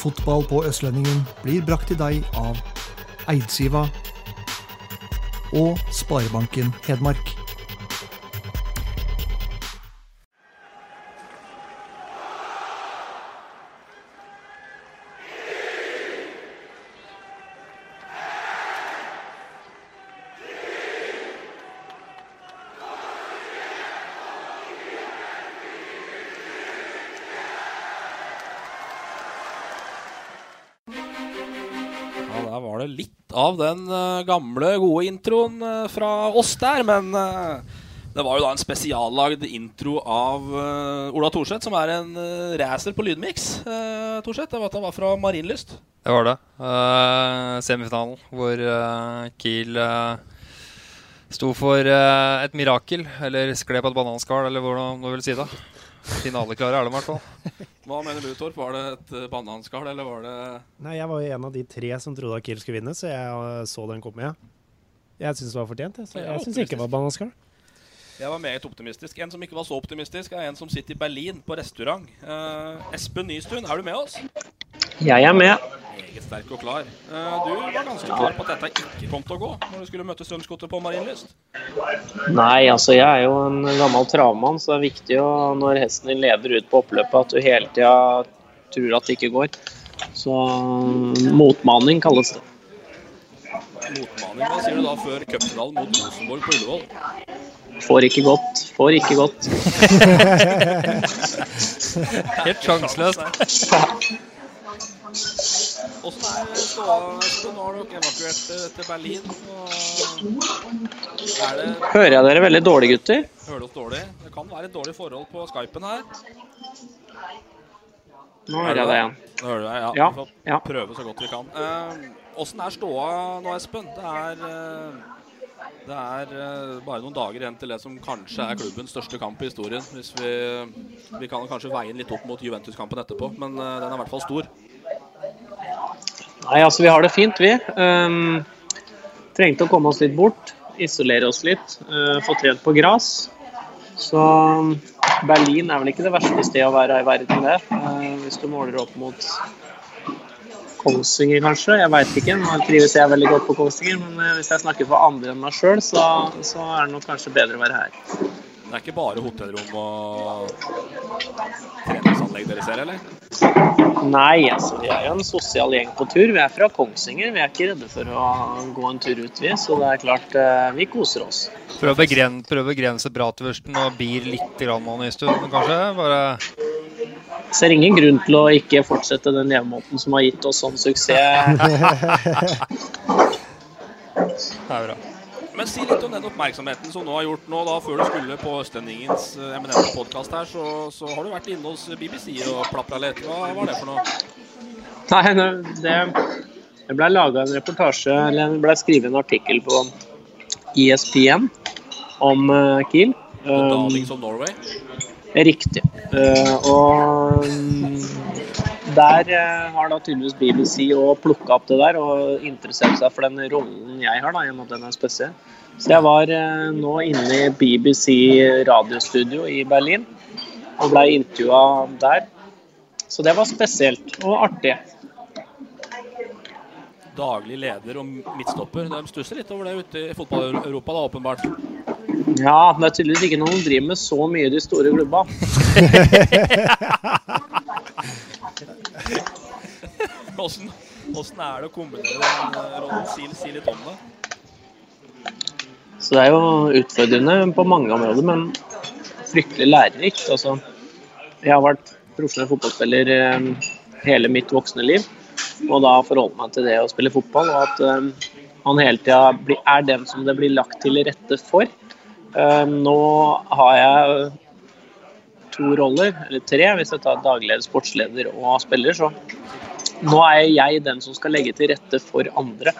Fotball 0.00 0.46
på 0.48 0.62
Østlendingen 0.64 1.26
blir 1.42 1.64
brakt 1.66 1.90
til 1.92 1.98
deg 2.00 2.24
av 2.40 2.56
Eidsiva 3.28 3.84
og 5.52 5.76
Sparebanken 5.92 6.72
Hedmark. 6.86 7.39
Av 33.50 33.58
den 33.58 33.84
eh, 33.90 34.22
gamle, 34.28 34.74
gode 34.80 35.06
introen 35.08 35.60
eh, 35.62 35.86
fra 35.92 36.30
oss 36.36 36.54
der. 36.60 36.84
Men 36.86 37.10
eh, 37.14 37.78
det 38.14 38.24
var 38.26 38.38
jo 38.38 38.44
da 38.46 38.54
en 38.54 38.60
spesiallagd 38.60 39.44
intro 39.46 40.00
av 40.02 40.48
Ola 41.14 41.28
Thorseth, 41.30 41.62
som 41.62 41.76
er 41.78 41.92
en 41.94 42.08
racer 42.58 42.90
på 42.90 43.04
lydmix. 43.06 43.60
Uh, 43.62 44.18
Thorseth, 44.26 44.50
jeg 44.50 44.64
vet 44.64 44.74
han 44.74 44.82
var 44.82 44.96
fra 44.96 45.12
Marienlyst. 45.14 45.76
Det 46.02 46.16
var 46.16 46.26
det. 46.26 46.34
Semifinalen 47.62 48.18
hvor 48.34 48.64
Kiel 49.38 49.78
sto 51.30 51.52
for 51.54 51.86
et 51.86 52.58
mirakel. 52.58 53.06
Eller 53.22 53.54
skled 53.54 53.86
på 53.86 53.94
et 53.94 53.98
bananskall, 54.00 54.50
eller 54.50 54.64
hvordan 54.64 55.06
du 55.06 55.12
vil 55.12 55.22
si 55.22 55.38
det. 55.38 55.46
Finaleklare 56.20 56.80
er 56.80 56.86
de 56.86 56.92
i 56.92 56.94
hvert 56.94 57.08
fall. 57.08 57.66
Hva 57.88 58.00
mener 58.06 58.24
du, 58.24 58.30
Torp? 58.38 58.56
Var 58.56 58.72
det 58.76 58.84
et 58.94 59.12
uh, 59.16 59.26
bananskall, 59.32 59.88
eller 59.90 60.06
var 60.06 60.24
det 60.24 60.36
Nei, 60.84 60.96
jeg 60.98 61.10
var 61.10 61.20
jo 61.20 61.36
en 61.36 61.46
av 61.50 61.54
de 61.54 61.66
tre 61.76 61.92
som 62.02 62.16
trodde 62.16 62.40
at 62.40 62.46
Kiel 62.46 62.62
skulle 62.62 62.80
vinne, 62.80 62.94
så 62.96 63.10
jeg 63.10 63.36
uh, 63.36 63.60
så 63.68 63.86
den 63.90 64.02
komme, 64.04 64.30
jeg. 64.30 64.50
Jeg 65.20 65.36
syns 65.36 65.52
det 65.52 65.60
var 65.60 65.68
fortjent, 65.68 66.00
jeg. 66.00 66.08
Så 66.08 66.22
jeg 66.22 66.44
syns 66.46 66.60
ikke 66.64 66.76
det 66.76 66.84
var 66.84 66.92
bananskall. 66.92 67.32
Jeg 68.20 68.28
var 68.28 68.38
meget 68.38 68.64
optimistisk. 68.64 69.18
En 69.18 69.30
som 69.32 69.42
ikke 69.42 69.56
var 69.56 69.64
så 69.64 69.74
optimistisk, 69.80 70.32
er 70.32 70.48
en 70.48 70.56
som 70.56 70.68
sitter 70.68 70.92
i 70.92 70.98
Berlin 70.98 71.40
på 71.46 71.56
restaurant. 71.56 72.04
Eh, 72.20 72.94
Espen 72.94 73.26
Nystuen, 73.26 73.64
er 73.64 73.76
du 73.76 73.82
med 73.82 73.96
oss? 73.96 74.18
Jeg 75.00 75.24
er 75.24 75.32
med. 75.32 75.56
Meget 76.10 76.24
sterk 76.26 76.48
og 76.50 76.58
klar. 76.58 76.80
Eh, 76.82 77.34
du 77.46 77.50
var 77.54 77.84
ganske 77.86 78.06
klar 78.10 78.32
på 78.34 78.42
at 78.42 78.48
dette 78.50 78.82
ikke 78.82 79.10
kom 79.12 79.22
til 79.22 79.36
å 79.36 79.38
gå 79.38 79.50
når 79.70 79.78
du 79.78 79.86
skulle 79.86 80.06
møte 80.08 80.24
Strømsgodset 80.26 80.70
på 80.72 80.80
Marienlyst. 80.82 81.28
Nei, 82.34 82.66
altså 82.66 82.96
jeg 82.96 83.06
er 83.06 83.28
jo 83.28 83.36
en 83.44 83.62
gammel 83.78 84.08
travmann, 84.10 84.58
så 84.58 84.72
det 84.72 84.78
er 84.78 84.86
viktig 84.88 85.20
å, 85.22 85.28
når 85.60 85.78
hesten 85.84 86.10
din 86.10 86.22
leder 86.24 86.56
ut 86.56 86.66
på 86.72 86.80
oppløpet, 86.82 87.14
at 87.20 87.30
du 87.30 87.38
hele 87.44 87.70
tida 87.76 87.92
tror 88.74 88.96
at 88.98 89.06
det 89.06 89.14
ikke 89.20 89.30
går. 89.36 89.54
Så 90.18 90.34
motmaning 91.38 92.02
kalles 92.02 92.34
det. 92.34 92.42
Motmaning, 94.00 94.42
hva 94.42 94.58
sier 94.64 94.80
du 94.80 94.82
da 94.88 94.96
før 95.04 95.20
cupfinalen 95.30 95.78
mot 95.78 96.02
Rosenborg 96.02 96.42
på 96.48 96.50
Ullevål? 96.56 96.82
Får 97.86 98.08
ikke 98.08 98.26
godt. 98.26 98.64
Får 98.74 98.98
ikke 98.98 99.14
godt. 99.20 99.46
Helt 102.48 102.66
sjanseløst. 102.66 103.22
Åssen 106.06 106.24
er 106.30 106.54
ståa? 106.60 106.96
Nå 107.54 107.64
har 107.64 107.78
dere 107.78 108.00
evakuert 108.00 108.40
eh, 108.54 108.66
til 108.76 108.84
Berlin. 108.88 109.22
Og 109.50 109.68
er 111.46 111.60
det 111.60 111.66
Hører 111.94 112.16
jeg 112.16 112.24
dere 112.28 112.44
veldig 112.46 112.62
dårlig, 112.64 112.90
gutter? 112.94 113.26
Hører 113.48 113.60
du 113.60 113.66
oss 113.68 113.76
dårlig? 113.76 114.02
Det 114.24 114.32
kan 114.34 114.48
være 114.50 114.70
et 114.70 114.74
dårlig 114.74 114.94
forhold 114.96 115.28
på 115.32 115.46
Skypen 115.50 115.86
her. 115.88 116.02
Nå 118.50 118.64
hører 118.64 118.80
jeg 118.80 118.88
deg 118.90 118.96
igjen. 118.98 119.14
Nå 119.40 119.46
hører 119.46 119.62
du 119.62 119.68
deg, 119.68 119.78
ja. 119.78 119.90
Ja, 120.00 120.08
Vi 120.10 120.18
får 120.18 120.34
ja. 120.52 120.58
prøve 120.64 120.98
så 120.98 121.06
godt 121.06 121.24
vi 121.24 121.30
kan. 121.30 121.44
Åssen 122.40 122.62
er 122.64 122.74
ståa 122.74 123.08
nå, 123.44 123.54
Espen? 123.56 123.88
Det 123.96 124.06
er, 124.10 124.44
eh, 124.48 125.20
det 125.86 125.98
er 125.98 126.34
eh, 126.34 126.74
bare 126.86 127.02
noen 127.04 127.16
dager 127.16 127.44
igjen 127.44 127.58
til 127.60 127.72
det 127.74 127.80
som 127.82 127.96
kanskje 128.04 128.46
er 128.46 128.58
klubbens 128.60 128.94
største 128.94 129.20
kamp 129.20 129.42
i 129.42 129.50
historien. 129.50 129.84
Hvis 129.94 130.12
vi, 130.18 130.32
vi 131.20 131.30
kan 131.30 131.46
kanskje 131.50 131.72
veie 131.72 131.92
den 131.92 132.00
litt 132.00 132.12
opp 132.14 132.26
mot 132.28 132.42
Juventus-kampen 132.42 133.02
etterpå, 133.04 133.32
men 133.36 133.58
eh, 133.58 133.78
den 133.82 133.90
er 133.90 133.98
i 133.98 134.02
hvert 134.02 134.14
fall 134.14 134.24
stor. 134.24 134.50
Nei, 136.50 136.64
altså 136.66 136.82
vi 136.82 136.90
har 136.90 137.02
det 137.04 137.12
fint, 137.14 137.38
vi. 137.38 137.52
Um, 137.78 138.40
trengte 139.38 139.66
å 139.66 139.70
komme 139.70 139.92
oss 139.92 140.00
litt 140.02 140.16
bort. 140.18 140.54
Isolere 140.82 141.28
oss 141.30 141.44
litt. 141.46 141.76
Uh, 141.86 142.18
få 142.26 142.34
trent 142.40 142.62
på 142.64 142.74
gress. 142.74 143.28
Så 144.00 144.18
um, 144.18 144.72
Berlin 145.28 145.70
er 145.70 145.82
vel 145.82 145.92
ikke 145.92 146.06
det 146.06 146.14
verste 146.14 146.42
stedet 146.48 146.66
å 146.66 146.74
være 146.74 146.98
i 147.02 147.06
verden, 147.06 147.46
det. 147.46 147.60
Uh, 147.70 148.18
hvis 148.24 148.40
du 148.42 148.48
måler 148.50 148.80
opp 148.82 148.90
mot 148.98 149.30
Kongsvinger, 150.80 151.42
kanskje. 151.44 151.76
Jeg 151.84 151.92
veit 151.92 152.18
ikke. 152.18 152.38
Nå 152.40 152.58
trives 152.66 152.98
jeg 152.98 153.14
veldig 153.14 153.30
godt 153.36 153.46
på 153.46 153.58
Kongsvinger, 153.60 154.02
men 154.02 154.18
uh, 154.18 154.34
hvis 154.40 154.50
jeg 154.50 154.64
snakker 154.64 154.90
for 154.90 155.06
andre 155.06 155.36
enn 155.36 155.42
meg 155.44 155.54
sjøl, 155.54 155.78
så, 155.84 156.02
så 156.42 156.66
er 156.66 156.88
det 156.88 156.96
nok 156.96 157.06
kanskje 157.12 157.36
bedre 157.36 157.60
å 157.60 157.62
være 157.62 157.84
her. 157.84 158.40
Det 158.70 158.76
er 158.76 158.82
ikke 158.84 158.92
bare 158.94 159.22
hotellrom 159.24 159.70
og 159.74 160.50
treningsanlegg 161.82 162.44
dere 162.46 162.62
ser, 162.62 162.82
eller? 162.84 163.00
Nei, 164.06 164.46
altså 164.46 164.78
vi 164.78 164.86
er 164.94 165.08
jo 165.08 165.16
en 165.16 165.26
sosial 165.26 165.74
gjeng 165.74 165.90
på 165.98 166.06
tur. 166.12 166.30
Vi 166.30 166.38
er 166.38 166.54
fra 166.54 166.68
Kongsvinger. 166.70 167.32
Vi 167.34 167.42
er 167.42 167.50
ikke 167.50 167.66
redde 167.72 167.88
for 167.90 168.06
å 168.14 168.28
gå 168.76 168.86
en 168.86 169.02
tur 169.02 169.18
ut, 169.24 169.42
vi. 169.42 169.50
Så 169.58 169.74
det 169.82 169.90
er 169.90 170.02
klart, 170.04 170.38
uh, 170.38 170.70
vi 170.78 170.86
koser 170.92 171.26
oss. 171.26 171.42
Prøv 171.80 171.96
å 171.96 171.98
begren, 171.98 172.38
begrense 172.46 173.10
bratwursten 173.10 173.74
og 173.74 173.98
bier 173.98 174.30
litt 174.38 174.62
grann 174.62 174.86
nå 174.86 175.00
en 175.02 175.18
stund, 175.18 175.50
kanskje. 175.50 175.78
Bare 175.98 176.20
ser 177.50 177.74
ingen 177.74 177.98
grunn 177.98 178.22
til 178.22 178.38
å 178.38 178.46
ikke 178.54 178.86
fortsette 178.86 179.34
den 179.34 179.50
levemåten 179.50 179.98
som 179.98 180.14
har 180.14 180.28
gitt 180.28 180.46
oss 180.46 180.62
sånn 180.62 180.78
suksess. 180.78 181.10
Det 184.70 184.76
er 184.76 184.86
bra. 184.86 185.19
Men 185.60 185.68
si 185.68 185.82
litt 185.84 186.04
om 186.04 186.12
den 186.12 186.24
oppmerksomheten 186.24 186.92
som 186.92 187.02
du 187.04 187.10
har 187.12 187.26
gjort 187.26 187.48
nå, 187.52 187.58
da, 187.68 187.72
før 187.84 187.98
du 188.00 188.04
skulle 188.06 188.36
på 188.40 188.52
Østlendingens 188.62 189.24
eh, 189.36 189.50
eminente 189.58 189.90
podkast 189.92 190.32
her, 190.32 190.46
så, 190.48 190.62
så 190.88 191.10
har 191.12 191.26
du 191.26 191.28
vært 191.34 191.50
inne 191.52 191.68
hos 191.68 191.82
BBC 192.00 192.38
og 192.48 192.62
plapra 192.70 192.96
litt. 193.02 193.20
Hva 193.26 193.50
var 193.58 193.68
det 193.68 193.74
for 193.76 193.90
noe? 193.90 194.00
Nei, 195.10 195.34
det, 195.84 195.98
det 196.86 196.96
ble 196.96 197.10
laga 197.12 197.42
en 197.44 197.52
reportasje, 197.58 198.16
eller 198.30 198.54
det 198.54 198.62
ble 198.64 198.78
skrevet 198.80 199.10
en 199.10 199.20
artikkel 199.20 199.60
på 199.66 199.82
ESPN 200.80 201.50
om 202.24 202.48
uh, 202.48 202.80
Kiel. 202.88 203.12
Norway? 203.44 204.56
Riktig. 205.44 205.84
Uh, 206.08 206.56
og 206.72 207.44
mm, 207.44 208.00
der 208.96 209.30
uh, 209.32 209.76
har 209.76 209.90
da 209.92 209.98
tydeligvis 210.00 210.36
BBC 210.38 210.90
òg 210.96 211.20
plukka 211.24 211.56
opp 211.56 211.66
det 211.70 211.78
der 211.80 211.98
og 212.00 212.44
interessert 212.46 212.98
seg 213.00 213.12
for 213.14 213.26
den 213.26 213.40
rollen 213.52 214.02
jeg 214.02 214.24
har, 214.24 214.34
da, 214.34 214.44
i 214.44 214.52
og 214.52 214.58
med 214.58 214.68
at 214.68 214.76
den 214.76 214.88
er 214.88 214.96
spesiell. 214.96 215.34
Så 215.80 215.94
jeg 215.94 216.04
var 216.04 216.30
uh, 216.30 216.68
nå 216.76 216.94
inne 217.08 217.38
i 217.38 217.54
BBC 217.54 218.06
radiostudio 218.68 219.46
i 219.48 219.62
Berlin 219.68 220.06
og 220.80 220.92
ble 220.92 221.02
intervjua 221.18 221.62
der. 222.00 222.20
Så 223.10 223.24
det 223.26 223.34
var 223.36 223.46
spesielt 223.48 224.20
og 224.22 224.44
artig. 224.46 224.76
Daglig 227.16 227.58
leder 227.58 227.98
og 228.00 228.06
midtstopper. 228.06 228.86
De 228.88 229.08
stusser 229.10 229.36
litt 229.40 229.50
over 229.52 229.64
det 229.66 229.74
ute 229.82 229.98
i 230.12 230.16
fotball-Europa, 230.16 230.94
da, 230.94 231.00
åpenbart. 231.10 231.42
Ja, 232.38 232.72
det 232.78 232.86
er 232.86 232.94
tydeligvis 232.94 233.26
ikke 233.26 233.40
noen 233.40 233.56
som 233.56 233.66
driver 233.66 233.86
med 233.90 233.98
så 233.98 234.20
mye 234.30 234.46
i 234.46 234.54
de 234.54 234.60
store 234.62 234.94
klubba. 234.94 235.20
Åssen 240.40 240.70
er 241.42 241.62
det 241.62 241.68
å 241.68 241.72
kombinere 241.74 242.18
den 242.20 242.58
eh, 242.60 242.76
rollen? 242.80 243.06
Si, 243.10 243.26
si 243.36 243.52
litt 243.54 243.68
om 243.70 243.80
det. 243.86 243.96
Så 246.00 246.16
det 246.16 246.24
er 246.24 246.32
jo 246.32 246.42
utfordrende 246.80 247.36
på 247.56 247.66
mange 247.68 247.92
områder, 247.94 248.24
men 248.24 248.46
fryktelig 249.30 249.68
lærerikt. 249.68 250.24
Altså, 250.32 250.56
jeg 251.44 251.52
har 251.52 251.64
vært 251.64 251.94
profesjonell 252.16 252.50
fotballspiller 252.54 253.12
eh, 253.16 253.70
hele 254.06 254.32
mitt 254.32 254.52
voksne 254.54 254.86
liv, 254.86 255.06
og 255.68 255.82
da 255.84 255.98
forholde 256.06 256.38
meg 256.40 256.54
til 256.56 256.68
det 256.68 256.78
å 256.80 256.88
spille 256.90 257.12
fotball, 257.12 257.52
og 257.52 257.66
at 257.66 258.20
man 258.64 258.80
hele 258.80 259.00
tida 259.00 259.58
er 259.74 259.86
den 259.86 260.06
som 260.08 260.24
det 260.26 260.36
blir 260.38 260.52
lagt 260.52 260.80
til 260.82 261.00
rette 261.06 261.38
for. 261.40 261.68
Eh, 262.36 262.66
Nå 262.68 262.98
har 263.50 263.76
jeg 263.78 264.30
to 265.60 265.74
roller, 265.76 266.14
eller 266.26 266.44
tre, 266.48 266.66
hvis 266.78 266.94
jeg 266.94 267.04
tar 267.04 267.20
dagleder, 267.24 267.64
sportsleder 267.64 268.32
og 268.32 268.60
spiller. 268.64 268.96
Så 268.96 269.10
nå 270.08 270.22
er 270.24 270.46
jeg 270.48 270.84
den 270.86 271.02
som 271.04 271.16
skal 271.16 271.36
legge 271.36 271.52
til 271.56 271.72
rette 271.74 272.00
for 272.02 272.28
andre. 272.40 272.74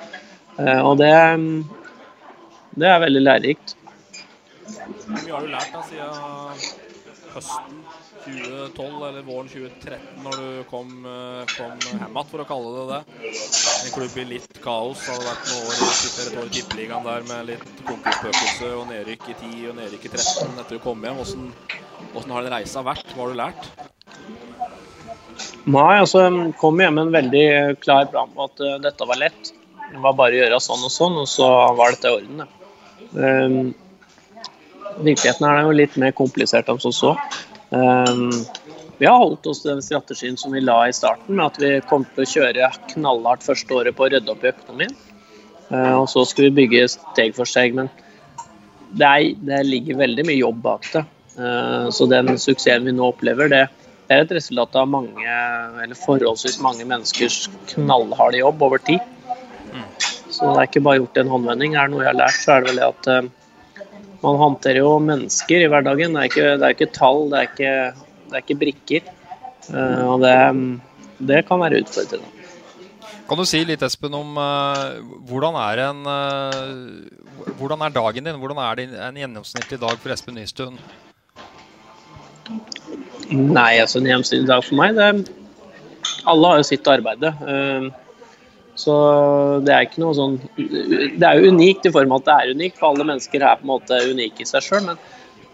Eh, 0.57 0.81
og 0.81 0.97
det, 1.01 1.13
det 2.81 2.89
er 2.89 3.03
veldig 3.05 3.25
lærerikt. 3.27 3.77
Hvor 4.71 5.17
mye 5.17 5.35
har 5.35 5.45
du 5.45 5.51
lært 5.53 5.75
da 5.75 5.83
siden 5.89 6.89
høsten 7.31 7.83
2012 8.25 9.09
eller 9.09 9.23
våren 9.27 9.49
2013, 9.49 10.23
når 10.25 10.37
du 10.41 10.65
kom, 10.71 10.91
eh, 11.09 11.53
kom 11.57 11.77
hjem 11.87 12.01
igjen, 12.01 12.19
for 12.33 12.43
å 12.43 12.49
kalle 12.49 12.73
det 12.77 12.87
det? 12.91 13.31
En 13.85 13.95
klubb 13.95 14.19
i 14.21 14.27
litt 14.35 14.61
kaos. 14.65 15.05
Det 15.05 15.15
hadde 15.15 15.29
vært 15.29 15.53
noen 15.53 15.69
år 15.69 15.79
i 15.81 16.43
år 16.43 16.51
i 16.51 16.55
Tippeligaen 16.57 17.09
der 17.09 17.29
med 17.31 17.49
litt 17.53 17.85
konkursspøkelse 17.89 18.73
og 18.77 18.91
nedrykk 18.91 19.31
i 19.33 19.39
10 19.45 19.71
og 19.71 19.79
nedrykk 19.81 20.09
i 20.11 20.13
13 20.17 20.61
etter 20.65 20.77
du 20.77 20.85
kom 20.85 21.07
hjem. 21.07 21.21
Hvordan, 21.21 21.49
hvordan 22.13 22.35
har 22.35 22.47
den 22.47 22.55
reisa 22.55 22.85
vært? 22.87 23.15
Hva 23.15 23.25
har 23.25 23.33
du 23.33 23.41
lært? 23.41 23.71
Nei, 25.71 26.01
altså 26.01 26.25
jeg 26.25 26.55
kom 26.61 26.81
hjem 26.81 26.97
med 26.97 27.09
en 27.09 27.15
veldig 27.15 27.47
klar 27.83 28.09
plan 28.13 28.31
på 28.35 28.47
at 28.49 28.63
uh, 28.65 28.79
dette 28.83 29.07
var 29.09 29.21
lett. 29.21 29.53
Det 29.91 30.01
var 30.01 30.17
bare 30.19 30.37
å 30.37 30.41
gjøre 30.43 30.63
sånn 30.63 30.87
og 30.87 30.93
sånn, 30.95 31.19
og 31.21 31.29
så 31.29 31.49
var 31.79 31.95
dette 31.95 32.11
i 32.11 32.17
orden. 32.17 32.43
Um, 33.13 33.61
virkeligheten 35.03 35.47
er 35.49 35.63
jo 35.67 35.77
litt 35.77 35.97
mer 36.01 36.15
komplisert 36.17 36.71
enn 36.71 36.81
som 36.83 36.95
så. 36.95 37.15
Um, 37.71 38.31
vi 39.01 39.09
har 39.09 39.21
holdt 39.21 39.47
oss 39.49 39.63
til 39.63 39.73
den 39.73 39.85
strategien 39.85 40.37
som 40.41 40.53
vi 40.55 40.63
la 40.63 40.83
i 40.89 40.97
starten, 40.97 41.37
med 41.37 41.47
at 41.47 41.61
vi 41.63 41.73
kom 41.91 42.05
til 42.15 42.25
å 42.25 42.31
kjøre 42.35 42.73
knallhardt 42.93 43.47
første 43.47 43.77
året 43.77 43.97
på 43.97 44.07
å 44.07 44.11
rydde 44.13 44.33
opp 44.33 44.45
i 44.45 44.53
økonomien. 44.53 44.97
Uh, 45.71 46.01
og 46.03 46.09
så 46.13 46.25
skal 46.29 46.49
vi 46.49 46.65
bygge 46.65 46.89
steg 46.97 47.37
for 47.37 47.49
steg. 47.49 47.77
Men 47.79 47.91
det, 48.91 49.07
er, 49.07 49.33
det 49.47 49.65
ligger 49.69 50.03
veldig 50.03 50.27
mye 50.29 50.41
jobb 50.41 50.63
bak 50.65 50.89
det. 50.95 51.05
Uh, 51.41 51.89
så 51.95 52.05
den 52.11 52.35
suksessen 52.37 52.85
vi 52.89 52.93
nå 52.93 53.09
opplever, 53.15 53.49
det, 53.53 53.65
er 54.11 54.25
et 54.25 54.33
resultat 54.35 54.75
av 54.77 54.89
mange, 54.91 55.23
eller 55.81 55.97
forholdsvis 55.97 56.59
mange 56.65 56.85
menneskers 56.89 57.45
knallharde 57.71 58.41
jobb 58.43 58.65
over 58.67 58.83
tid. 58.83 59.01
Så 60.31 60.49
det 60.55 60.61
er 60.63 60.69
ikke 60.71 60.85
bare 60.87 61.01
gjort 61.03 61.21
en 61.21 61.31
håndvending. 61.35 61.77
Er 61.77 61.89
det 61.89 61.95
noe 61.95 62.05
jeg 62.05 62.13
har 62.13 62.19
lært, 62.19 62.39
så 62.41 62.55
er 62.55 62.63
det 62.65 62.71
vel 62.71 62.81
det 62.81 62.87
at 62.87 63.09
uh, 63.13 63.87
man 64.23 64.39
håndterer 64.41 64.81
jo 64.81 64.93
mennesker 65.05 65.65
i 65.65 65.69
hverdagen. 65.71 66.17
Det 66.17 66.23
er 66.23 66.31
ikke, 66.31 66.47
det 66.55 66.69
er 66.69 66.77
ikke 66.77 66.93
tall, 66.97 67.25
det 67.33 67.41
er 67.41 67.49
ikke, 67.51 67.73
det 68.31 68.39
er 68.39 68.45
ikke 68.45 68.59
brikker. 68.63 69.11
Uh, 69.69 70.05
og 70.15 70.25
det, 70.25 70.35
det, 71.33 71.43
kan 71.51 71.61
være 71.61 71.83
utfordrende. 71.85 72.37
Kan 73.29 73.39
du 73.39 73.47
si 73.47 73.61
litt, 73.67 73.85
Espen, 73.87 74.17
om 74.17 74.41
uh, 74.41 74.97
hvordan, 75.29 75.61
er 75.61 75.85
en, 75.91 76.01
hvordan 77.61 77.85
er 77.87 77.95
dagen 78.01 78.27
din? 78.27 78.41
Hvordan 78.43 78.65
er 78.65 78.81
det 78.81 78.89
en 78.97 79.23
gjennomsnittlig 79.23 79.79
dag 79.83 80.03
for 80.03 80.17
Espen 80.17 80.41
Nystuen? 80.41 80.81
Nei, 83.31 83.79
altså 83.79 84.01
en 84.01 84.09
gjennomsnittlig 84.09 84.49
dag 84.51 84.65
for 84.67 84.79
meg 84.81 84.97
det, 84.99 85.11
Alle 86.31 86.51
har 86.51 86.61
jo 86.61 86.67
sitt 86.67 86.89
arbeid. 86.91 87.23
Så 88.81 88.95
det 89.67 89.73
er 89.75 89.87
ikke 89.87 90.03
noe 90.03 90.17
sånn 90.17 90.37
Det 90.57 91.27
er 91.27 91.39
jo 91.39 91.51
unikt 91.53 91.87
i 91.87 91.93
form 91.95 92.15
av 92.15 92.23
at 92.23 92.29
det 92.29 92.37
er 92.37 92.53
unikt, 92.57 92.79
for 92.81 92.91
alle 92.91 93.07
mennesker 93.07 93.45
er 93.45 93.59
på 93.61 93.67
en 93.67 93.73
måte 93.75 93.99
unike 94.11 94.45
i 94.45 94.49
seg 94.49 94.65
sjøl. 94.65 94.87
Men 94.89 95.01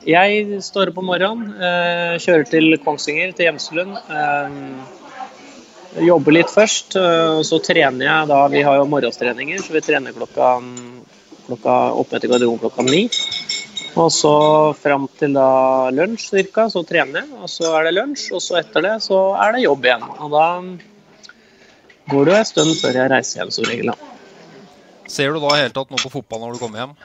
jeg 0.06 0.60
står 0.62 0.92
opp 0.92 1.00
om 1.02 1.08
morgenen, 1.10 1.48
eh, 1.58 2.14
kjører 2.22 2.46
til 2.46 2.76
Kongsvinger, 2.84 3.32
til 3.34 3.48
Gjemselund. 3.48 3.96
Eh, 4.06 6.04
jobber 6.06 6.36
litt 6.36 6.52
først, 6.52 6.94
eh, 7.00 7.42
så 7.42 7.58
trener 7.58 8.06
jeg 8.06 8.28
da 8.28 8.46
Vi 8.48 8.62
har 8.62 8.76
jo 8.76 8.84
morgenstreninger, 8.86 9.58
så 9.58 9.72
vi 9.72 9.80
trener 9.80 10.12
klokka, 10.12 10.62
klokka 11.48 11.74
oppe 11.98 12.16
etter 12.16 12.28
garderoben 12.28 12.62
klokka 12.62 12.84
ni. 12.84 13.08
Og 13.96 14.10
så 14.12 14.32
fram 14.76 15.06
til 15.16 15.32
da 15.36 15.88
lunsj 15.94 16.26
cirka, 16.34 16.66
så 16.68 16.82
trener 16.84 17.22
jeg. 17.22 17.30
Og 17.40 17.48
så 17.48 17.70
er 17.78 17.88
det 17.88 17.94
lunsj, 17.96 18.26
og 18.36 18.42
så 18.44 18.58
etter 18.60 18.84
det 18.84 18.96
så 19.06 19.20
er 19.40 19.56
det 19.56 19.64
jobb 19.64 19.88
igjen. 19.88 20.04
Og 20.20 20.34
da 20.34 20.46
går 22.12 22.28
det 22.28 22.34
jo 22.34 22.38
en 22.42 22.50
stund 22.50 22.74
før 22.82 23.00
jeg 23.00 23.12
reiser 23.12 23.40
hjem 23.40 23.54
som 23.56 23.68
regel. 23.70 23.94
Ser 25.08 25.32
du 25.32 25.40
da 25.40 25.54
i 25.54 25.62
hele 25.62 25.74
tatt 25.74 25.92
noe 25.94 26.02
på 26.02 26.12
fotball 26.18 26.44
når 26.44 26.56
du 26.56 26.60
kommer 26.60 26.82
hjem? 26.82 26.96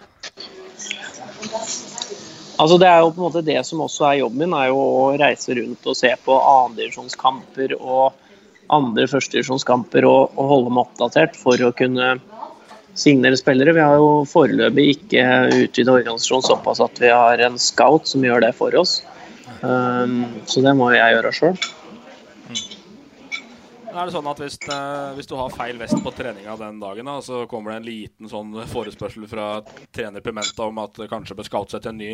Altså 2.62 2.78
Det 2.78 2.90
er 2.90 3.00
jo 3.02 3.14
på 3.14 3.22
en 3.22 3.26
måte 3.26 3.46
det 3.46 3.62
som 3.66 3.82
også 3.82 4.06
er 4.10 4.20
jobben 4.20 4.44
min, 4.44 4.58
er 4.58 4.68
jo 4.70 4.82
å 4.82 5.06
reise 5.18 5.56
rundt 5.58 5.88
og 5.88 5.98
se 5.98 6.12
på 6.26 6.36
andredivisjonskamper 6.36 7.74
og 7.80 8.20
andre 8.72 9.08
førstedivisjonskamper 9.10 10.06
og, 10.08 10.36
og 10.36 10.52
holde 10.52 10.76
meg 10.76 10.84
oppdatert 10.86 11.40
for 11.40 11.64
å 11.66 11.72
kunne 11.76 12.18
signere 13.02 13.40
spillere. 13.40 13.76
Vi 13.76 13.84
har 13.84 13.98
jo 14.00 14.22
foreløpig 14.30 14.88
ikke 14.96 15.26
utvidet 15.58 15.94
organisasjonen 15.98 16.48
såpass 16.48 16.84
at 16.84 17.02
vi 17.02 17.12
har 17.12 17.42
en 17.48 17.60
scout 17.62 18.10
som 18.10 18.26
gjør 18.26 18.46
det 18.46 18.54
for 18.58 18.78
oss. 18.80 19.02
Um, 19.62 20.26
så 20.50 20.64
det 20.66 20.74
må 20.78 20.90
jeg 20.96 21.18
gjøre 21.18 21.36
sjøl. 21.38 21.62
Er 23.92 24.08
det 24.08 24.14
sånn 24.14 24.28
at 24.32 24.40
hvis, 24.40 24.56
eh, 24.72 25.10
hvis, 25.18 25.28
du 25.28 25.34
har 25.36 25.52
feil 25.52 25.76
vest 25.80 25.98
på 26.04 26.14
treninga 26.16 26.54
den 26.60 26.78
dagen, 26.80 27.08
da, 27.10 27.18
så 27.24 27.42
kommer 27.52 27.74
det 27.74 27.80
en 27.82 27.88
liten 27.90 28.30
sånn 28.32 28.54
forespørsel 28.72 29.26
fra 29.28 29.48
trener 29.92 30.24
Pimenta 30.24 30.64
om 30.70 30.80
at 30.80 30.96
det 31.02 31.10
kanskje 31.12 31.36
bør 31.36 31.48
scoute 31.50 31.76
seg 31.76 31.84
til 31.84 31.92
en 31.92 32.00
ny 32.00 32.12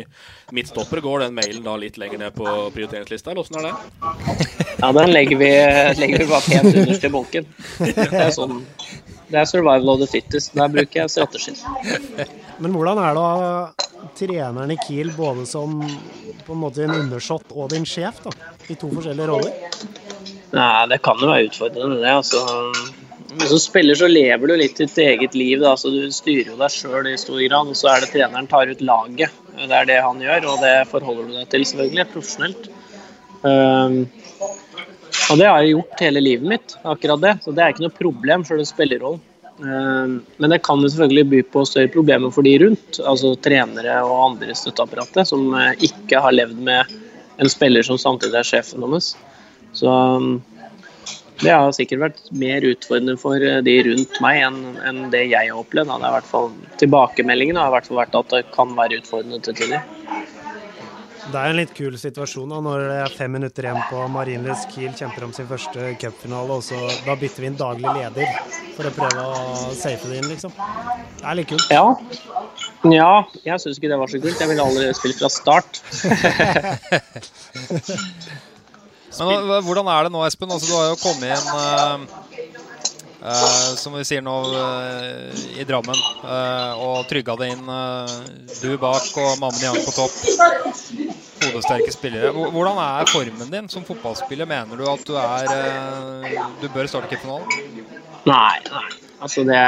midtstopper, 0.56 1.02
går 1.04 1.26
den 1.26 1.36
mailen 1.38 1.62
da 1.66 1.76
litt 1.78 2.00
lenger 2.00 2.24
ned 2.24 2.34
på 2.34 2.46
prioriteringslista, 2.74 3.30
eller 3.30 3.44
åssen 3.44 3.60
er 3.60 3.68
det? 3.68 4.66
Ja, 4.80 4.90
den 4.98 5.14
legger 5.14 5.38
vi, 5.38 5.52
legger 6.02 6.24
vi 6.24 6.28
bare 6.32 6.56
helt 6.56 6.82
underst 6.82 7.06
i 7.06 7.12
bunken. 7.14 7.48
Det 7.78 8.10
er 8.10 8.34
sånn 8.34 8.58
det 9.28 9.40
er 9.40 9.48
survival 9.48 9.94
of 9.94 10.00
the 10.00 10.08
fittest. 10.10 10.54
Der 10.56 10.70
bruker 10.72 11.02
jeg 11.02 11.12
strategi. 11.12 11.54
Men 12.62 12.74
hvordan 12.74 13.00
er 13.02 13.16
det 13.16 13.22
å 13.22 13.32
ha 13.38 14.08
treneren 14.18 14.72
i 14.74 14.78
Kiel 14.86 15.12
både 15.16 15.44
som 15.46 15.78
på 16.46 16.54
en 16.54 16.62
måte 16.62 16.84
en 16.86 16.94
undersått 16.96 17.52
og 17.52 17.68
din 17.74 17.84
sjef, 17.86 18.22
da, 18.24 18.32
i 18.68 18.76
to 18.78 18.90
forskjellige 18.94 19.28
roller? 19.28 19.84
Nei, 20.56 20.86
det 20.88 21.02
kan 21.04 21.20
jo 21.20 21.28
være 21.28 21.50
utfordrende, 21.50 22.00
det. 22.00 22.14
altså. 22.14 22.40
Som 23.44 23.60
spiller 23.60 23.98
så 23.98 24.08
lever 24.08 24.48
du 24.48 24.54
litt 24.56 24.78
ditt 24.80 24.96
eget 25.02 25.34
liv. 25.36 25.60
Da. 25.60 25.74
Så 25.76 25.92
du 25.92 26.08
styrer 26.14 26.54
jo 26.54 26.56
deg 26.58 26.72
sjøl 26.72 27.10
i 27.10 27.18
stor 27.20 27.42
grad. 27.42 27.68
Og 27.68 27.76
så 27.76 27.92
er 27.92 28.02
det 28.02 28.12
treneren 28.14 28.48
tar 28.48 28.72
ut 28.72 28.80
laget. 28.80 29.34
Det 29.58 29.74
er 29.74 29.90
det 29.90 29.98
han 30.00 30.22
gjør, 30.22 30.46
og 30.54 30.62
det 30.64 30.72
forholder 30.88 31.28
du 31.28 31.36
deg 31.36 31.50
til 31.52 31.66
selvfølgelig, 31.68 32.06
profesjonelt. 32.14 32.70
Um, 33.42 33.98
og 35.28 35.40
det 35.40 35.48
har 35.48 35.60
jeg 35.60 35.74
gjort 35.74 36.04
hele 36.06 36.22
livet 36.24 36.48
mitt, 36.48 36.76
akkurat 36.88 37.20
det. 37.20 37.34
Så 37.44 37.52
det 37.52 37.64
er 37.64 37.74
ikke 37.74 37.84
noe 37.84 37.98
problem 37.98 38.46
det 38.48 38.68
spillerrollen. 38.70 39.24
Um, 39.58 40.20
men 40.38 40.52
det 40.52 40.60
kan 40.62 40.78
jo 40.78 40.86
selvfølgelig 40.86 41.30
by 41.32 41.40
på 41.52 41.64
større 41.66 41.90
problemer 41.90 42.30
for 42.30 42.46
de 42.46 42.52
rundt, 42.62 43.00
altså 43.02 43.32
trenere 43.42 43.96
og 44.06 44.20
andre 44.28 44.52
i 44.52 44.58
støtteapparatet, 44.58 45.26
som 45.26 45.50
eh, 45.58 45.72
ikke 45.88 46.20
har 46.22 46.36
levd 46.36 46.60
med 46.68 46.92
en 47.42 47.50
spiller 47.50 47.82
som 47.82 47.98
samtidig 47.98 48.38
er 48.38 48.46
sjefen 48.46 48.86
deres. 48.86 49.16
Så 49.74 49.90
um, 49.90 50.38
det 51.42 51.50
har 51.50 51.74
sikkert 51.74 52.04
vært 52.06 52.22
mer 52.38 52.64
utfordrende 52.70 53.18
for 53.18 53.42
eh, 53.42 53.58
de 53.66 53.76
rundt 53.90 54.22
meg 54.22 54.40
enn, 54.46 55.04
det 55.10 55.26
jeg 55.32 55.50
har 55.50 55.58
opplevd. 55.58 55.90
Tilbakemeldingen 56.78 57.58
har 57.58 57.72
i 57.72 57.76
hvert 57.76 57.90
fall 57.90 58.00
vært 58.04 58.18
at 58.22 58.34
det 58.36 58.44
kan 58.54 58.78
være 58.78 59.02
utfordrende 59.02 59.42
til 59.42 59.58
tider. 59.58 59.82
Det 61.28 61.36
er 61.36 61.50
en 61.50 61.58
litt 61.58 61.74
kul 61.76 61.92
situasjon 62.00 62.48
da, 62.48 62.58
når 62.64 62.82
det 62.88 62.96
er 63.02 63.12
fem 63.12 63.34
minutter 63.36 63.66
igjen 63.66 63.80
på 63.90 64.04
Marienlyst 64.14 64.70
Kiel 64.72 64.94
kjemper 64.96 65.26
om 65.26 65.32
sin 65.36 65.48
første 65.50 65.90
cupfinale, 66.00 66.56
og 66.56 66.64
så 66.64 66.78
da 67.04 67.16
bytter 67.20 67.44
vi 67.44 67.50
inn 67.50 67.58
daglig 67.58 67.90
leder 67.98 68.26
for 68.76 68.88
å 68.88 68.92
prøve 68.96 69.24
å 69.24 69.74
safe 69.76 70.08
det 70.08 70.22
inn, 70.22 70.30
liksom. 70.30 70.54
Det 71.18 71.26
er 71.26 71.36
litt 71.36 71.50
kult. 71.50 71.68
Ja, 71.74 71.84
ja 72.88 73.12
jeg 73.44 73.60
syns 73.60 73.76
ikke 73.76 73.92
det 73.92 74.00
var 74.00 74.08
så 74.08 74.22
kult. 74.22 74.40
Jeg 74.40 74.48
ville 74.52 74.64
allerede 74.64 74.96
spilt 74.96 75.20
fra 75.20 75.30
start. 75.32 75.82
Men 79.18 79.64
hvordan 79.66 79.88
er 79.90 80.06
det 80.06 80.14
nå, 80.14 80.20
Espen? 80.24 80.52
Altså, 80.54 80.68
du 80.70 80.76
har 80.78 80.92
jo 80.92 80.98
kommet 81.02 81.28
inn 81.34 81.46
uh, 83.22 83.28
uh, 83.28 83.74
som 83.76 83.94
vi 83.98 84.04
sier 84.06 84.22
nå, 84.24 84.34
uh, 84.52 85.42
i 85.58 85.66
Drammen 85.68 85.98
og 86.78 87.08
trygga 87.10 87.36
det 87.40 87.50
inn. 87.54 87.66
du 88.62 88.70
bak 88.80 89.10
og 89.18 89.40
Mammen 89.42 89.60
Yang 89.62 89.82
på 89.86 89.94
topp. 89.96 90.16
Hodesterke 91.42 91.92
spillere. 91.94 92.32
Hvordan 92.32 92.80
er 92.82 93.10
formen 93.10 93.52
din 93.52 93.68
som 93.68 93.84
fotballspiller? 93.86 94.48
Mener 94.48 94.76
du 94.76 94.86
at 94.90 95.04
du 95.06 95.14
er 95.18 95.52
Du 96.62 96.66
bør 96.74 96.90
starte 96.90 97.10
cupfinalen? 97.12 97.46
Nei, 98.26 98.58
nei. 98.70 98.88
Altså 99.22 99.44
det 99.46 99.62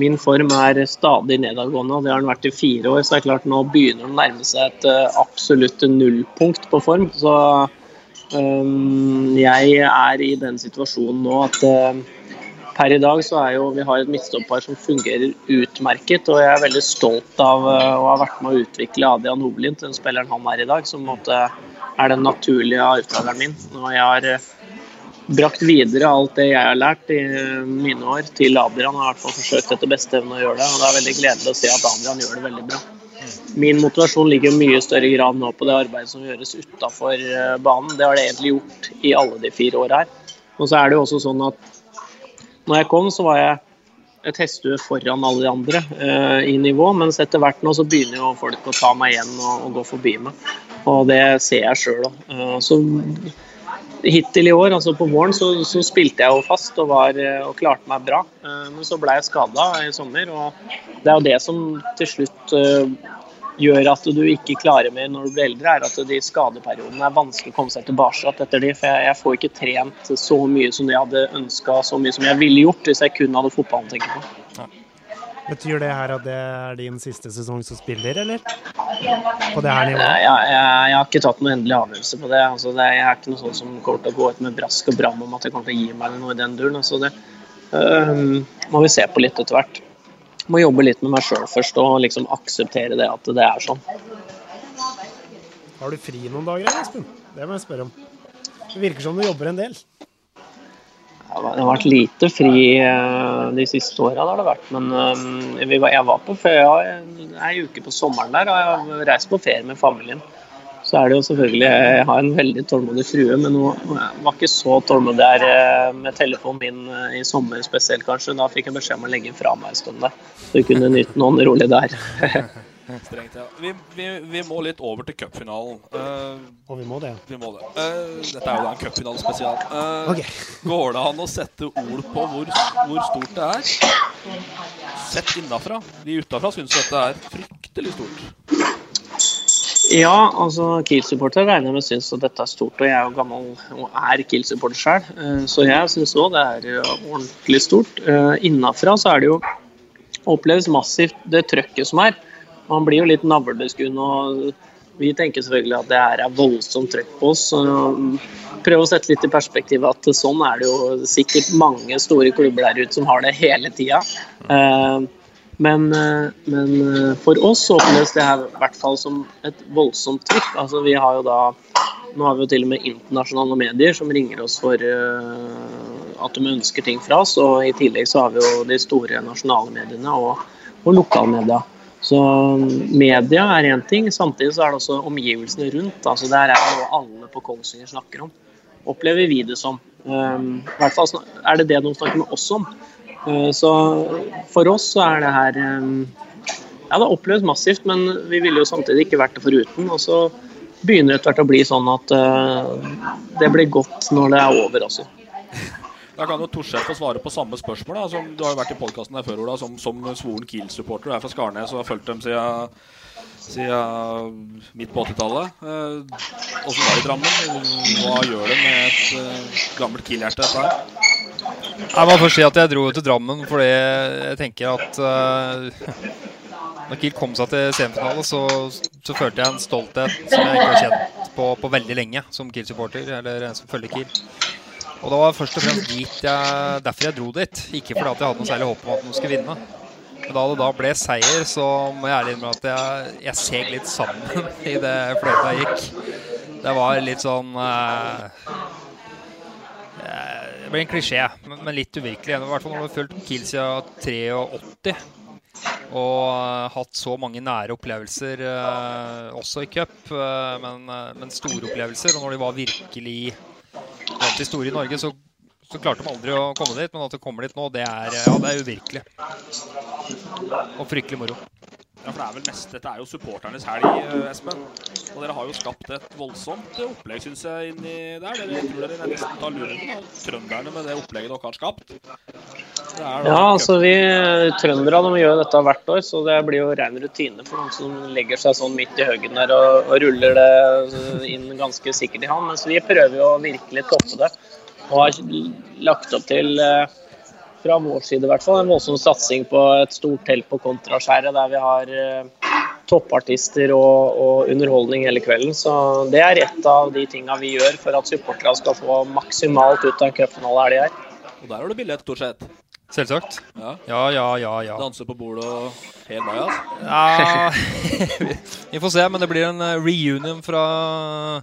Min 0.00 0.16
form 0.18 0.48
er 0.56 0.78
stadig 0.88 1.36
nedadgående, 1.42 1.98
og 1.98 2.06
det 2.06 2.12
har 2.14 2.22
den 2.22 2.30
vært 2.30 2.46
i 2.48 2.54
fire 2.54 2.94
år. 2.94 3.02
Så 3.02 3.14
det 3.14 3.20
er 3.20 3.28
klart 3.28 3.46
nå 3.46 3.60
begynner 3.74 4.06
den 4.06 4.14
å 4.14 4.20
nærme 4.22 4.46
seg 4.48 4.70
et 4.70 4.86
absolutt 5.20 5.84
nullpunkt 5.84 6.70
på 6.72 6.80
form. 6.80 7.10
Så 7.12 7.34
um, 8.32 9.36
jeg 9.36 9.76
er 9.84 10.24
i 10.24 10.32
den 10.40 10.56
situasjonen 10.62 11.22
nå 11.26 11.42
at 11.44 11.60
per 12.76 12.92
i 12.92 13.00
dag 13.00 13.20
så 13.24 13.38
er 13.42 13.56
jo 13.56 13.68
vi 13.76 13.84
har 13.86 14.02
et 14.02 14.10
midtstopper 14.10 14.62
som 14.64 14.78
fungerer 14.78 15.32
utmerket. 15.50 16.28
Og 16.32 16.40
jeg 16.40 16.50
er 16.52 16.64
veldig 16.64 16.84
stolt 16.84 17.42
av 17.42 17.66
eh, 17.68 17.90
å 17.98 18.08
ha 18.08 18.16
vært 18.24 18.40
med 18.44 18.52
å 18.52 18.62
utvikle 18.64 19.10
Adrian 19.18 19.44
Obelint, 19.46 19.82
den 19.84 19.96
spilleren 19.96 20.30
han 20.32 20.48
er 20.54 20.64
i 20.64 20.68
dag, 20.68 20.88
som 20.88 21.08
er 21.12 22.12
den 22.12 22.24
naturlige 22.26 22.84
arvtakeren 22.84 23.40
min. 23.40 23.56
Og 23.78 23.88
jeg 23.92 24.02
har 24.02 24.28
eh, 24.34 24.48
brakt 25.38 25.64
videre 25.64 26.08
alt 26.08 26.34
det 26.38 26.48
jeg 26.50 26.70
har 26.70 26.78
lært 26.78 27.12
i 27.14 27.20
mine 27.66 28.16
år 28.16 28.32
til 28.40 28.58
Adrian. 28.60 28.96
Og 28.96 29.04
i 29.04 29.10
hvert 29.10 29.22
fall 29.26 29.36
forsøkt 29.36 29.76
etter 29.76 29.92
beste 29.92 30.18
evne 30.20 30.38
å 30.38 30.42
gjøre 30.42 30.60
det. 30.62 30.70
Og 30.72 30.80
det 30.80 30.88
er 30.88 30.98
veldig 31.00 31.16
gledelig 31.20 31.54
å 31.54 31.60
se 31.60 31.72
at 31.72 31.86
Adrian 31.92 32.24
gjør 32.24 32.34
det 32.38 32.48
veldig 32.48 32.66
bra. 32.72 32.82
min 33.54 33.78
motivasjon 33.78 34.26
ligger 34.32 34.50
i 34.50 34.58
mye 34.58 34.80
større 34.82 35.08
grad 35.12 35.36
nå 35.38 35.52
på 35.54 35.68
det 35.68 35.76
arbeidet 35.84 36.10
som 36.10 36.24
gjøres 36.26 36.56
utafor 36.56 37.20
banen. 37.62 37.92
Det 37.98 38.08
har 38.08 38.18
det 38.18 38.24
egentlig 38.26 38.56
gjort 38.56 38.90
i 39.02 39.14
alle 39.14 39.38
de 39.44 39.52
fire 39.54 39.84
åra 39.84 40.02
her. 40.02 40.18
Og 40.58 40.68
så 40.68 40.78
er 40.78 40.90
det 40.90 40.98
jo 40.98 41.04
også 41.04 41.20
sånn 41.22 41.44
at 41.46 41.71
når 42.68 42.82
jeg 42.82 42.90
kom, 42.90 43.10
så 43.12 43.26
var 43.26 43.38
jeg 43.40 43.60
et 44.30 44.38
hestehue 44.38 44.78
foran 44.78 45.24
alle 45.26 45.42
de 45.42 45.50
andre 45.50 45.80
uh, 45.98 46.40
i 46.46 46.54
nivå, 46.62 46.92
mens 46.94 47.18
etter 47.22 47.42
hvert 47.42 47.62
nå 47.66 47.72
så 47.74 47.86
begynner 47.86 48.20
jo 48.20 48.34
folk 48.38 48.68
å 48.70 48.74
ta 48.76 48.92
meg 48.98 49.16
igjen 49.16 49.32
og, 49.40 49.64
og 49.66 49.80
gå 49.80 49.86
forbi 49.94 50.18
meg. 50.28 50.52
Og 50.90 51.08
det 51.10 51.22
ser 51.42 51.66
jeg 51.66 51.80
sjøl 51.80 52.06
òg. 52.06 52.20
Uh, 52.30 52.58
så 52.62 52.78
hittil 54.02 54.50
i 54.50 54.54
år, 54.54 54.74
altså 54.74 54.94
på 54.98 55.06
våren, 55.10 55.34
så, 55.34 55.52
så 55.66 55.82
spilte 55.86 56.24
jeg 56.24 56.34
jo 56.34 56.46
fast 56.46 56.78
og, 56.78 56.90
var, 56.92 57.18
uh, 57.18 57.48
og 57.48 57.56
klarte 57.58 57.90
meg 57.90 58.06
bra. 58.06 58.22
Uh, 58.46 58.68
men 58.70 58.86
så 58.86 58.98
ble 59.02 59.18
jeg 59.18 59.26
skada 59.26 59.68
i 59.82 59.90
sommer, 59.94 60.30
og 60.30 61.02
det 61.02 61.10
er 61.10 61.18
jo 61.18 61.26
det 61.26 61.38
som 61.42 61.60
til 61.98 62.12
slutt 62.14 62.56
gjør 63.62 63.90
at 63.92 64.06
du 64.16 64.22
ikke 64.26 64.58
klarer 64.60 64.94
mer 64.94 65.08
når 65.12 65.28
du 65.28 65.36
blir 65.36 65.48
eldre, 65.50 65.76
er 65.76 65.86
at 65.86 65.98
de 66.08 66.20
skadeperiodene 66.24 67.06
er 67.06 67.16
vanskelig 67.16 67.54
å 67.54 67.56
komme 67.56 67.74
seg 67.74 67.86
tilbake 67.88 68.28
etter 68.32 68.62
de. 68.62 68.72
For 68.78 68.90
jeg, 68.90 69.08
jeg, 69.08 69.18
får 69.22 69.38
ikke 69.38 69.52
trent 69.58 70.14
så 70.26 70.38
mye 70.50 70.70
som 70.74 70.90
jeg 70.90 71.00
hadde 71.00 71.26
ønska, 71.40 71.80
så 71.86 71.98
mye 72.02 72.14
som 72.14 72.26
jeg 72.28 72.40
ville 72.42 72.66
gjort 72.68 72.90
hvis 72.90 73.04
jeg 73.04 73.14
kun 73.18 73.38
hadde 73.38 73.52
fotballen 73.54 73.90
å 73.90 73.94
tenke 73.94 74.14
på. 74.14 74.24
Ja. 74.60 74.70
Betyr 75.42 75.80
det 75.82 75.90
her 75.90 76.12
at 76.14 76.22
det 76.22 76.34
er 76.38 76.76
din 76.78 76.98
siste 77.02 77.30
sesong 77.34 77.64
som 77.66 77.76
spiller, 77.76 78.20
eller? 78.22 78.42
På 79.52 79.62
det 79.64 79.72
her 79.74 79.88
nivået? 79.90 80.04
Jeg, 80.22 80.22
jeg, 80.22 80.52
jeg 80.54 80.96
har 80.96 81.08
ikke 81.08 81.22
tatt 81.24 81.40
noen 81.42 81.56
endelig 81.56 81.78
avgjørelse 81.80 82.18
på 82.22 82.30
det. 82.30 82.42
Altså, 82.46 82.74
det 82.78 82.86
jeg 82.92 83.02
er 83.02 83.18
ikke 83.18 83.32
noe 83.32 83.42
sånn 83.42 83.56
som 83.58 83.72
kommer 83.84 84.04
til 84.04 84.14
å 84.14 84.18
gå 84.20 84.28
ut 84.30 84.44
med 84.46 84.58
brask 84.58 84.92
og 84.92 84.98
bram 85.00 85.24
om 85.26 85.34
at 85.38 85.48
jeg 85.48 85.54
kommer 85.54 85.68
til 85.68 85.76
å 85.76 85.80
gi 85.82 85.98
meg 85.98 86.20
noe 86.22 86.36
i 86.36 86.38
den 86.38 86.54
duren. 86.60 86.78
Altså, 86.78 87.00
det 87.02 87.10
øh, 87.78 88.38
må 88.70 88.84
vi 88.86 88.92
se 88.94 89.08
på 89.10 89.24
litt 89.24 89.42
etter 89.42 89.58
hvert 89.58 89.82
må 90.50 90.62
jobbe 90.62 90.86
litt 90.86 91.02
med 91.04 91.14
meg 91.16 91.26
sjøl 91.26 91.44
først 91.50 91.78
og 91.82 92.00
liksom 92.04 92.28
akseptere 92.34 92.98
det 92.98 93.08
at 93.10 93.32
det 93.36 93.44
er 93.46 93.62
sånn. 93.62 93.82
Har 95.82 95.90
du 95.90 95.98
fri 95.98 96.28
noen 96.30 96.46
dager, 96.46 96.70
Espen? 96.80 97.06
Det 97.34 97.46
må 97.46 97.56
jeg 97.56 97.64
spørre 97.64 97.86
om. 97.88 97.92
Det 98.72 98.80
virker 98.80 99.04
som 99.04 99.18
du 99.18 99.24
jobber 99.26 99.50
en 99.50 99.58
del. 99.58 99.76
Det 101.32 101.50
har 101.56 101.68
vært 101.68 101.86
lite 101.88 102.28
fri 102.28 102.76
eh, 102.76 103.44
de 103.56 103.64
siste 103.68 104.02
åra, 104.04 104.20
det 104.20 104.30
har 104.30 104.40
det 104.40 104.46
vært. 104.50 104.68
Men 104.74 104.90
eh, 104.92 105.72
jeg 105.72 106.04
var 106.08 106.20
på 106.26 106.36
ferie 106.38 106.98
ei 107.42 107.64
uke 107.64 107.82
på 107.84 107.94
sommeren 107.94 108.34
der, 108.34 108.50
og 108.52 108.58
jeg 108.60 108.98
har 108.98 109.06
reist 109.08 109.30
på 109.32 109.40
ferie 109.40 109.64
med 109.66 109.80
familien. 109.80 110.20
Så 110.92 111.00
er 111.00 111.08
det 111.08 111.16
jo 111.16 111.24
selvfølgelig 111.24 111.68
Jeg 111.68 112.04
har 112.04 112.18
en 112.20 112.34
veldig 112.36 112.62
tålmodig 112.68 113.04
frue, 113.08 113.36
men 113.40 113.54
hun 113.56 113.94
var 113.96 114.34
ikke 114.34 114.50
så 114.52 114.74
tålmodig 114.84 115.24
her 115.24 115.44
eh, 115.46 115.94
med 115.96 116.18
telefonen 116.18 116.60
min 116.60 116.82
eh, 116.92 117.14
i 117.16 117.22
sommer 117.24 117.62
spesielt, 117.64 118.04
kanskje. 118.04 118.34
Da 118.36 118.50
fikk 118.52 118.68
jeg 118.68 118.76
beskjed 118.76 119.00
om 119.00 119.06
å 119.08 119.12
legge 119.14 119.32
fra 119.38 119.54
meg 119.56 119.72
en 119.72 119.78
stund. 119.78 120.04
Så 120.50 120.58
vi 120.58 120.66
kunne 120.68 120.92
nyte 120.92 121.16
noen 121.16 121.40
rolig 121.48 121.70
der. 121.72 121.96
Strengt, 123.06 123.38
ja. 123.38 123.46
Vi, 123.62 123.72
vi, 123.96 124.06
vi, 124.34 124.42
må 124.44 124.58
litt 124.66 124.82
over 124.84 125.06
til 125.08 125.16
cupfinalen. 125.16 125.78
Uh, 125.94 126.42
og 126.68 126.80
vi 126.82 126.84
må 126.84 126.98
det. 127.00 127.14
Vi 127.30 127.38
må 127.40 127.54
det. 127.54 127.70
Uh, 127.78 128.18
dette 128.20 128.42
er 128.42 128.58
jo 128.58 128.66
da 128.66 128.74
en 128.74 128.80
cupfinalespesial. 128.82 129.60
Uh, 129.70 130.12
okay. 130.12 130.26
Går 130.66 130.98
det 130.98 131.06
an 131.08 131.24
å 131.24 131.28
sette 131.30 131.70
ord 131.70 132.04
på 132.12 132.26
hvor, 132.34 132.52
hvor 132.90 133.02
stort 133.08 133.32
det 133.38 133.48
er? 133.48 133.72
Sett 135.08 135.36
innafra. 135.40 135.80
De 136.04 136.20
utafra 136.20 136.52
syns 136.52 136.74
dette 136.74 137.06
er 137.06 137.22
fryktelig 137.30 137.96
stort. 137.96 138.41
Ja, 139.92 140.32
altså 140.40 140.78
Kiel-supportere 140.88 141.44
regner 141.48 141.68
jeg 141.68 141.76
med 141.76 141.84
syns 141.84 142.08
at 142.14 142.22
dette 142.24 142.40
er 142.44 142.48
stort. 142.48 142.80
Og 142.80 142.86
jeg 142.86 142.94
er 142.96 143.08
jo 143.08 143.16
gammel 143.16 143.50
og 143.76 143.98
er 144.12 144.22
Kiel-supporter 144.24 144.78
sjøl, 144.78 145.08
eh, 145.16 145.42
så 145.50 145.66
jeg 145.68 145.90
syns 145.92 146.14
òg 146.16 146.32
det 146.32 146.42
er 146.42 146.68
eh, 146.78 146.92
ordentlig 147.10 147.60
stort. 147.64 148.00
Eh, 148.00 148.46
innafra 148.48 148.96
så 149.00 149.12
er 149.12 149.22
det 149.22 149.30
jo 149.32 149.38
oppleves 150.32 150.70
massivt 150.72 151.16
det 151.28 151.44
trøkket 151.50 151.90
som 151.90 152.00
er. 152.06 152.16
Man 152.70 152.86
blir 152.88 153.02
jo 153.02 153.10
litt 153.10 153.26
navlebeskuende. 153.26 154.00
og 154.00 155.00
Vi 155.02 155.12
tenker 155.18 155.44
selvfølgelig 155.44 155.80
at 155.82 155.90
det 155.90 156.00
her 156.00 156.24
er 156.24 156.36
voldsomt 156.40 156.92
trøkk 156.94 157.12
på 157.20 157.32
oss. 157.34 157.48
Prøv 158.62 158.84
å 158.84 158.88
sette 158.88 159.10
litt 159.10 159.24
i 159.26 159.32
perspektiv 159.32 159.84
at 159.88 160.08
sånn 160.14 160.40
er 160.46 160.62
det 160.62 160.70
jo 160.70 161.08
sikkert 161.10 161.50
mange 161.58 161.98
store 162.00 162.30
klubber 162.32 162.70
der 162.70 162.86
ute 162.86 162.96
som 162.96 163.08
har 163.10 163.24
det 163.26 163.34
hele 163.36 163.72
tida. 163.74 164.00
Men, 165.62 165.92
eh, 165.92 166.30
men, 166.44 166.70
eh, 166.80 167.14
for 167.14 167.38
oss 167.46 167.70
åpnes 167.70 168.12
det 168.16 168.24
her 168.26 168.40
i 168.48 168.58
hvert 168.58 168.76
fall 168.76 168.96
som 168.98 169.22
et 169.46 169.58
voldsomt 169.76 170.24
trykk. 170.26 170.56
Altså 170.64 170.82
vi 170.82 170.96
har 170.98 171.20
jo 171.20 171.28
da 171.28 171.42
Nå 172.12 172.26
har 172.26 172.34
vi 172.36 172.44
jo 172.44 172.48
til 172.52 172.64
og 172.66 172.68
med 172.68 172.82
internasjonale 172.84 173.56
medier 173.56 173.94
som 173.96 174.10
ringer 174.12 174.42
oss 174.44 174.58
for 174.60 174.76
uh, 174.76 176.24
at 176.26 176.34
de 176.36 176.42
ønsker 176.50 176.84
ting 176.84 176.98
fra 177.00 177.22
oss. 177.24 177.38
Og 177.40 177.64
i 177.64 177.70
tillegg 177.72 178.04
så 178.10 178.26
har 178.26 178.34
vi 178.34 178.42
jo 178.44 178.66
de 178.68 178.76
store 178.76 179.22
nasjonale 179.24 179.72
mediene 179.72 180.12
og, 180.12 180.42
og 180.84 180.98
lokalmedia. 180.98 181.62
Så 182.04 182.18
media 182.92 183.46
er 183.56 183.70
én 183.70 183.86
ting, 183.88 184.10
samtidig 184.12 184.58
så 184.58 184.66
er 184.66 184.74
det 184.74 184.82
også 184.82 184.98
omgivelsene 185.08 185.70
rundt. 185.72 186.04
altså 186.04 186.28
Det 186.28 186.42
er 186.42 186.52
noe 186.52 186.90
alle 187.00 187.32
på 187.32 187.40
Kongsvinger 187.48 187.88
snakker 187.94 188.26
om. 188.26 188.34
Opplever 188.92 189.24
vi 189.32 189.40
det 189.48 189.56
som. 189.56 189.80
Um, 190.04 190.60
I 190.66 190.80
hvert 190.82 190.98
fall 190.98 191.16
er 191.16 191.62
det 191.62 191.70
det 191.72 191.80
de 191.80 191.94
snakker 191.96 192.26
med 192.26 192.36
oss 192.36 192.44
om. 192.52 192.68
Eh, 193.26 193.50
så 193.50 193.72
for 194.50 194.68
oss 194.68 194.92
så 194.94 195.02
er 195.06 195.22
det 195.22 195.32
her 195.36 195.58
eh, 195.62 195.90
Ja, 196.90 196.98
det 196.98 197.08
oppleves 197.08 197.44
massivt, 197.46 197.86
men 197.88 198.04
vi 198.28 198.42
ville 198.42 198.60
jo 198.60 198.68
samtidig 198.68 199.06
ikke 199.06 199.20
vært 199.22 199.38
det 199.38 199.44
foruten. 199.46 199.88
Og 199.88 200.00
så 200.02 200.26
begynner 200.82 201.14
det 201.14 201.20
etter 201.20 201.32
hvert 201.32 201.44
å 201.44 201.48
bli 201.48 201.62
sånn 201.64 201.88
at 201.88 202.14
eh, 202.16 202.72
det 203.40 203.52
blir 203.54 203.70
godt 203.72 204.10
når 204.12 204.34
det 204.34 204.40
er 204.42 204.62
over 204.66 204.88
også. 204.88 205.06
Da 206.12 206.26
kan 206.28 206.42
jo 206.42 206.50
Torstein 206.52 206.84
få 206.84 206.94
svare 206.98 207.22
på 207.22 207.32
samme 207.32 207.56
spørsmål. 207.56 208.02
Da, 208.02 208.08
som 208.12 208.34
Du 208.36 208.44
har 208.44 208.52
jo 208.52 208.60
vært 208.60 208.74
i 208.74 208.80
podkasten 208.80 209.16
her 209.16 209.24
før, 209.24 209.40
Ola, 209.46 209.56
som, 209.56 209.78
som 209.80 210.02
svoren 210.18 210.44
Kiel-supporter. 210.50 211.08
Du 211.08 211.16
er 211.16 211.22
fra 211.22 211.30
Skarnes 211.32 211.72
og 211.72 211.80
har 211.80 211.88
fulgt 211.88 212.10
dem 212.10 212.20
siden, 212.20 212.76
siden 213.40 214.60
midt 214.76 214.92
på 214.92 215.06
80-tallet. 215.06 215.64
Åssen 215.64 216.84
var 216.84 216.92
det 216.92 217.00
i 217.00 217.08
Drammen? 217.08 217.72
Hva 218.04 218.20
gjør 218.28 218.52
det 218.52 218.60
med 218.60 218.92
et 218.92 219.80
gammelt 219.80 220.04
Kiel-hjerte, 220.04 220.44
dette 220.44 220.68
her? 220.68 221.11
Jeg 221.90 222.08
må 222.08 222.14
først 222.20 222.38
si 222.38 222.44
at 222.46 222.56
jeg 222.56 222.70
dro 222.72 222.84
til 222.94 223.04
Drammen 223.04 223.42
fordi 223.48 223.66
jeg 223.68 224.38
tenker 224.40 224.76
at 224.76 225.00
uh, 225.02 225.66
når 226.88 227.00
Kiel 227.00 227.14
kom 227.16 227.34
seg 227.36 227.50
til 227.52 227.74
semifinale, 227.76 228.24
så, 228.26 228.40
så, 229.02 229.14
følte 229.16 229.42
jeg 229.42 229.54
en 229.54 229.60
stolthet 229.62 230.16
som 230.30 230.40
jeg 230.42 230.56
ikke 230.56 230.70
har 230.70 230.80
kjent 230.82 231.30
på, 231.36 231.46
på 231.60 231.70
veldig 231.72 231.96
lenge 231.96 232.24
som 232.34 232.50
Kiel-supporter, 232.52 233.08
eller 233.18 233.46
en 233.48 233.56
som 233.56 233.70
følger 233.70 233.94
Kiel. 233.94 234.18
Og 235.02 235.10
det 235.10 235.20
var 235.22 235.34
først 235.34 235.56
og 235.58 235.64
fremst 235.64 235.88
dit 235.90 236.18
jeg, 236.22 236.82
derfor 236.84 237.08
jeg 237.08 237.16
dro 237.16 237.30
dit. 237.34 237.62
Ikke 237.78 237.96
fordi 237.96 238.12
jeg 238.12 238.20
hadde 238.22 238.38
noe 238.38 238.50
særlig 238.50 238.68
håp 238.68 238.84
om 238.86 238.92
at 238.94 239.06
noen 239.06 239.16
skulle 239.16 239.38
vinne. 239.38 239.56
Men 240.22 240.36
da 240.36 240.44
det 240.52 240.58
da 240.60 240.68
ble 240.78 240.92
seier, 240.94 241.46
så 241.48 241.66
må 241.96 242.06
jeg 242.06 242.18
ærlig 242.18 242.36
innrømme 242.36 242.54
at 242.60 242.68
jeg, 242.70 243.16
jeg 243.24 243.40
seg 243.40 243.72
litt 243.72 243.88
sammen 243.90 244.46
i 244.72 244.76
det 244.84 244.98
fløyta 245.22 245.56
gikk. 245.58 245.88
Det 246.62 246.76
var 246.76 247.00
litt 247.02 247.24
sånn 247.24 247.56
det 250.02 250.41
blir 250.72 250.84
en 250.84 250.90
klisjé, 250.90 251.24
men 251.48 251.74
litt 251.76 251.96
uvirkelig. 251.96 252.36
I 252.36 252.52
hvert 252.52 252.64
fall 252.64 252.74
når 252.74 252.80
du 252.80 252.86
har 252.86 252.94
fulgt 252.96 253.26
Kiel 253.28 253.44
siden 253.48 253.92
83 254.02 254.94
og 255.92 256.22
uh, 256.32 256.72
hatt 256.72 256.96
så 256.96 257.14
mange 257.20 257.42
nære 257.44 257.74
opplevelser, 257.76 258.40
uh, 258.40 259.36
også 259.36 259.66
i 259.66 259.68
cup, 259.70 259.92
uh, 260.08 260.56
men, 260.62 260.88
men, 261.18 261.32
store 261.34 261.68
opplevelser. 261.68 262.16
Og 262.16 262.24
når 262.24 262.34
de 262.34 262.40
var 262.40 262.56
virkelig 262.56 263.18
blant 264.08 264.38
de 264.40 264.46
store 264.48 264.70
i 264.70 264.74
Norge, 264.74 264.98
så, 264.98 265.12
så, 265.72 265.80
klarte 265.80 266.04
de 266.04 266.12
aldri 266.12 266.36
å 266.36 266.52
komme 266.58 266.76
dit. 266.78 266.92
Men 266.92 267.06
at 267.06 267.16
de 267.16 267.22
kommer 267.22 267.48
dit 267.48 267.56
nå, 267.58 267.68
det 267.74 267.86
er, 267.86 268.20
ja, 268.20 268.36
det 268.44 268.52
er 268.52 268.62
uvirkelig. 268.62 269.04
Og 270.78 270.86
fryktelig 270.90 271.24
moro. 271.24 271.40
Ja, 272.02 272.10
for 272.10 272.18
det 272.18 272.24
er 272.24 272.34
vel 272.34 272.46
mest, 272.48 272.72
Dette 272.74 272.90
er 272.90 272.98
jo 272.98 273.04
supporternes 273.06 273.64
helg, 273.68 273.84
eh, 273.86 274.24
Espen. 274.26 274.62
Og 275.12 275.18
dere 275.22 275.34
har 275.36 275.46
jo 275.46 275.54
skapt 275.54 275.90
et 275.94 276.14
voldsomt 276.18 276.80
opplegg, 276.82 277.22
syns 277.22 277.44
jeg, 277.46 277.68
inni 277.70 277.94
der. 278.22 278.40
Dere 278.40 278.62
tror 278.66 278.88
dere 278.90 279.06
nesten 279.12 279.38
tar 279.38 279.54
luren 279.54 279.92
av 279.94 280.08
trønderne 280.24 280.72
med 280.74 280.88
det 280.88 280.96
opplegget 280.98 281.30
dere 281.30 281.46
har 281.46 281.58
skapt. 281.60 281.92
Ja, 282.98 283.36
altså 283.38 283.78
vi 283.80 283.92
trønderne 284.58 285.12
de 285.14 285.22
gjør 285.22 285.38
dette 285.44 285.62
hvert 285.68 285.92
år, 285.94 286.02
så 286.08 286.24
det 286.26 286.40
blir 286.48 286.64
jo 286.64 286.72
ren 286.80 286.98
rutine 287.04 287.46
for 287.46 287.62
noen 287.62 287.76
som 287.76 287.94
legger 288.16 288.40
seg 288.40 288.58
sånn 288.58 288.74
midt 288.76 288.98
i 288.98 289.06
høggen 289.06 289.38
der 289.38 289.54
og, 289.54 289.86
og, 289.86 289.94
ruller 290.02 290.34
det 290.40 291.30
inn 291.30 291.46
ganske 291.60 291.94
sikkert 291.94 292.26
i 292.26 292.32
havn. 292.32 292.50
Mens 292.50 292.66
vi 292.66 292.82
prøver 292.82 293.14
jo 293.20 293.30
å 293.36 293.40
virkelig 293.46 293.86
toppe 293.92 294.18
det 294.24 294.32
og 294.90 294.98
har 295.04 295.18
lagt 295.84 296.14
opp 296.16 296.26
til 296.28 296.58
eh, 296.62 296.84
fra 297.62 297.78
vår 297.78 298.02
side 298.04 298.26
i 298.26 298.30
hvert 298.30 298.44
fall, 298.44 298.62
en 298.62 298.72
voldsom 298.72 298.98
satsing 298.98 299.46
på 299.50 299.60
et 299.82 299.94
stort 299.94 300.24
telt 300.26 300.48
på 300.50 300.58
Kontraskjæret 300.62 301.34
der 301.36 301.52
vi 301.52 301.60
har 301.62 301.92
eh, 302.04 302.48
toppartister 302.90 303.72
og, 303.76 304.18
og, 304.24 304.50
underholdning 304.52 305.06
hele 305.06 305.22
kvelden. 305.24 305.54
Så 305.56 305.72
det 306.12 306.22
er 306.24 306.42
et 306.42 306.66
av 306.68 306.92
de 306.94 307.06
tinga 307.08 307.38
vi 307.40 307.54
gjør 307.56 307.78
for 307.80 307.96
at 307.98 308.10
supporterne 308.10 308.58
skal 308.58 308.76
få 308.78 309.02
maksimalt 309.14 309.86
ut 309.86 310.02
av 310.02 310.12
cupfinalehelga 310.18 310.18
cupfinalehelg 310.18 310.82
her. 310.82 310.98
Og 311.42 311.48
der 311.48 311.56
har 311.56 311.70
du 311.70 311.78
billett, 311.78 312.04
stort 312.04 312.22
sett? 312.22 312.50
Selvsagt. 312.92 313.40
Ja, 313.56 313.76
ja, 313.88 314.00
ja. 314.12 314.26
ja, 314.36 314.52
ja. 314.62 314.76
Danse 314.76 315.06
på 315.08 315.14
bordet 315.16 315.46
og 315.48 315.72
helt 316.08 316.28
altså? 316.28 316.60
Ja, 316.84 317.48
vi 318.72 318.80
får 318.84 318.92
se, 318.92 319.06
men 319.08 319.20
det 319.22 319.28
blir 319.30 319.46
en 319.48 319.64
eh, 319.64 319.78
reunion 319.80 320.42
fra 320.44 320.64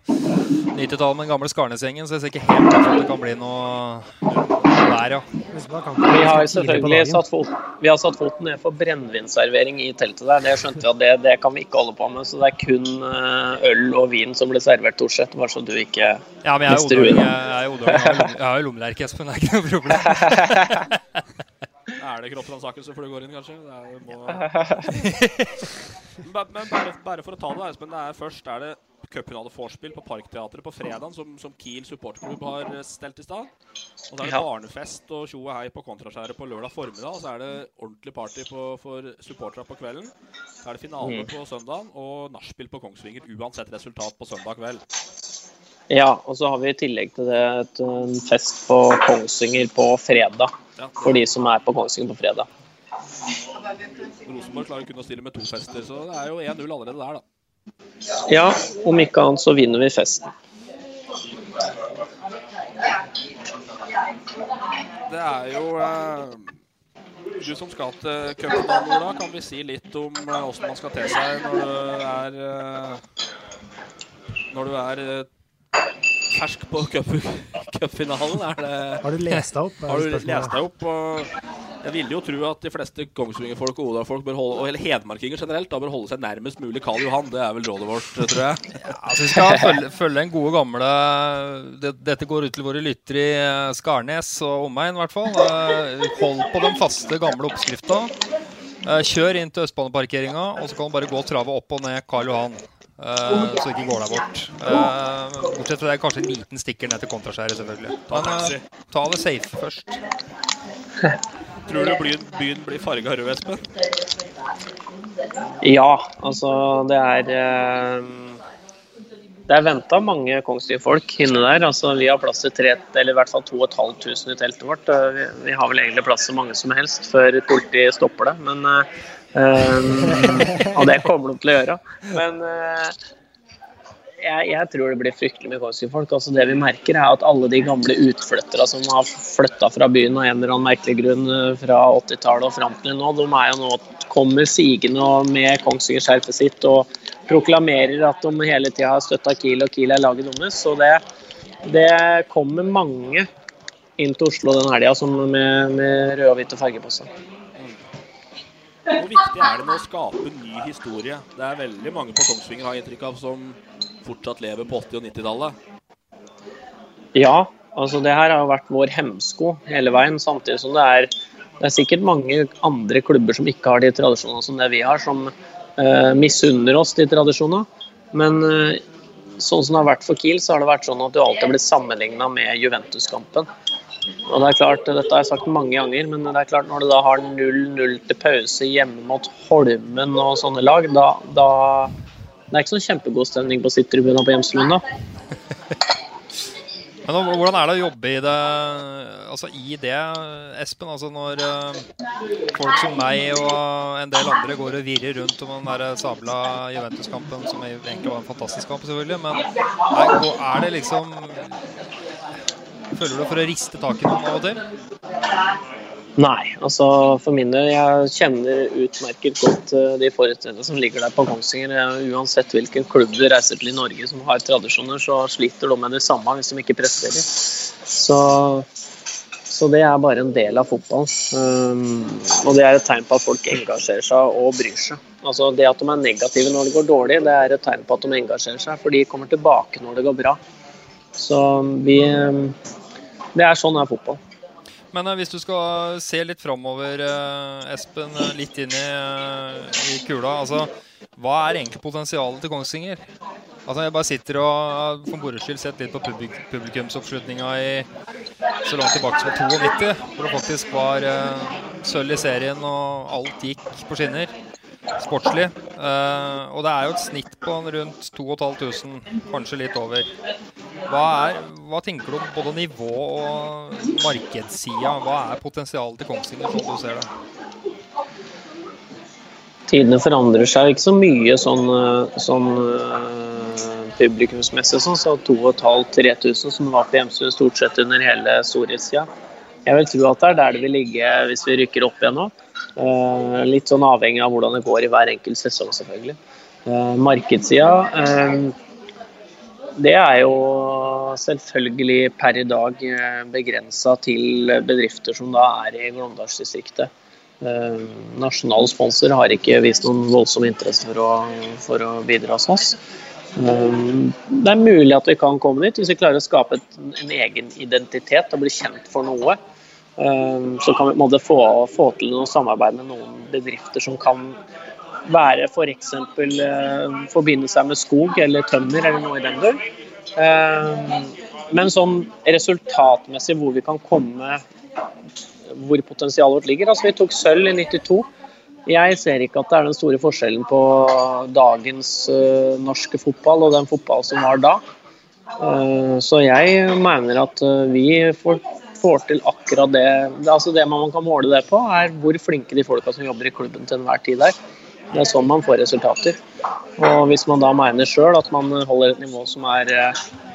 90-tallet 0.06 1.18
med 1.18 1.26
den 1.26 1.32
gamle 1.34 1.50
Skarnes-gjengen, 1.50 2.08
så 2.08 2.20
jeg 2.20 2.22
ser 2.22 2.34
ikke 2.34 2.46
helt 2.46 2.70
at 2.70 2.92
det 3.02 3.08
kan 3.10 3.22
bli 3.22 3.34
noe 3.40 3.98
der, 4.22 5.18
ja. 5.18 5.22
Vi 5.50 6.24
har 6.24 6.46
selvfølgelig 6.46 7.08
satt, 7.10 7.30
fot, 7.30 7.48
vi 7.82 7.90
har 7.90 7.98
satt 7.98 8.18
foten 8.20 8.46
ned 8.50 8.60
for 8.62 8.72
brennevinservering 8.76 9.82
i 9.82 9.94
teltet 9.98 10.28
der. 10.28 10.40
Det 10.46 10.60
skjønte 10.62 10.82
vi 10.84 10.90
at 10.92 11.00
det, 11.02 11.12
det, 11.26 11.36
kan 11.44 11.54
vi 11.56 11.62
ikke 11.66 11.78
holde 11.82 11.96
på 11.98 12.06
med. 12.14 12.24
Så 12.28 12.34
det 12.42 12.48
er 12.52 12.58
kun 12.62 12.86
eh, 13.10 13.54
øl 13.72 13.86
og 14.00 14.06
vin 14.14 14.32
som 14.38 14.48
blir 14.52 14.62
servert, 14.64 14.98
Torset. 15.00 15.30
Bare 15.40 15.52
så 15.52 15.60
du 15.66 15.74
ikke 15.80 16.08
ja, 16.20 16.54
men 16.58 16.64
jeg 16.68 16.74
mister 16.78 16.98
huet. 17.02 17.16
Jeg 17.20 18.44
har 18.44 18.56
jo 18.60 18.64
lommelerke, 18.70 19.02
Espen. 19.08 19.28
Det 19.30 19.34
er 19.36 19.40
ikke 19.44 19.56
noe 19.56 19.66
problem. 19.74 20.00
er 22.10 22.18
det 22.24 22.30
kroppsransakelse 22.34 22.92
før 22.96 23.04
du 23.08 23.12
går 23.14 23.22
inn, 23.26 23.36
kanskje? 23.38 23.56
Er, 23.56 23.60
må... 24.06 24.16
men 26.54 26.66
bare, 26.70 26.92
bare, 27.06 27.22
for 27.26 27.34
å 27.36 27.38
ta 27.40 27.50
det, 27.56 27.64
Espen. 27.74 27.92
Det 27.94 28.00
er 28.06 28.14
først 28.18 28.44
er 28.54 28.60
det 28.66 28.74
cupfinale-vorspiel 29.10 29.94
på 29.96 30.02
Parkteatret 30.06 30.64
på 30.64 30.72
fredag, 30.72 31.14
som, 31.14 31.38
som, 31.42 31.54
Kiel 31.58 31.86
supporterklubb 31.86 32.44
har 32.46 32.76
eh, 32.76 32.84
stelt 32.86 33.20
i 33.20 33.26
stad. 33.26 33.50
Og 33.50 34.14
så 34.14 34.14
er 34.16 34.24
det 34.26 34.34
ja. 34.34 34.42
barnefest 34.46 35.14
og 35.16 35.26
tjo 35.32 35.42
og 35.42 35.54
hei 35.56 35.70
på 35.74 35.84
Kontraskjæret 35.86 36.38
på 36.38 36.48
lørdag 36.50 36.74
formiddag. 36.74 37.10
Og 37.10 37.24
så 37.24 37.34
er 37.34 37.42
det 37.42 37.52
ordentlig 37.82 38.14
party 38.14 38.46
på, 38.50 38.66
for 38.82 39.10
supporterne 39.26 39.66
på 39.66 39.80
kvelden. 39.80 40.06
Så 40.54 40.70
er 40.70 40.78
det 40.78 40.84
finale 40.84 41.24
mm. 41.24 41.32
på 41.34 41.46
søndag 41.50 41.90
og 41.98 42.30
nachspiel 42.36 42.70
på 42.70 42.82
Kongsvinger, 42.84 43.26
uansett 43.40 43.74
resultat 43.74 44.18
på 44.20 44.30
søndag 44.30 44.62
kveld. 44.62 44.86
Ja, 45.90 46.12
og 46.14 46.38
så 46.38 46.52
har 46.54 46.62
vi 46.62 46.70
i 46.70 46.78
tillegg 46.78 47.16
til 47.16 47.32
det 47.32 47.40
et, 47.64 47.80
en 47.82 48.14
fest 48.22 48.68
på 48.70 48.78
Kongsvinger 49.08 49.72
på 49.74 49.90
fredag. 49.98 50.54
Ja. 50.78 50.92
For 51.02 51.18
de 51.18 51.26
som 51.28 51.50
er 51.50 51.66
på 51.66 51.74
Kongsvinger 51.74 52.14
på 52.14 52.22
fredag. 52.22 52.56
Rosenborg 54.30 54.70
klarer 54.70 54.86
kun 54.86 55.02
å 55.02 55.06
stille 55.06 55.26
med 55.26 55.34
to 55.34 55.42
fester, 55.42 55.82
så 55.86 56.06
det 56.06 56.16
er 56.22 56.30
jo 56.30 56.40
1-0 56.44 56.62
allerede 56.70 56.98
der, 57.02 57.18
da. 57.18 57.39
Ja, 58.30 58.54
om 58.86 59.00
ikke 59.00 59.22
annet 59.22 59.42
så 59.42 59.54
vinner 59.58 59.80
vi 59.84 59.90
festen. 59.94 60.32
Det 65.10 65.20
er 65.20 65.48
jo 65.56 65.64
eh, 65.82 66.30
Du 67.48 67.56
som 67.56 67.70
skal 67.72 67.94
til 68.02 68.36
cupfinalen, 68.38 68.92
Ola, 69.00 69.14
kan 69.18 69.32
vi 69.34 69.42
si 69.42 69.64
litt 69.66 69.96
om 69.98 70.14
åssen 70.14 70.68
eh, 70.68 70.70
man 70.70 70.78
skal 70.78 70.94
te 70.94 71.08
seg 71.10 71.44
når 71.46 71.58
du 71.60 72.06
er 72.12 72.40
eh, 72.46 72.94
Når 74.54 74.70
du 74.70 74.78
er 74.84 75.04
eh, 75.06 76.09
fersk 76.40 76.66
på 76.72 76.84
cupfinalen? 76.90 78.46
Har 79.04 79.12
du 79.16 79.24
lest 79.24 79.56
deg 79.56 79.70
opp? 79.70 79.82
Har 79.86 80.00
du 80.00 80.16
lest 80.16 80.54
deg 80.54 80.62
opp? 80.64 80.88
Og 80.90 81.70
jeg 81.80 81.94
ville 81.96 82.12
jo 82.12 82.20
tro 82.24 82.40
at 82.50 82.66
de 82.66 82.72
fleste 82.74 83.06
Kongsvinger-folk 83.16 83.78
og 83.80 83.94
Odal-folk, 83.94 84.28
og 84.34 84.66
hele 84.68 84.82
hedmarkinger 84.82 85.40
generelt, 85.40 85.70
da 85.72 85.80
bør 85.80 85.94
holde 85.94 86.12
seg 86.12 86.20
nærmest 86.24 86.60
mulig 86.60 86.82
Karl 86.84 87.06
Johan. 87.06 87.30
Det 87.32 87.40
er 87.40 87.54
vel 87.56 87.70
rådet 87.70 87.88
vårt, 87.88 88.10
tror 88.18 88.42
jeg. 88.44 88.74
Ja, 88.90 88.96
altså 89.00 89.24
Vi 89.24 89.30
skal 89.32 89.60
følge, 89.62 89.92
følge 89.94 90.24
en 90.26 90.32
gode 90.34 90.52
gamle 90.56 90.90
det, 91.84 91.94
Dette 92.08 92.28
går 92.28 92.48
ut 92.48 92.56
til 92.56 92.66
våre 92.66 92.82
lyttere 92.84 93.22
i 93.22 93.38
eh, 93.38 93.72
Skarnes 93.78 94.32
og 94.46 94.68
omegn, 94.68 94.98
i 94.98 95.04
hvert 95.04 95.14
fall. 95.14 95.30
Eh, 95.30 96.04
hold 96.20 96.44
på 96.54 96.64
den 96.66 96.76
faste, 96.80 97.20
gamle 97.22 97.48
oppskrifta. 97.50 98.02
Eh, 98.90 99.02
kjør 99.06 99.40
inn 99.40 99.52
til 99.54 99.68
Østbaneparkeringa, 99.68 100.46
og 100.60 100.68
så 100.68 100.76
kan 100.78 100.92
du 100.92 100.98
bare 100.98 101.10
gå 101.12 101.20
og 101.20 101.28
trave 101.32 101.56
opp 101.62 101.78
og 101.78 101.86
ned 101.86 102.04
Karl 102.10 102.32
Johan. 102.32 102.60
Uh, 103.00 103.56
så 103.56 103.72
ikke 103.72 103.86
går 103.88 104.02
deg 104.04 104.10
bort. 104.12 104.40
Uh, 104.60 105.36
bortsett 105.56 105.80
fra 105.80 105.88
det 105.88 105.94
er 105.94 106.00
kanskje 106.04 106.20
en 106.20 106.32
liten 106.34 106.60
stikker 106.60 106.90
ned 106.92 107.00
til 107.00 107.12
kontraskjæret, 107.12 107.56
selvfølgelig. 107.56 107.96
Men 108.10 108.26
uh, 108.28 108.82
ta 108.92 109.04
det 109.14 109.20
safe 109.22 109.60
først. 109.62 109.94
Tror 111.70 111.86
du 111.86 111.94
byen, 112.02 112.26
byen 112.36 112.66
blir 112.66 112.82
farga 112.84 113.14
rød, 113.16 113.30
Espen? 113.32 113.62
Ja, 115.64 115.92
altså 116.26 116.50
det 116.90 116.98
er 116.98 118.02
Det 119.48 119.56
er 119.56 119.64
venta 119.66 120.00
mange 120.04 120.42
Kongsvinger-folk 120.46 121.14
inne 121.24 121.44
der. 121.46 121.68
altså 121.70 121.94
Vi 121.96 122.10
har 122.10 122.20
plass 122.20 122.42
til 122.44 122.52
tre, 122.58 122.74
eller 122.96 123.14
i 123.14 123.20
hvert 123.22 123.32
fall 123.32 123.46
2500 123.46 124.34
i 124.34 124.42
teltet 124.42 124.66
vårt. 124.68 124.92
Vi, 125.16 125.30
vi, 125.46 125.56
har 125.56 125.72
vel 125.72 125.86
egentlig 125.86 126.04
plass 126.10 126.28
til 126.28 126.36
mange 126.42 126.58
som 126.58 126.76
helst 126.76 127.08
før 127.14 127.40
politiet 127.48 127.96
stopper 127.96 128.34
det. 128.34 128.36
Men 128.50 128.66
Um, 129.34 130.42
og 130.80 130.88
det 130.90 131.02
kommer 131.06 131.32
de 131.32 131.40
til 131.42 131.52
å 131.52 131.58
gjøre. 131.60 131.78
Men 132.16 132.40
uh, 132.42 133.10
jeg, 134.24 134.50
jeg, 134.52 134.70
tror 134.74 134.92
det 134.92 135.00
blir 135.02 135.16
fryktelig 135.16 135.52
mye 135.52 135.62
Kongsvinger-folk. 135.62 136.12
Altså 136.16 136.34
det 136.36 136.48
vi 136.50 136.58
merker, 136.60 136.98
er 136.98 137.16
at 137.16 137.26
alle 137.28 137.50
de 137.52 137.62
gamle 137.66 137.96
utflyttere 138.10 138.68
som 138.70 138.84
har 138.92 139.08
flytta 139.08 139.72
fra 139.74 139.90
byen 139.92 140.18
av 140.18 140.28
en 140.28 140.38
eller 140.38 140.56
annen 140.56 140.68
merkelig 140.70 140.98
grunn 141.02 141.30
eh, 141.30 141.56
fra 141.62 141.80
80-tallet 142.02 142.50
og 142.50 142.56
fram 142.58 142.78
til 142.84 142.98
nå, 143.00 143.14
de 143.18 143.28
er 143.28 143.54
jo 143.54 143.62
nå 143.64 143.80
kommer 144.10 144.48
sigende 144.50 145.10
med 145.30 145.62
Kongsvinger-skjerfet 145.64 146.36
sitt 146.36 146.66
og 146.68 146.90
proklamerer 147.30 148.02
at 148.08 148.24
de 148.26 148.50
hele 148.50 148.72
tida 148.74 148.96
har 148.96 149.04
støtta 149.06 149.36
Kiel, 149.38 149.62
og 149.64 149.74
Kiel 149.76 149.94
er 149.94 150.02
laget 150.02 150.32
deres. 150.34 150.58
Så 150.64 150.74
det, 150.80 150.96
det 151.76 151.90
kommer 152.34 152.66
mange 152.66 153.28
inn 154.00 154.16
til 154.16 154.32
Oslo 154.32 154.56
den 154.56 154.72
helga 154.74 154.96
med, 155.06 155.76
med 155.76 156.16
røde 156.18 156.32
og 156.32 156.40
hvite 156.40 156.58
farger 156.60 156.82
på 156.82 156.98
seg. 157.02 157.29
Hvor 158.90 159.10
viktig 159.10 159.42
er 159.44 159.60
det 159.60 159.66
med 159.68 159.76
å 159.76 159.82
skape 159.84 160.32
ny 160.34 160.64
historie? 160.66 161.20
Det 161.36 161.46
er 161.46 161.60
veldig 161.60 161.92
mange 161.94 162.16
på 162.18 162.26
Kongsvinger 162.26 162.66
har 162.66 162.80
inntrykk 162.80 163.06
av 163.12 163.20
som 163.22 163.52
fortsatt 164.08 164.42
lever 164.42 164.66
på 164.66 164.80
80- 164.82 164.98
og 164.98 165.06
90-tallet. 165.06 165.68
Ja, 167.18 167.36
altså 167.78 168.02
det 168.06 168.16
her 168.18 168.34
har 168.34 168.50
vært 168.50 168.72
vår 168.74 168.94
hemsko 168.96 169.54
hele 169.70 169.94
veien. 169.94 170.18
Samtidig 170.22 170.62
som 170.64 170.74
det 170.78 170.86
er, 170.96 171.10
det 171.60 171.70
er 171.70 171.76
sikkert 171.76 172.06
mange 172.06 172.42
andre 172.66 173.04
klubber 173.06 173.38
som 173.38 173.50
ikke 173.50 173.76
har 173.76 173.86
de 173.86 173.94
tradisjonene 173.94 174.46
som 174.46 174.58
det 174.62 174.72
vi 174.74 174.82
har, 174.86 175.02
som 175.02 175.28
uh, 175.30 176.14
misunner 176.18 176.80
oss 176.80 176.96
de 176.98 177.06
tradisjonene. 177.10 177.86
Men 178.18 178.42
uh, 178.42 178.78
sånn 179.38 179.66
som 179.66 179.76
det 179.76 179.84
har 179.84 179.92
vært 179.94 180.08
for 180.08 180.18
Kiel, 180.18 180.42
så 180.42 180.56
har 180.56 180.64
det 180.64 180.72
vært 180.72 180.90
sånn 180.90 181.06
at 181.06 181.14
du 181.14 181.22
alltid 181.22 181.54
blitt 181.54 181.68
sammenligna 181.68 182.30
med 182.34 182.58
Juventus-kampen. 182.58 183.50
Og 184.30 184.42
det 184.42 184.48
er 184.48 184.58
klart, 184.58 184.86
Dette 184.88 185.12
har 185.12 185.24
jeg 185.24 185.30
sagt 185.32 185.48
mange 185.52 185.76
ganger, 185.76 186.08
men 186.12 186.24
det 186.28 186.36
er 186.38 186.52
klart 186.52 186.70
når 186.70 186.84
du 186.84 186.90
da 186.92 187.00
har 187.06 187.24
0-0 187.24 187.98
til 188.08 188.20
pause 188.22 188.68
hjemme 188.68 189.04
mot 189.10 189.28
Holmen 189.48 190.18
og 190.18 190.38
sånne 190.40 190.64
lag, 190.64 190.88
da, 190.96 191.08
da 191.36 191.48
Det 192.50 192.54
er 192.56 192.64
ikke 192.64 192.76
sånn 192.78 192.88
kjempegod 192.88 193.30
stemning 193.30 193.64
på 193.64 193.72
sittetribunen 193.74 194.26
på 194.26 194.36
Hjemslund 194.36 194.78
da. 194.78 194.82
Men 197.10 197.26
Hvordan 197.26 197.56
er 197.58 197.66
det 197.66 197.74
å 197.74 197.82
jobbe 197.88 198.10
i 198.12 198.18
det, 198.22 198.34
altså 199.34 199.48
i 199.50 199.78
det, 199.82 199.96
Espen? 200.62 200.92
Altså 200.94 201.08
når 201.10 201.40
uh, 201.42 201.80
folk 202.54 202.76
som 202.84 202.94
meg 203.00 203.32
og 203.34 203.98
en 203.98 204.14
del 204.14 204.30
andre 204.30 204.58
går 204.60 204.78
og 204.78 204.86
virrer 204.86 205.18
rundt 205.18 205.42
om 205.42 205.56
den 205.56 205.72
der 205.72 205.98
sabla 205.98 206.36
Juventus-kampen, 206.76 207.48
som 207.50 207.66
egentlig 207.66 208.12
var 208.12 208.22
en 208.22 208.30
fantastisk 208.30 208.70
kamp, 208.70 208.86
selvfølgelig. 208.86 209.18
Men 209.26 209.42
er 209.42 210.62
det 210.68 210.72
liksom 210.78 211.18
Føler 213.00 213.16
du 213.16 213.28
for 213.30 213.40
å 213.40 213.48
riste 213.48 213.80
tak 213.80 214.02
i 214.04 214.10
noen 214.10 214.26
av 214.28 214.40
og 214.40 214.44
til? 214.44 214.58
Nei, 216.20 216.56
altså 216.60 216.86
for 217.24 217.36
min 217.36 217.54
del. 217.54 217.70
Jeg 217.72 218.10
kjenner 218.12 218.74
utmerket 218.84 219.40
godt 219.40 219.72
eh, 219.78 219.94
de 220.02 220.10
forutsetningene 220.12 220.66
som 220.68 220.80
ligger 220.82 221.06
der 221.06 221.14
på 221.16 221.24
Kongsvinger. 221.30 222.02
Uansett 222.12 222.52
hvilken 222.56 222.88
klubb 222.90 223.14
du 223.16 223.24
reiser 223.32 223.60
til 223.60 223.72
i 223.72 223.76
Norge 223.78 224.10
som 224.10 224.26
har 224.28 224.42
tradisjoner, 224.44 225.00
så 225.00 225.22
sliter 225.32 225.72
de 225.72 225.78
med 225.80 225.96
det 225.96 226.02
samme 226.04 226.36
hvis 226.36 226.52
de 226.52 226.60
ikke 226.60 226.76
presterer. 226.82 227.24
Så, 227.88 228.18
så 229.48 229.70
det 229.72 229.86
er 229.88 230.02
bare 230.04 230.26
en 230.26 230.34
del 230.36 230.60
av 230.60 230.68
fotballen. 230.68 231.08
Um, 231.40 232.20
og 232.50 232.58
det 232.58 232.66
er 232.68 232.82
et 232.82 232.88
tegn 232.90 233.08
på 233.08 233.16
at 233.16 233.24
folk 233.24 233.48
engasjerer 233.54 234.04
seg 234.10 234.42
og 234.42 234.58
bryr 234.60 234.76
seg. 234.76 235.06
Altså 235.24 235.54
Det 235.56 235.68
at 235.70 235.80
de 235.80 235.88
er 235.88 236.04
negative 236.04 236.52
når 236.52 236.68
det 236.68 236.76
går 236.76 236.90
dårlig, 236.90 237.22
det 237.24 237.38
er 237.46 237.56
et 237.56 237.64
tegn 237.64 237.88
på 237.88 237.96
at 237.96 238.04
de 238.04 238.20
engasjerer 238.20 238.60
seg, 238.66 238.82
for 238.82 238.92
de 238.92 239.06
kommer 239.08 239.32
tilbake 239.32 239.80
når 239.86 240.02
det 240.02 240.06
går 240.10 240.20
bra. 240.20 240.36
Så 241.16 241.40
vi 241.86 242.02
det 243.36 243.46
er 243.46 243.58
sånn 243.60 243.78
er 243.80 243.90
fotball. 243.90 244.20
Men 244.96 245.06
uh, 245.06 245.16
hvis 245.20 245.30
du 245.30 245.38
skal 245.42 246.00
se 246.02 246.22
litt 246.26 246.42
framover, 246.42 247.04
uh, 247.06 247.68
Espen, 247.74 248.10
uh, 248.18 248.32
litt 248.38 248.58
inn 248.62 248.74
i, 248.74 248.86
i, 249.94 250.00
kula. 250.08 250.40
altså, 250.42 250.66
Hva 251.20 251.44
er 251.46 251.62
egentlig 251.62 251.82
potensialet 251.84 252.42
til 252.42 252.54
Kongsvinger? 252.54 253.04
Altså, 253.68 253.84
Jeg 253.86 253.94
bare 253.94 254.08
sitter 254.08 254.40
og 254.42 255.06
for 255.06 255.22
moro 255.22 255.42
skyld 255.44 255.62
sett 255.62 255.82
litt 255.84 255.94
på 255.94 256.02
publik 256.02 256.34
publikumsoppslutninga 256.50 257.50
i 257.62 257.74
så 258.66 258.80
langt 258.80 258.96
tilbake 258.96 259.22
som 259.22 259.30
92, 259.38 259.94
hvor 260.16 260.26
det 260.26 260.34
faktisk 260.34 260.74
var 260.74 261.06
sølv 261.86 262.16
i 262.16 262.18
serien 262.18 262.66
og 262.66 263.14
alt 263.20 263.46
gikk 263.46 263.62
på 263.86 264.00
skinner 264.00 264.49
sportslig. 265.04 265.48
Uh, 265.76 266.50
og 266.56 266.64
det 266.66 266.72
er 266.72 266.88
jo 266.88 266.94
et 266.94 267.04
snitt 267.04 267.34
på 267.44 267.56
rundt 267.76 268.10
2500, 268.16 269.24
kanskje 269.32 269.60
litt 269.64 269.78
over. 269.80 270.08
Hva, 270.90 271.04
er, 271.30 271.42
hva 271.70 271.82
tenker 271.84 272.12
du 272.12 272.20
om 272.20 272.30
både 272.36 272.56
nivå 272.58 272.92
og 272.94 273.76
markedssida? 274.04 274.96
Hva 275.04 275.20
er 275.34 275.44
potensialet 275.44 276.00
til 276.02 276.10
Kongsvinger, 276.10 276.56
sånn 276.56 276.68
du 276.70 276.78
ser 276.82 277.00
det? 277.00 277.08
Tidene 279.70 280.00
forandrer 280.02 280.50
seg 280.50 280.72
ikke 280.72 280.82
så 280.82 280.96
mye 280.98 281.36
sånn, 281.38 281.68
eh, 281.70 282.20
sånn 282.26 282.48
uh, 282.58 283.66
publikumsmessig, 284.00 284.80
sånn, 284.82 284.98
så 284.98 285.14
2500-3000 285.28 286.56
som 286.56 286.72
var 286.74 286.88
på 286.90 286.98
Hjemsund 286.98 287.36
stort 287.36 287.60
sett 287.60 287.78
under 287.84 288.02
hele 288.02 288.40
storhetstida. 288.48 289.06
Jeg 289.68 289.78
vil 289.78 289.90
tro 289.92 290.08
at 290.10 290.24
det 290.24 290.30
er 290.32 290.40
der 290.40 290.56
det 290.56 290.64
vil 290.64 290.74
ligge 290.74 291.10
hvis 291.30 291.46
vi 291.46 291.60
rykker 291.60 291.86
opp 291.86 292.02
igjen 292.02 292.18
nå. 292.18 292.30
Eh, 292.80 293.42
litt 293.50 293.72
sånn 293.72 293.84
avhengig 293.84 294.22
av 294.24 294.32
hvordan 294.34 294.56
det 294.58 294.66
går 294.68 294.86
i 294.86 294.92
hver 294.94 295.12
enkelt 295.12 295.40
sesong, 295.40 295.72
selvfølgelig. 295.76 296.16
Eh, 296.66 296.94
markedssida, 297.08 297.72
eh, 298.04 298.38
det 299.80 299.96
er 299.96 300.22
jo 300.22 300.34
selvfølgelig 301.20 302.14
per 302.20 302.38
i 302.38 302.46
dag 302.48 302.82
begrensa 303.32 303.96
til 304.04 304.52
bedrifter 304.68 305.16
som 305.16 305.32
da 305.32 305.46
er 305.66 305.78
i 305.78 305.92
Glåmdalsdistriktet. 305.96 306.90
Nasjonal 308.20 308.68
sponsor 308.68 309.14
har 309.16 309.32
ikke 309.32 309.62
vist 309.64 309.86
noen 309.88 310.10
voldsom 310.12 310.44
interesse 310.44 310.90
for 310.90 311.00
å, 311.00 311.12
for 311.64 311.86
å 311.86 311.92
bidra 312.04 312.36
hos 312.36 312.50
oss. 312.52 312.74
Det 313.40 314.52
er 314.52 314.60
mulig 314.60 314.92
at 314.98 315.08
vi 315.08 315.16
kan 315.16 315.40
komme 315.40 315.64
dit 315.64 315.80
hvis 315.80 315.94
vi 315.94 315.98
klarer 316.02 316.20
å 316.20 316.26
skape 316.26 316.60
en 316.60 317.16
egen 317.16 317.48
identitet 317.56 318.36
og 318.36 318.44
bli 318.44 318.52
kjent 318.52 318.92
for 318.92 319.08
noe. 319.08 319.38
Eh, 320.00 320.46
så 320.66 320.74
kan 320.78 320.92
vi 320.92 321.00
måtte 321.00 321.22
få, 321.22 321.40
få 321.72 321.92
til 322.00 322.14
noe 322.16 322.30
samarbeid 322.30 322.80
med 322.80 322.92
noen 322.92 323.16
bedrifter 323.34 323.84
som 323.84 323.98
kan 324.02 324.32
være 325.10 325.48
f.eks. 325.50 325.96
For 326.16 327.10
forbinde 327.14 327.50
seg 327.52 327.70
med 327.70 327.80
skog 327.80 328.20
eller 328.22 328.46
tømmer 328.48 328.86
eller 328.86 329.02
noe 329.04 329.20
i 329.20 329.26
den 329.26 329.40
dur. 329.42 329.60
Men 331.56 331.72
sånn 331.74 332.02
resultatmessig 332.28 333.38
hvor 333.40 333.56
vi 333.56 333.64
kan 333.66 333.80
komme 333.82 334.38
hvor 335.58 335.82
potensialet 335.82 336.40
vårt 336.40 336.50
ligger. 336.50 336.72
Altså, 336.72 336.90
vi 336.90 336.96
tok 336.98 337.16
sølv 337.16 337.50
i 337.50 337.56
92. 337.58 338.02
Jeg 338.70 338.98
ser 339.02 339.24
ikke 339.24 339.42
at 339.42 339.50
det 339.52 339.58
er 339.58 339.70
den 339.70 339.78
store 339.78 340.00
forskjellen 340.02 340.44
på 340.50 340.60
dagens 341.34 341.94
uh, 342.12 342.60
norske 342.62 343.00
fotball 343.02 343.48
og 343.48 343.56
den 343.56 343.70
fotball 343.70 344.04
som 344.06 344.22
var 344.26 344.42
da. 344.44 344.58
Uh, 345.40 345.98
så 346.04 346.22
jeg 346.26 346.68
mener 346.82 347.24
at 347.24 347.42
uh, 347.46 347.66
vi 347.72 347.88
får, 348.18 348.42
får, 348.82 349.04
til 349.10 349.22
akkurat 349.30 349.74
det. 349.76 349.88
Altså 350.26 350.54
det 350.56 350.66
man 350.70 350.92
kan 350.94 351.06
måle 351.06 351.32
det 351.32 351.46
på, 351.50 351.60
er 351.80 351.94
hvor 352.02 352.18
flinke 352.22 352.58
de 352.58 352.66
folka 352.68 352.96
som 352.96 353.06
jobber 353.06 353.30
i 353.30 353.36
klubben 353.36 353.68
til 353.70 353.80
enhver 353.80 354.02
tid 354.06 354.24
er. 354.30 354.40
Det 354.90 355.04
er 355.04 355.10
sånn 355.10 355.28
man 355.30 355.44
får 355.46 355.60
resultater. 355.62 356.18
Og 356.80 357.04
hvis 357.12 357.28
man 357.30 357.44
da 357.44 357.52
mener 357.54 357.86
sjøl 357.86 358.18
at 358.18 358.32
man 358.34 358.50
holder 358.66 358.96
et 358.96 359.04
nivå 359.04 359.26
som 359.30 359.46
er 359.52 359.70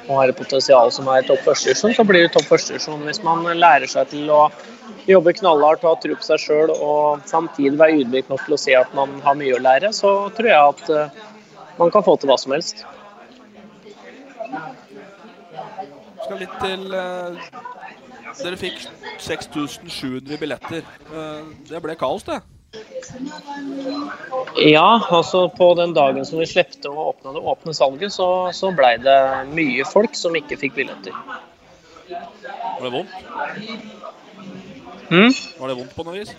og 0.05 0.19
har 0.19 0.31
et 0.31 0.37
potensial 0.37 0.91
som 0.93 1.09
er 1.09 1.25
topp 1.27 1.43
førstevisjon, 1.47 1.95
så 1.97 2.05
blir 2.07 2.27
det 2.27 2.33
topp 2.35 2.49
førstevisjon. 2.51 3.05
Hvis 3.09 3.23
man 3.25 3.45
lærer 3.57 3.89
seg 3.91 4.11
til 4.13 4.29
å 4.33 4.43
jobbe 5.09 5.35
knallhardt 5.39 5.85
og 5.85 5.95
ha 5.95 6.01
tro 6.03 6.17
på 6.19 6.27
seg 6.27 6.43
sjøl 6.43 6.73
og 6.75 7.25
samtidig 7.29 7.79
være 7.81 8.03
ydmyk 8.03 8.29
nok 8.33 8.45
til 8.45 8.57
å 8.57 8.61
se 8.61 8.77
at 8.77 8.93
man 8.97 9.17
har 9.25 9.39
mye 9.41 9.57
å 9.57 9.63
lære, 9.65 9.93
så 9.97 10.13
tror 10.37 10.51
jeg 10.51 10.75
at 10.75 10.93
uh, 10.93 11.25
man 11.81 11.93
kan 11.95 12.05
få 12.05 12.17
til 12.21 12.31
hva 12.31 12.39
som 12.41 12.55
helst. 12.57 12.85
Skal 16.25 16.41
litt 16.41 16.61
til 16.61 16.85
uh, 16.93 17.49
Dere 18.41 18.59
fikk 18.59 18.83
6700 19.23 20.41
billetter. 20.41 20.83
Uh, 21.13 21.55
det 21.69 21.81
ble 21.85 21.97
kaos, 21.99 22.27
det? 22.27 22.41
Ja, 24.59 24.89
altså 25.11 25.49
på 25.55 25.69
den 25.79 25.95
dagen 25.95 26.27
som 26.27 26.41
vi 26.41 26.47
slepte 26.51 26.91
å 26.91 27.11
åpne 27.11 27.35
det 27.37 27.43
åpne 27.53 27.75
salget, 27.77 28.15
så, 28.15 28.29
så 28.55 28.71
blei 28.75 28.97
det 29.03 29.19
mye 29.55 29.87
folk 29.87 30.17
som 30.19 30.35
ikke 30.39 30.59
fikk 30.61 30.77
billetter. 30.79 31.15
Var 32.11 32.83
det 32.83 32.93
vondt? 32.95 33.15
Mm? 35.11 35.33
Var 35.59 35.71
det 35.71 35.79
vondt 35.79 35.95
på 35.95 36.07
noe 36.07 36.19
vis? 36.19 36.35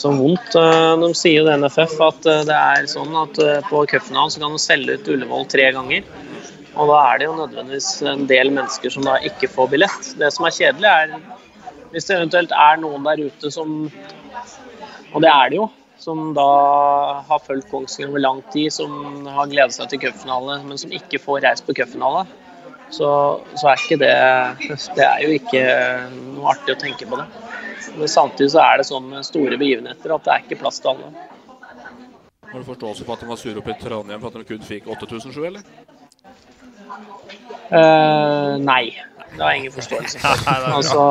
Så 0.00 0.12
vondt. 0.16 0.54
Eh, 0.56 0.92
de 1.02 1.10
sier 1.18 1.40
jo 1.40 1.46
det 1.48 1.58
NFF 1.60 1.96
at 2.06 2.28
eh, 2.30 2.42
det 2.48 2.56
er 2.56 2.88
sånn 2.90 3.16
at 3.20 3.40
eh, 3.42 3.66
på 3.68 3.82
cupfinalen 3.90 4.32
så 4.32 4.42
kan 4.42 4.54
du 4.54 4.62
selge 4.62 4.96
ut 4.96 5.10
Ullevål 5.14 5.48
tre 5.50 5.70
ganger. 5.76 6.06
Og 6.78 6.90
da 6.90 6.98
er 7.08 7.18
det 7.18 7.26
jo 7.26 7.36
nødvendigvis 7.38 7.90
en 8.06 8.26
del 8.30 8.52
mennesker 8.54 8.92
som 8.94 9.06
da 9.06 9.16
ikke 9.26 9.50
får 9.50 9.70
billett. 9.72 10.10
Det 10.20 10.30
som 10.34 10.46
er 10.46 10.54
kjedelig, 10.54 10.90
er 10.90 11.90
hvis 11.90 12.06
det 12.06 12.16
eventuelt 12.16 12.52
er 12.54 12.78
noen 12.78 13.06
der 13.06 13.26
ute 13.26 13.50
som 13.50 13.90
Og 15.10 15.22
det 15.24 15.30
er 15.30 15.50
det 15.50 15.58
jo. 15.58 15.70
Som 16.00 16.30
da 16.32 16.50
har 17.28 17.42
fulgt 17.44 17.68
Kongsvinger 17.68 18.12
over 18.12 18.22
lang 18.22 18.38
tid, 18.54 18.70
som 18.72 19.26
har 19.26 19.50
gledet 19.50 19.74
seg 19.74 19.90
til 19.90 20.00
cupfinale, 20.06 20.60
men 20.64 20.78
som 20.80 20.94
ikke 20.96 21.20
får 21.20 21.42
reist 21.44 21.66
på 21.66 21.74
cupfinale 21.76 22.22
så, 22.90 23.40
så, 23.54 23.68
er 23.68 23.82
ikke 23.84 23.98
det 24.00 24.14
Det 24.96 25.04
er 25.04 25.20
jo 25.22 25.34
ikke 25.36 25.60
noe 26.34 26.54
artig 26.54 26.74
å 26.74 26.80
tenke 26.80 27.06
på 27.06 27.18
det. 27.20 27.26
Men 27.98 28.10
samtidig 28.10 28.50
så 28.54 28.62
er 28.64 28.80
det 28.80 28.88
sånn 28.88 29.06
med 29.12 29.26
store 29.26 29.58
begivenheter 29.60 30.14
at 30.14 30.26
det 30.26 30.32
er 30.34 30.46
ikke 30.46 30.60
plass 30.62 30.80
til 30.82 30.94
alle. 30.94 31.28
Har 32.50 32.58
du 32.58 32.66
forståelse 32.66 33.06
for 33.06 33.14
at 33.14 33.22
de 33.22 33.30
var 33.30 33.38
sure 33.38 33.60
oppe 33.60 33.74
i 33.74 33.78
Trondheim 33.78 34.22
for 34.22 34.32
at 34.32 34.40
de 34.40 34.48
kun 34.48 34.66
fikk 34.66 34.88
8000 34.90 35.34
sju, 35.36 35.44
eller? 35.52 35.66
Uh, 37.70 38.58
nei. 38.64 38.96
Det 39.30 39.44
har 39.44 39.54
jeg 39.54 39.62
ingen 39.62 39.74
forståelse 39.76 40.18
for. 40.18 40.50
altså, 40.76 41.06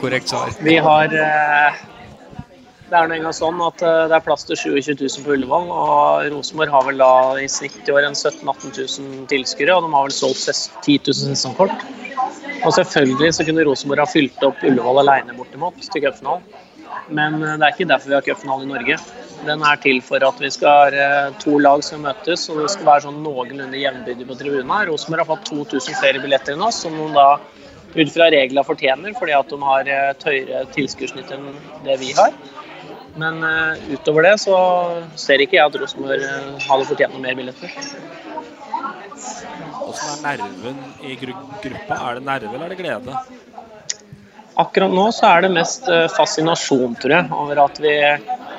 Korrekt 0.00 0.32
svar. 0.32 0.50
Vi 0.66 0.76
har 0.82 1.14
uh, 1.14 1.80
det 2.90 2.98
er 2.98 3.06
nå 3.06 3.14
engang 3.14 3.34
sånn 3.36 3.60
at 3.62 3.82
uh, 3.86 4.08
det 4.10 4.16
er 4.16 4.24
plass 4.24 4.42
til 4.48 4.58
27 4.58 4.96
000 4.98 5.22
på 5.22 5.36
Ullevål. 5.36 5.68
og 5.70 6.24
Rosenborg 6.32 6.72
har 6.74 6.86
vel 6.88 6.98
da 6.98 7.12
i 7.38 7.46
snitt 7.46 7.86
i 7.86 7.94
år 7.94 8.08
en 8.08 8.18
17 8.18 8.42
000-18 8.42 8.74
000 8.74 9.28
tilskuere, 9.30 9.76
og 9.76 9.86
de 9.86 9.92
har 9.94 10.08
vel 10.08 10.16
solgt 10.16 10.50
10 10.82 10.96
000 11.06 11.20
sesongkort. 11.20 11.86
Og 12.66 12.74
selvfølgelig 12.74 13.30
så 13.36 13.46
kunne 13.46 13.68
Rosenborg 13.68 14.02
ha 14.02 14.10
fylt 14.10 14.42
opp 14.48 14.58
Ullevål 14.66 15.04
alene 15.04 15.38
bortimot 15.38 15.78
til 15.86 16.02
cupfinalen. 16.08 16.42
Men 17.14 17.38
det 17.38 17.62
er 17.62 17.70
ikke 17.70 17.88
derfor 17.92 18.10
vi 18.10 18.18
har 18.18 18.26
cupfinale 18.26 18.66
i 18.66 18.72
Norge. 18.72 18.98
Den 19.46 19.62
er 19.64 19.78
til 19.80 20.02
for 20.04 20.20
at 20.26 20.40
vi 20.42 20.50
skal 20.52 20.92
ha 20.92 21.04
eh, 21.04 21.36
to 21.40 21.56
lag 21.62 21.82
som 21.84 22.02
møtes, 22.04 22.44
og 22.52 22.60
det 22.60 22.68
skal 22.74 22.88
være 22.90 23.04
sånn 23.06 23.22
noenlunde 23.24 23.80
jevnbyrdig 23.80 24.26
på 24.28 24.36
tribuna. 24.36 24.82
Rosenborg 24.88 25.24
har 25.24 25.30
fått 25.30 25.48
2000 25.48 25.96
flere 25.96 26.20
billetter 26.20 26.56
enn 26.56 26.64
oss, 26.66 26.82
som 26.84 26.96
de 26.98 27.06
da 27.14 27.28
ut 27.94 28.12
fra 28.12 28.28
reglene 28.30 28.66
fortjener, 28.66 29.14
fordi 29.16 29.34
at 29.34 29.50
de 29.50 29.60
har 29.64 29.92
et 29.94 30.26
høyere 30.28 30.64
tilskuddssnitt 30.76 31.32
enn 31.34 31.48
det 31.86 31.96
vi 32.02 32.12
har. 32.18 32.36
Men 33.18 33.40
uh, 33.42 33.80
utover 33.90 34.28
det 34.28 34.36
så 34.44 34.56
ser 35.18 35.42
ikke 35.42 35.56
jeg 35.56 35.72
at 35.72 35.78
Rosenborg 35.80 36.26
hadde 36.62 36.90
fortjent 36.92 37.16
noe 37.16 37.24
mer 37.24 37.38
billetter. 37.38 37.72
Hvordan 39.80 40.28
er 40.30 40.44
nerven 40.44 40.84
i 41.02 41.16
gru 41.18 41.32
gruppa? 41.64 41.96
Er 41.96 42.20
det 42.20 42.26
nerve 42.28 42.52
eller 42.52 42.68
er 42.68 42.76
det 42.76 42.78
glede? 42.78 43.16
Akkurat 44.60 44.92
nå 44.92 45.08
så 45.16 45.32
er 45.32 45.46
det 45.46 45.50
mest 45.56 45.88
fascinasjon, 46.14 46.94
tror 47.00 47.16
jeg, 47.16 47.26
over 47.32 47.64
at 47.64 47.80
vi 47.82 47.96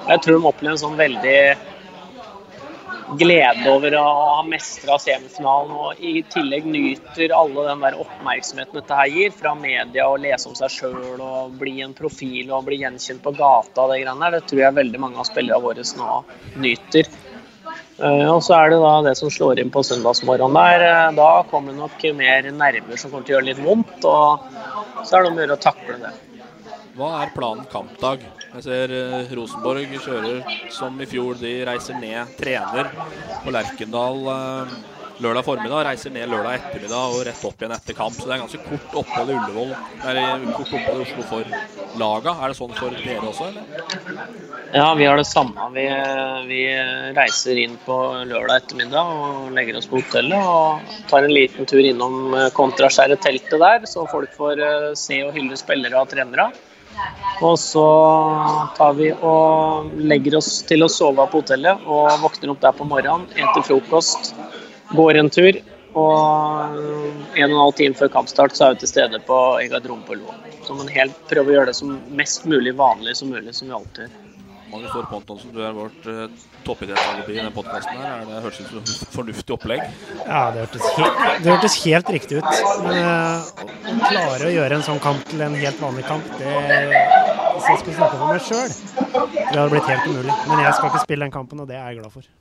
Jeg 0.08 0.24
tror 0.24 0.38
de 0.38 0.50
opplever 0.50 0.74
en 0.74 0.82
sånn 0.82 0.98
veldig 1.00 1.38
glede 3.20 3.68
over 3.68 3.96
å 4.00 4.04
ha 4.06 4.44
mestra 4.48 4.96
semifinalen 5.02 5.74
og 5.76 6.04
i 6.04 6.22
tillegg 6.32 6.68
nyter 6.72 7.34
alle 7.36 7.66
den 7.68 7.84
der 7.84 7.98
oppmerksomheten 8.00 8.80
dette 8.80 8.98
her 8.98 9.12
gir, 9.12 9.34
fra 9.36 9.54
media 9.58 10.08
og 10.08 10.22
lese 10.24 10.48
om 10.50 10.56
seg 10.58 10.72
sjøl 10.72 11.20
og 11.20 11.58
bli 11.60 11.82
en 11.84 11.96
profil 11.98 12.54
og 12.56 12.70
bli 12.70 12.80
gjenkjent 12.84 13.24
på 13.26 13.36
gata 13.36 13.84
og 13.84 13.92
det 13.92 14.02
greiene 14.04 14.24
der. 14.24 14.40
Det 14.40 14.52
tror 14.52 14.64
jeg 14.64 14.80
veldig 14.80 15.04
mange 15.04 15.20
av 15.22 15.28
spillerne 15.28 15.66
våre 15.66 15.86
nå 16.00 16.22
nyter. 16.64 17.12
Eh, 18.02 18.28
og 18.32 18.40
så 18.42 18.56
er 18.58 18.72
det 18.74 18.82
da 18.82 18.94
det 19.06 19.16
som 19.20 19.30
slår 19.34 19.62
inn 19.62 19.74
på 19.74 19.84
søndagsmorgenen 19.86 20.58
der. 20.58 20.86
Eh, 20.88 21.08
da 21.20 21.32
kommer 21.52 21.76
det 21.76 21.82
nok 21.84 22.06
mer 22.18 22.48
nerver 22.50 22.98
som 22.98 23.12
kommer 23.12 23.28
til 23.28 23.36
å 23.36 23.40
gjøre 23.40 23.50
litt 23.52 23.66
vondt, 23.66 24.08
og 24.08 25.04
så 25.04 25.18
er 25.18 25.26
det 25.26 25.34
om 25.34 25.38
å 25.38 25.44
gjøre 25.44 25.60
å 25.60 25.66
takle 25.68 26.00
det. 26.06 26.14
Hva 26.98 27.12
er 27.22 27.36
planen 27.36 27.68
kampdag? 27.72 28.24
Jeg 28.52 28.64
ser 28.66 28.92
uh, 28.92 29.30
Rosenborg 29.38 29.94
kjører 30.04 30.56
som 30.76 30.98
i 31.00 31.06
fjor. 31.08 31.38
De 31.40 31.52
reiser 31.70 31.96
ned, 32.02 32.34
trener 32.36 32.90
på 33.46 33.54
Lerkendal 33.56 34.26
uh, 34.28 34.74
lørdag 35.24 35.46
formiddag, 35.46 35.86
reiser 35.88 36.12
ned 36.12 36.28
lørdag 36.34 36.58
ettermiddag 36.58 37.14
og 37.14 37.22
rett 37.30 37.46
opp 37.48 37.62
igjen 37.62 37.74
etter 37.78 37.96
kamp. 37.96 38.18
Så 38.18 38.28
det 38.28 38.36
er 38.36 38.42
ganske 38.44 38.64
kort 38.66 38.98
opphold 39.04 39.32
i 39.32 39.38
Ullevål, 39.38 39.72
eller 40.12 40.44
kort 40.58 40.74
opphold 40.80 41.00
i 41.00 41.06
Oslo 41.06 41.26
for 41.30 41.54
laga. 42.02 42.34
Er 42.42 42.52
det 42.52 42.58
sånn 42.58 42.74
for 42.76 42.98
dere 43.06 43.30
også, 43.30 43.48
eller? 43.52 44.34
Ja, 44.76 44.90
vi 45.00 45.08
har 45.08 45.20
det 45.20 45.28
samme. 45.30 45.70
Vi, 45.76 45.86
vi 46.50 46.60
reiser 47.16 47.62
inn 47.62 47.78
på 47.86 47.98
lørdag 48.28 48.66
ettermiddag 48.66 49.14
og 49.22 49.54
legger 49.56 49.80
oss 49.80 49.88
på 49.92 50.02
hotellet 50.02 50.52
og 50.56 50.98
tar 51.12 51.28
en 51.28 51.36
liten 51.36 51.70
tur 51.72 51.84
innom 51.84 52.36
eh, 52.36 52.50
kontraskjæret 52.56 53.24
teltet 53.24 53.64
der, 53.64 53.88
så 53.88 54.04
folk 54.12 54.36
får 54.36 54.66
se 55.00 55.22
og 55.28 55.40
hylle 55.40 55.60
spillere 55.60 56.04
og 56.04 56.12
trenere. 56.12 56.50
Og 57.42 57.58
så 57.58 57.86
tar 58.78 58.94
vi 59.00 59.10
og 59.14 59.90
legger 59.98 60.38
oss 60.38 60.60
til 60.70 60.86
å 60.86 60.90
sove 60.92 61.26
på 61.32 61.42
hotellet 61.42 61.88
og 61.90 62.22
våkner 62.22 62.54
opp 62.54 62.62
der 62.62 62.76
på 62.78 62.86
morgenen, 62.86 63.26
eter 63.34 63.66
frokost, 63.66 64.36
går 64.94 65.22
en 65.24 65.32
tur. 65.34 65.58
Og 65.92 66.78
en 67.36 67.44
og 67.44 67.50
en 67.50 67.58
halv 67.58 67.74
time 67.76 67.98
før 67.98 68.12
kampstart 68.14 68.56
så 68.56 68.70
er 68.70 68.76
vi 68.76 68.84
til 68.84 68.94
stede 68.94 69.20
på 69.28 69.40
garderoben 69.74 70.06
på. 70.08 70.20
Så 70.64 70.78
man 70.78 70.92
helt 70.94 71.18
prøver 71.28 71.50
å 71.50 71.58
gjøre 71.58 71.72
det 71.74 71.80
som 71.82 71.98
mest 72.16 72.46
mulig 72.48 72.78
vanlig 72.80 73.18
som 73.20 73.34
mulig, 73.34 73.56
som 73.58 73.68
vi 73.68 73.76
alltid 73.76 74.06
gjør. 74.06 74.31
Magnus 74.72 74.94
Aare 74.96 75.08
Pontonsen, 75.10 75.52
du 75.52 75.60
er 75.66 75.74
vårt 75.76 76.06
eh, 76.08 76.28
toppidrettsalibi 76.64 77.34
i 77.34 77.40
denne 77.42 77.52
podkasten. 77.52 77.98
her. 78.00 78.22
Det 78.28 78.44
hørtes 78.46 78.62
ut 78.62 78.70
som 78.70 78.80
et 78.80 79.16
fornuftig 79.16 79.56
opplegg? 79.58 79.82
Ja, 80.22 80.44
det 80.56 80.64
hørtes, 80.64 80.86
helt, 80.96 81.24
det 81.44 81.52
hørtes 81.52 81.76
helt 81.84 82.12
riktig 82.16 82.40
ut. 82.40 82.62
Men 82.86 83.00
eh, 83.02 83.50
å 83.92 83.98
klare 84.06 84.48
å 84.48 84.54
gjøre 84.54 84.78
en 84.80 84.86
sånn 84.88 85.02
kamp 85.04 85.26
til 85.28 85.44
en 85.44 85.58
helt 85.60 85.84
vanlig 85.84 86.06
kamp, 86.08 86.30
det 86.40 86.54
Hvis 86.54 87.68
jeg 87.68 87.82
skulle 87.82 87.98
snakke 87.98 88.22
for 88.22 88.32
meg 88.32 88.46
sjøl, 88.48 88.72
det 89.36 89.60
hadde 89.60 89.68
blitt 89.76 89.92
helt 89.92 90.08
umulig. 90.08 90.40
Men 90.48 90.64
jeg 90.64 90.78
skal 90.78 90.94
ikke 90.94 91.04
spille 91.04 91.28
den 91.28 91.36
kampen, 91.36 91.66
og 91.66 91.68
det 91.68 91.76
er 91.76 91.92
jeg 91.92 92.00
glad 92.00 92.16
for. 92.16 92.32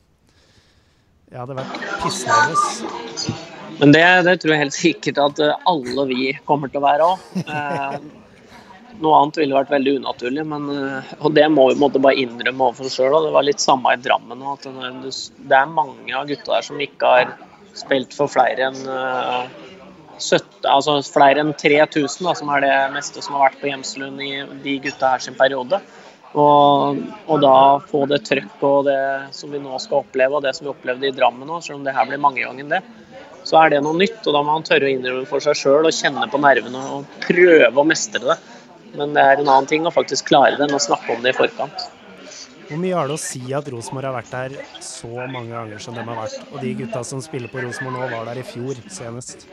Jeg 1.30 1.42
hadde 1.42 1.58
vært 1.58 1.84
pissnervøs. 2.04 3.34
Men 3.80 3.94
det, 3.96 4.06
det, 4.28 4.38
tror 4.38 4.54
jeg 4.54 4.62
helt 4.68 4.78
sikkert 4.78 5.20
at 5.26 5.42
eh, 5.42 5.68
alle 5.74 6.06
vi 6.14 6.30
kommer 6.46 6.70
til 6.70 6.78
å 6.78 6.86
være 6.86 7.10
òg. 7.10 8.10
Noe 9.00 9.16
annet 9.16 9.38
ville 9.40 9.56
vært 9.56 9.72
veldig 9.72 9.94
unaturlig, 10.02 10.44
men, 10.44 10.66
eh, 10.74 11.12
og 11.20 11.32
det 11.36 11.46
må 11.52 11.70
vi 11.70 11.78
måtte 11.80 12.02
bare 12.02 12.20
innrømme 12.20 12.66
overfor 12.66 12.88
oss 12.90 12.98
sjøl. 12.98 13.16
Det 13.24 13.32
var 13.36 13.46
litt 13.48 13.62
samme 13.62 13.94
i 13.96 14.00
Drammen 14.04 14.44
at 14.52 14.66
det 14.68 15.56
er 15.56 15.72
mange 15.72 16.16
av 16.16 16.28
gutta 16.28 16.58
der 16.58 16.66
som 16.66 16.80
ikke 16.84 17.14
har 17.14 17.34
spilt 17.78 18.12
for 18.16 18.28
flere 18.28 18.68
enn 18.68 18.80
17, 20.20 20.68
altså 20.68 20.98
flere 21.06 21.40
enn 21.40 21.54
3000, 21.56 22.26
da, 22.26 22.34
som 22.36 22.52
er 22.52 22.64
det 22.66 22.76
meste 22.94 23.24
som 23.24 23.38
har 23.38 23.48
vært 23.48 23.60
på 23.62 23.70
Hjemslund 23.70 24.20
i 24.24 24.32
de 24.64 24.76
gutta 24.84 25.14
her 25.14 25.24
sin 25.24 25.38
periode. 25.38 25.80
Og, 26.38 27.00
og 27.26 27.40
da 27.42 27.54
få 27.90 28.04
det 28.10 28.20
trøkket 28.28 28.66
og 28.66 28.84
det 28.86 29.00
som 29.34 29.50
vi 29.50 29.62
nå 29.62 29.80
skal 29.82 30.04
oppleve, 30.04 30.36
og 30.36 30.44
det 30.44 30.52
som 30.54 30.68
vi 30.68 30.74
opplevde 30.74 31.08
i 31.08 31.14
Drammen 31.14 31.48
nå, 31.48 31.58
selv 31.64 31.80
om 31.80 31.86
det 31.86 31.96
her 31.96 32.06
blir 32.06 32.22
mange 32.22 32.44
ganger 32.44 32.68
det, 32.76 32.82
så 33.48 33.62
er 33.62 33.72
det 33.72 33.82
noe 33.82 33.98
nytt. 33.98 34.20
Og 34.22 34.36
da 34.36 34.44
må 34.44 34.52
man 34.52 34.66
tørre 34.66 34.86
å 34.86 34.92
innrømme 34.92 35.26
for 35.28 35.42
seg 35.42 35.58
sjøl 35.58 35.88
og 35.88 35.96
kjenne 35.96 36.28
på 36.30 36.42
nervene 36.42 36.84
og 36.94 37.18
prøve 37.24 37.72
å 37.74 37.86
mestre 37.88 38.22
det. 38.28 38.38
Men 38.96 39.14
det 39.14 39.22
er 39.22 39.38
en 39.38 39.48
annen 39.48 39.68
ting 39.70 39.86
å 39.86 39.94
faktisk 39.94 40.30
klare 40.30 40.58
det 40.58 40.66
enn 40.66 40.76
å 40.76 40.82
snakke 40.82 41.14
om 41.14 41.24
det 41.24 41.34
i 41.34 41.38
forkant. 41.38 41.88
Hvor 42.70 42.78
mye 42.78 42.94
har 42.94 43.10
det 43.10 43.16
å 43.16 43.22
si 43.22 43.40
at 43.56 43.66
Rosenborg 43.72 44.06
har 44.06 44.14
vært 44.14 44.34
der 44.34 44.82
så 44.84 45.10
mange 45.26 45.50
ganger 45.50 45.82
som 45.82 45.96
de 45.96 46.04
har 46.06 46.18
vært? 46.20 46.44
Og 46.52 46.60
de 46.62 46.74
gutta 46.78 47.02
som 47.06 47.22
spiller 47.24 47.50
på 47.50 47.64
Rosenborg 47.64 47.98
nå, 47.98 48.08
var 48.12 48.30
der 48.30 48.42
i 48.42 48.46
fjor 48.46 48.78
senest. 48.94 49.48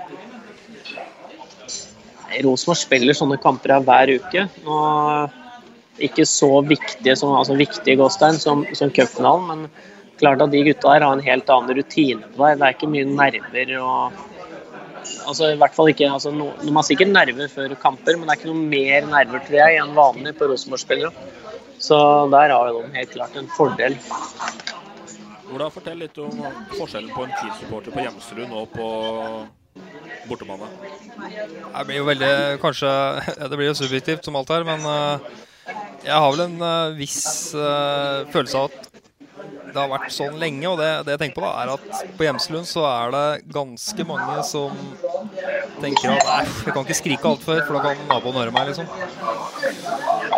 Rosenborg 2.46 2.78
spiller 2.78 3.18
sånne 3.18 3.40
kamper 3.42 3.74
her 3.74 3.86
hver 3.88 4.14
uke. 4.20 4.46
Og 4.70 6.04
ikke 6.04 6.28
så 6.30 6.52
viktige 6.62 7.16
som 7.18 7.34
altså 7.34 7.58
viktige 7.58 7.98
Gåstein 7.98 8.38
som, 8.38 8.66
som 8.78 8.94
cupfinalen, 8.94 9.48
men 9.50 9.70
klart 10.22 10.42
at 10.44 10.54
de 10.54 10.62
gutta 10.68 10.94
her 10.94 11.06
har 11.06 11.18
en 11.18 11.26
helt 11.26 11.50
annen 11.50 11.78
rutine 11.78 12.22
på 12.36 12.44
det. 12.44 12.58
Det 12.60 12.68
er 12.68 12.76
ikke 12.78 12.92
mye 12.94 13.10
nerver 13.10 13.74
og 13.82 14.22
altså 15.28 15.52
i 15.54 15.60
hvert 15.60 15.76
fall 15.76 15.92
ikke, 15.92 16.10
altså 16.12 16.32
no, 16.34 16.50
Man 16.64 16.80
har 16.80 16.88
sikkert 16.88 17.14
nerver 17.14 17.52
før 17.52 17.76
kamper, 17.82 18.18
men 18.18 18.28
det 18.28 18.36
er 18.36 18.42
ikke 18.42 18.54
noe 18.54 18.72
mer 18.72 19.12
nerver 19.12 19.44
tror 19.48 19.60
jeg, 19.60 19.82
enn 19.82 19.96
vanlig 19.98 20.34
på 20.40 20.50
Rosenborg-spillere. 20.52 21.12
Så 21.82 21.98
der 22.34 22.54
har 22.54 22.74
de 22.74 22.98
helt 22.98 23.14
klart 23.14 23.38
en 23.38 23.50
fordel. 23.54 23.98
Ola, 25.54 25.70
fortell 25.72 26.02
litt 26.04 26.18
om 26.20 26.42
forskjellen 26.76 27.12
på 27.16 27.24
en 27.24 27.36
Kiel-supporter 27.38 27.94
på 27.94 28.04
Hjemsrud 28.04 28.48
og 28.52 28.72
på 28.74 28.88
bortebane. 30.28 30.68
Det 31.18 31.84
blir 31.88 32.00
jo 32.02 32.08
veldig 32.08 32.32
Kanskje 32.64 32.90
Det 33.52 33.54
blir 33.54 33.70
jo 33.70 33.78
subjektivt 33.78 34.26
som 34.26 34.36
alt 34.40 34.52
her, 34.52 34.66
men 34.68 34.84
eh, 34.92 35.30
jeg 36.08 36.16
har 36.16 36.34
vel 36.34 36.44
en 36.46 36.58
eh, 36.64 36.98
viss 36.98 37.22
uh, 37.56 38.24
følelse 38.32 38.60
av 38.60 38.70
at 38.72 38.87
det 39.74 39.80
har 39.82 39.92
vært 39.92 40.14
sånn 40.16 40.38
lenge. 40.42 40.66
Og 40.70 40.80
det, 40.82 40.90
det 41.08 41.16
jeg 41.16 41.24
tenker 41.26 41.40
på, 41.40 41.46
da, 41.46 41.54
er 41.64 41.74
at 41.76 42.16
på 42.18 42.28
Hjemslund 42.28 42.70
så 42.70 42.86
er 42.90 43.14
det 43.16 43.26
ganske 43.56 44.08
mange 44.08 44.38
som 44.48 44.74
tenker 45.82 46.16
at 46.16 46.28
nei, 46.28 46.42
jeg 46.66 46.74
kan 46.74 46.84
ikke 46.84 46.98
skrike 46.98 47.32
altfor 47.32 47.48
før, 47.48 47.66
for 47.68 47.78
da 47.78 47.84
kan 47.86 48.08
naboen 48.10 48.40
høre 48.42 48.54
meg, 48.56 48.72
liksom. 48.72 48.88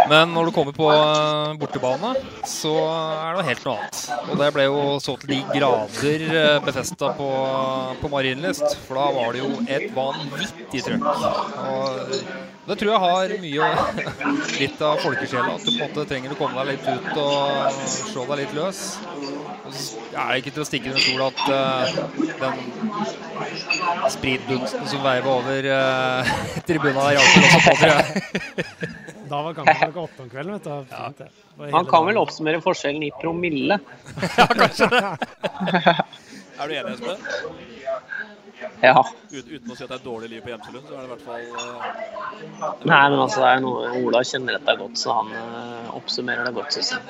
Men 0.09 0.31
når 0.33 0.49
du 0.49 0.53
kommer 0.55 0.73
på 0.73 0.87
eh, 0.89 1.51
bortebane, 1.61 2.13
så 2.49 2.73
er 2.89 3.37
det 3.37 3.47
helt 3.51 3.65
noe 3.67 3.75
annet. 3.77 3.99
Og 4.25 4.39
det 4.41 4.49
ble 4.55 4.65
jo 4.65 4.79
så 5.03 5.15
til 5.21 5.33
de 5.35 5.39
grader 5.51 6.25
eh, 6.29 6.61
befesta 6.65 7.11
på, 7.17 7.29
på 8.01 8.11
Marienlyst, 8.13 8.77
for 8.87 8.97
da 8.97 9.09
var 9.19 9.35
det 9.35 9.43
jo 9.43 9.51
et 9.69 9.89
vanvittig 9.93 10.81
trøkk. 10.87 11.05
Og 11.69 12.15
det 12.69 12.75
tror 12.77 12.91
jeg 12.91 13.01
har 13.01 13.31
mye 13.41 13.67
litt 14.59 14.81
av 14.85 14.99
folkesjela, 15.01 15.55
at 15.55 15.63
du 15.65 15.71
på 15.71 15.77
en 15.79 15.81
måte 15.87 16.03
trenger 16.09 16.35
å 16.35 16.37
komme 16.37 16.61
deg 16.61 16.75
litt 16.75 16.85
ut 16.85 17.17
og 17.17 17.79
slå 17.89 18.25
deg 18.29 18.43
litt 18.43 18.53
løs. 18.57 18.81
Det 19.69 20.19
er 20.21 20.37
ikke 20.37 20.53
til 20.53 20.63
å 20.63 20.67
stikke 20.67 20.91
under 20.91 21.01
stol 21.01 21.23
at 21.25 21.39
uh, 21.49 21.83
den 22.43 22.55
spritdunsten 24.13 24.85
som 24.91 25.01
veiver 25.05 25.31
over 25.33 25.69
uh, 25.73 26.33
tribuna 26.69 27.09
der, 27.09 27.17
hjalp 27.17 27.33
også 27.41 27.59
på, 27.65 27.75
tror 27.81 27.93
jeg. 27.95 28.05
Da 29.29 29.41
var 29.45 29.57
kampen 29.57 29.81
klokka 29.81 30.05
åtte 30.05 30.23
om 30.23 30.29
kvelden. 30.29 30.53
vet 30.53 30.63
du. 30.63 30.69
Ja. 30.93 31.73
Han 31.73 31.89
kan 31.89 32.05
vel 32.07 32.21
oppsummere 32.21 32.61
forskjellen 32.63 33.03
i 33.03 33.11
promille. 33.21 33.79
ja, 34.37 34.47
kanskje 34.47 34.89
det. 34.93 35.03
er 36.59 36.69
du 36.69 36.77
enig, 36.77 36.95
Espen? 36.95 37.77
Ja. 38.81 39.03
Uten, 39.31 39.71
å 39.71 39.75
si 39.75 39.83
at 39.83 39.89
det 39.91 39.97
er 39.97 40.03
dårlig 40.05 40.29
liv 40.31 40.43
på 40.45 40.53
Gjemselund, 40.53 40.85
så 40.87 40.95
er 40.95 40.99
det 40.99 41.07
i 41.07 41.11
hvert 41.13 41.25
fall 41.27 41.43
uh... 41.51 41.59
Nei, 42.87 43.01
men 43.11 43.19
altså, 43.19 43.41
det 43.43 43.49
er 43.49 43.63
noe 43.65 43.89
Ola 43.99 44.21
kjenner 44.27 44.55
dette 44.55 44.75
godt, 44.79 44.99
så 45.01 45.17
han 45.17 45.33
uh, 45.35 45.89
oppsummerer 45.99 46.47
det 46.47 46.53
godt, 46.55 46.77
syns 46.77 46.93
jeg. 46.95 47.01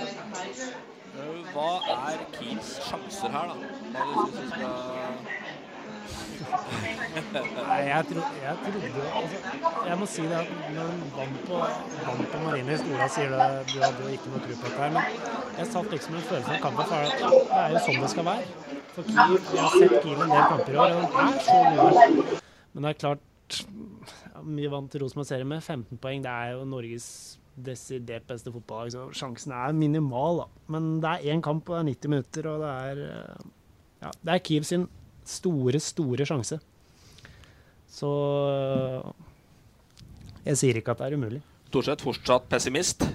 Hva 1.54 1.70
er 1.94 2.24
Kiels 2.38 2.72
sjanser 2.88 3.34
her, 3.36 3.52
da? 3.52 3.56
Hva 3.94 4.06
er 4.06 4.10
det 4.10 4.16
du 4.18 4.38
synes 4.40 4.52
skal 4.56 5.59
Nei, 7.30 7.80
jeg, 7.86 8.06
tro, 8.10 8.24
jeg 8.42 8.56
trodde 8.64 9.02
altså, 9.20 9.38
Jeg 9.88 9.98
må 10.00 10.06
si 10.10 10.24
det 10.30 10.38
at 10.40 10.52
når 10.76 10.92
vann 11.18 11.36
på, 11.48 11.60
vant 12.06 12.26
på 12.32 12.42
Marienlyst 12.46 12.90
Ola 12.90 13.08
sier 13.12 13.34
det, 13.34 13.48
du 13.72 13.76
hadde 13.84 14.06
jo 14.06 14.14
ikke 14.16 14.34
noe 14.34 14.42
tro 14.46 14.58
på 14.62 14.70
dette 14.70 14.84
her, 14.84 14.94
men 14.96 15.58
jeg 15.60 15.72
satt 15.74 15.96
liksom 15.96 16.16
med 16.16 16.22
en 16.22 16.28
følelse 16.30 16.56
av 16.56 16.62
kampen 16.66 16.92
for 16.92 16.98
det 17.00 17.62
er 17.62 17.74
jo 17.76 17.82
sånn 17.88 18.04
det 18.04 18.12
skal 18.14 18.28
være. 18.30 18.46
For 18.96 19.10
Kiel, 19.10 19.36
Jeg 19.54 19.66
har 19.66 19.76
sett 19.76 19.98
Kiel 20.06 20.24
en 20.26 20.34
del 20.36 20.46
kamper 20.54 20.72
i 20.72 20.80
år, 20.86 20.96
og 20.96 21.18
det 21.18 21.26
er 21.26 21.42
så 21.50 21.58
gode. 21.80 22.40
Men 22.74 22.88
det 22.88 22.94
er 22.94 23.02
klart 23.04 23.26
mye 23.60 24.56
Mye 24.56 24.72
vant 24.72 24.96
Rosenborg-serien 25.02 25.50
med 25.50 25.60
15 25.66 26.00
poeng. 26.00 26.22
Det 26.24 26.32
er 26.32 26.54
jo 26.56 26.66
Norges 26.70 27.08
desidert 27.60 28.28
beste 28.30 28.54
fotballag, 28.54 28.94
så 28.94 29.10
sjansen 29.12 29.52
er 29.52 29.74
minimal. 29.76 30.46
da. 30.46 30.46
Men 30.72 30.94
det 31.04 31.10
er 31.12 31.34
én 31.34 31.44
kamp, 31.44 31.68
og 31.68 31.76
det 31.76 31.82
er 31.82 31.90
90 31.90 32.14
minutter, 32.14 32.48
og 32.54 32.64
det 32.64 32.70
er 32.70 33.02
ja, 34.00 34.12
det 34.24 34.34
er 34.34 34.44
Kiel 34.48 34.64
sin 34.64 34.88
store, 35.30 35.82
store 35.84 36.28
sjanse. 36.28 36.60
Så 37.90 38.10
jeg 40.46 40.60
sier 40.60 40.80
ikke 40.80 40.96
at 40.96 41.02
det 41.02 41.10
er 41.10 41.18
umulig. 41.20 41.42
Thorseth 41.70 42.06
fortsatt 42.06 42.48
pessimist? 42.50 43.06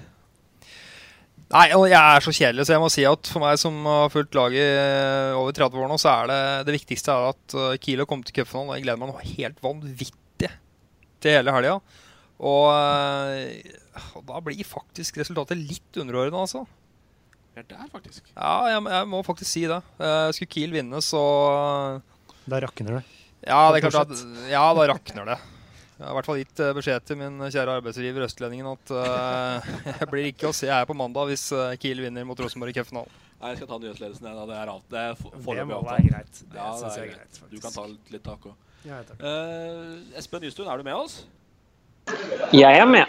Nei, 1.45 1.67
og 1.77 1.85
jeg 1.91 1.99
er 1.99 2.23
så 2.25 2.31
kjedelig, 2.33 2.65
så 2.65 2.73
jeg 2.73 2.81
må 2.81 2.87
si 2.89 3.03
at 3.05 3.29
for 3.29 3.43
meg 3.43 3.59
som 3.61 3.75
har 3.85 4.09
fulgt 4.13 4.33
laget 4.37 5.35
over 5.37 5.53
30 5.53 5.83
år 5.83 5.91
nå, 5.91 5.97
så 6.01 6.13
er 6.15 6.31
det 6.31 6.39
det 6.69 6.77
viktigste 6.79 7.13
er 7.13 7.27
at 7.35 7.55
Kilo 7.83 8.07
kommer 8.09 8.25
til 8.25 8.39
cupfinalen. 8.39 8.79
Jeg 8.79 8.87
gleder 8.87 9.01
meg 9.01 9.11
noe 9.11 9.27
helt 9.35 9.61
vanvittig 9.63 10.49
til 11.21 11.37
hele 11.37 11.53
helga. 11.53 11.77
Og, 12.35 12.65
og, 14.15 14.23
da 14.27 14.41
blir 14.43 14.67
faktisk 14.67 15.21
resultatet 15.21 15.61
litt 15.61 16.01
underordna, 16.01 16.43
altså. 16.43 16.65
Det 17.55 17.63
er 17.63 17.67
der, 17.71 17.87
faktisk. 17.87 18.25
Ja, 18.35 18.53
jeg, 18.67 18.79
jeg, 18.91 19.07
må 19.07 19.21
faktisk 19.23 19.47
si 19.47 19.61
det. 19.71 19.79
Uh, 19.95 20.27
skulle 20.35 20.51
Kiel 20.51 20.73
vinne, 20.75 20.99
så 21.03 21.21
Da 22.51 22.59
rakner 22.59 22.97
det? 22.97 23.03
Ja, 23.45 23.69
det 23.71 23.79
er 23.79 23.93
klart 23.93 24.11
at, 24.11 24.23
ja, 24.51 24.63
da 24.75 24.87
rakner 24.91 25.29
det. 25.29 25.37
Jeg 25.95 26.03
har 26.03 26.11
i 26.11 26.15
hvert 26.17 26.27
fall 26.27 26.39
gitt 26.41 26.59
uh, 26.59 26.73
beskjed 26.75 27.05
til 27.07 27.19
min 27.21 27.39
kjære 27.45 27.77
arbeidsgiver 27.79 28.25
Østlendingen 28.25 28.67
at 28.73 28.91
uh, 28.91 29.69
jeg 30.01 30.09
blir 30.11 30.27
ikke 30.33 30.49
å 30.49 30.57
se 30.57 30.67
her 30.67 30.83
på 30.89 30.97
mandag 30.99 31.29
hvis 31.31 31.45
uh, 31.55 31.71
Kiel 31.79 32.03
vinner 32.03 32.27
mot 32.27 32.41
Rosenborg 32.43 32.73
i 32.73 32.75
cupfinalen. 32.75 33.21
Nei, 33.39 33.53
jeg 33.53 33.61
skal 33.61 33.69
ta 33.71 33.79
nyhetsledelsen. 33.79 34.27
Det, 34.27 34.43
det 34.51 34.57
er, 34.59 34.73
alt. 34.73 34.85
det 34.91 35.05
er 35.05 35.15
Det 35.15 35.67
må 35.71 35.79
være 35.87 36.09
greit. 36.09 36.43
Det 36.43 36.59
ja, 36.59 36.67
det 36.81 36.91
er 36.91 37.09
greit. 37.13 37.41
Du 37.53 37.57
kan 37.63 37.77
ta 37.77 37.87
litt, 37.87 38.25
tak 38.25 38.51
òg. 38.51 38.59
Ja, 38.85 38.99
Espen 40.19 40.43
Nystuen, 40.43 40.67
er 40.71 40.83
du 40.83 40.87
med 40.87 40.99
oss? 40.99 41.21
Jeg 42.53 42.77
er 42.79 42.85
med. 42.85 43.05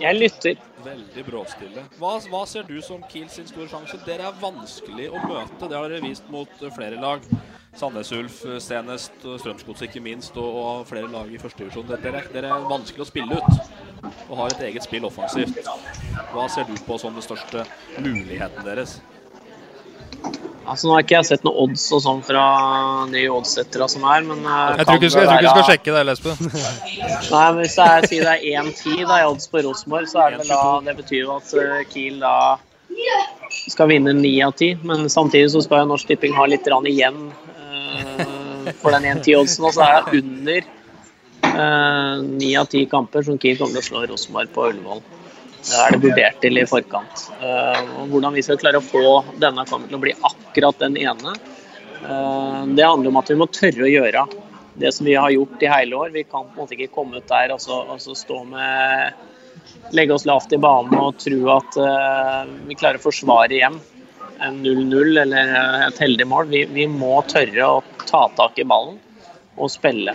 Jeg 0.00 0.18
lytter. 0.18 0.64
Veldig 0.84 1.24
bråstille. 1.26 1.84
Hva, 1.98 2.14
hva, 2.30 2.42
ser 2.46 2.66
du 2.68 2.76
som 2.84 3.02
Kiel 3.10 3.28
sin 3.32 3.48
store 3.48 3.68
sjanse? 3.70 3.98
Dere 4.06 4.28
er 4.28 4.36
vanskelig 4.40 5.08
å 5.10 5.22
møte. 5.24 5.66
Det 5.66 5.74
har 5.74 5.88
dere 5.90 6.04
vist 6.04 6.28
mot 6.32 6.52
flere 6.76 7.00
lag. 7.00 7.24
Sandnes 7.78 8.10
Ulf 8.14 8.38
senest, 8.64 9.14
Strømsgodset 9.22 9.88
ikke 9.88 10.02
minst, 10.02 10.36
og, 10.40 10.86
flere 10.88 11.10
lag 11.12 11.30
i 11.30 11.40
førstedivisjon. 11.40 11.90
Dere, 11.90 12.24
dere 12.32 12.52
er 12.54 12.70
vanskelig 12.70 13.04
å 13.04 13.10
spille 13.10 13.38
ut 13.38 14.08
og 14.28 14.34
har 14.38 14.54
et 14.54 14.64
eget 14.68 14.86
spill 14.86 15.06
offensivt. 15.08 15.58
Hva 16.32 16.46
ser 16.52 16.68
du 16.68 16.76
på 16.86 16.98
som 17.00 17.16
den 17.16 17.24
største 17.24 17.64
muligheten 17.98 18.66
deres? 18.66 18.98
Altså, 20.68 20.88
nå 20.88 20.94
har 20.94 21.04
ikke 21.04 21.14
jeg 21.16 21.26
sett 21.30 21.44
noen 21.46 21.60
odds 21.64 21.84
og 21.96 22.02
sånn 22.04 22.18
fra 22.24 22.42
de 23.08 23.22
oddsettere 23.32 23.86
som 23.88 24.04
er, 24.04 24.24
men 24.26 24.42
uh, 24.44 24.76
Jeg 24.76 24.84
tror 24.84 24.98
ikke 24.98 25.08
du 25.08 25.14
skal, 25.14 25.28
være... 25.30 25.52
skal, 25.54 25.68
sjekke 25.70 25.94
det, 25.94 26.02
Lesben. 26.08 26.50
Nei, 27.32 27.44
men 27.54 27.60
hvis 27.62 27.76
jeg 27.80 28.10
sier 28.10 28.26
det 28.28 28.34
er 28.36 28.66
1-10 28.66 29.00
i 29.00 29.20
odds 29.30 29.48
på 29.48 29.62
Rosenborg, 29.64 30.10
så 30.10 30.26
er 30.26 30.34
det 30.34 30.42
vel 30.42 30.52
da 30.52 30.62
Det 30.90 30.96
betyr 31.00 31.22
jo 31.22 31.36
at 31.38 31.54
uh, 31.56 31.78
Kiel 31.88 32.20
da 32.20 32.34
skal 33.72 33.88
vinne 33.88 34.12
9 34.18 34.34
av 34.44 34.56
10, 34.58 34.84
men 34.90 35.08
samtidig 35.12 35.54
så 35.54 35.64
skal 35.64 35.88
Norsk 35.88 36.10
Tipping 36.10 36.36
ha 36.36 36.44
litt 36.50 36.68
igjen 36.68 37.20
uh, 37.32 38.68
for 38.82 38.92
den 38.92 39.08
1-10-oddsen, 39.16 39.64
og 39.64 39.76
så 39.78 39.86
er 39.86 40.10
det 40.10 40.20
under 40.20 40.74
ni 42.28 42.52
av 42.58 42.68
ti 42.70 42.84
kamper 42.86 43.24
som 43.24 43.38
Kiel 43.40 43.56
kommer 43.58 43.78
til 43.78 43.80
å 43.80 43.86
slå 43.86 44.02
Rosenborg 44.10 44.50
på 44.54 44.66
Ullevål 44.68 45.00
er 45.66 45.94
det 45.94 46.00
vurdert 46.02 46.40
til 46.42 46.60
i 46.60 46.66
forkant. 46.68 47.24
Uh, 47.42 48.06
hvordan 48.10 48.36
vi 48.36 48.44
skal 48.46 48.58
klare 48.60 48.80
å 48.80 48.84
få 48.84 49.22
denne 49.42 49.64
kampen 49.68 49.88
til 49.90 49.98
å 49.98 50.02
bli 50.02 50.14
akkurat 50.14 50.78
den 50.82 50.98
ene, 51.00 51.34
uh, 52.04 52.62
det 52.66 52.86
handler 52.86 53.10
om 53.10 53.20
at 53.20 53.32
vi 53.32 53.38
må 53.40 53.48
tørre 53.52 53.86
å 53.86 53.90
gjøre 53.90 54.26
det 54.78 54.92
som 54.94 55.08
vi 55.08 55.16
har 55.18 55.34
gjort 55.34 55.62
i 55.62 55.70
hele 55.72 55.98
år. 55.98 56.14
Vi 56.14 56.24
kan 56.24 56.46
på 56.46 56.54
en 56.54 56.62
måte 56.62 56.78
ikke 56.78 56.94
komme 56.94 57.18
ut 57.18 57.28
der 57.30 57.54
og 57.54 57.62
så, 57.62 57.82
og 57.88 58.02
så 58.02 58.16
stå 58.18 58.44
med 58.52 59.26
Legge 59.92 60.14
oss 60.14 60.24
lavt 60.28 60.52
i 60.52 60.58
banen 60.60 60.94
og 60.96 61.16
tro 61.20 61.38
at 61.52 61.76
uh, 61.80 62.44
vi 62.68 62.76
klarer 62.78 63.00
å 63.00 63.04
forsvare 63.04 63.56
hjem 63.56 63.78
en 64.44 64.60
0-0 64.62 65.18
eller 65.24 65.50
et 65.88 65.98
heldig 65.98 66.26
mål. 66.30 66.48
Vi, 66.52 66.62
vi 66.72 66.86
må 66.90 67.18
tørre 67.28 67.66
å 67.66 67.80
ta 68.06 68.28
tak 68.38 68.60
i 68.60 68.66
ballen 68.68 69.00
og 69.58 69.72
spille. 69.72 70.14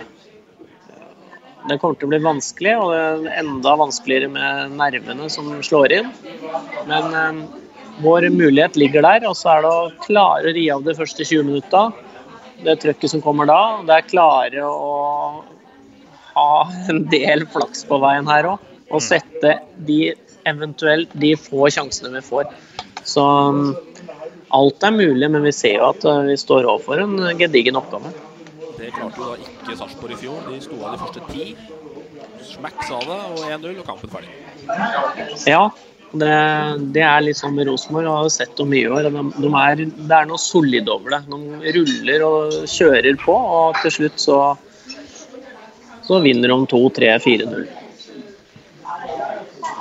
Det 1.64 1.78
kommer 1.80 1.96
til 1.96 2.08
å 2.08 2.12
bli 2.12 2.20
vanskelig, 2.24 2.72
og 2.76 2.90
det 2.92 3.30
er 3.32 3.38
enda 3.40 3.74
vanskeligere 3.80 4.28
med 4.32 4.74
nervene 4.76 5.28
som 5.32 5.48
slår 5.64 5.94
inn. 5.96 6.10
Men 6.90 7.16
eh, 7.16 7.38
vår 8.04 8.28
mulighet 8.34 8.76
ligger 8.76 9.06
der, 9.06 9.24
og 9.30 9.36
så 9.38 9.54
er 9.54 9.64
det 9.64 9.70
å 9.70 9.86
klare 10.04 10.50
å 10.50 10.54
ri 10.56 10.66
av 10.74 10.84
de 10.84 10.96
første 10.98 11.24
20 11.24 11.48
minutta. 11.48 11.86
Det 12.64 12.76
trøkket 12.82 13.14
som 13.14 13.22
kommer 13.24 13.48
da. 13.48 13.60
Det 13.86 13.96
er 13.96 14.10
klare 14.10 14.66
å 14.68 14.92
ha 16.34 16.66
en 16.90 17.04
del 17.12 17.46
flaks 17.54 17.84
på 17.88 17.98
veien 18.02 18.28
her 18.28 18.50
òg. 18.52 18.70
Og 18.92 19.02
sette 19.02 19.56
de 19.88 20.12
eventuelt 20.48 21.12
de 21.16 21.32
få 21.40 21.70
sjansene 21.72 22.12
vi 22.18 22.22
får. 22.24 22.50
Så 23.08 23.24
um, 23.24 23.72
alt 24.54 24.84
er 24.84 24.94
mulig, 24.94 25.30
men 25.30 25.44
vi 25.44 25.54
ser 25.56 25.78
jo 25.78 25.88
at 25.94 26.04
uh, 26.04 26.22
vi 26.28 26.36
står 26.40 26.68
overfor 26.68 27.02
en 27.04 27.16
gedigen 27.40 27.80
oppgave. 27.80 28.12
Det 28.84 28.90
klarte 28.92 29.16
jo 29.16 29.30
da 29.30 29.34
ikke 29.40 29.74
Sarpsborg 29.78 30.12
i 30.12 30.20
fjor. 30.20 30.40
De 30.44 30.60
sto 30.60 30.76
av 30.84 30.92
de 30.92 31.00
første 31.00 31.22
ti. 31.30 31.44
Smack 32.44 32.82
sa 32.84 32.98
det, 33.00 33.16
og 33.32 33.38
1-0, 33.48 33.78
og 33.80 33.86
kampen 33.88 34.10
ferdig. 34.12 34.34
Ja, 35.48 35.62
det, 36.12 36.34
det 36.92 37.04
er 37.06 37.24
litt 37.24 37.38
sånn 37.40 37.54
med 37.56 37.70
Rosenborg. 37.70 38.04
Jeg 38.04 38.18
har 38.26 38.34
sett 38.34 38.52
dem 38.58 38.68
mye 38.74 38.84
i 38.84 38.90
år. 38.92 39.08
De, 39.08 39.22
de 39.38 39.52
er, 39.62 39.84
det 39.88 40.18
er 40.18 40.28
noe 40.28 40.42
solid 40.42 40.90
over 40.92 41.16
det. 41.16 41.22
De 41.30 41.72
ruller 41.78 42.26
og 42.26 42.58
kjører 42.74 43.16
på, 43.24 43.38
og 43.60 43.80
til 43.80 43.96
slutt 43.96 44.20
så, 44.20 44.38
så 46.04 46.20
vinner 46.26 46.52
de 46.52 46.60
2-3-4-0. 46.74 47.64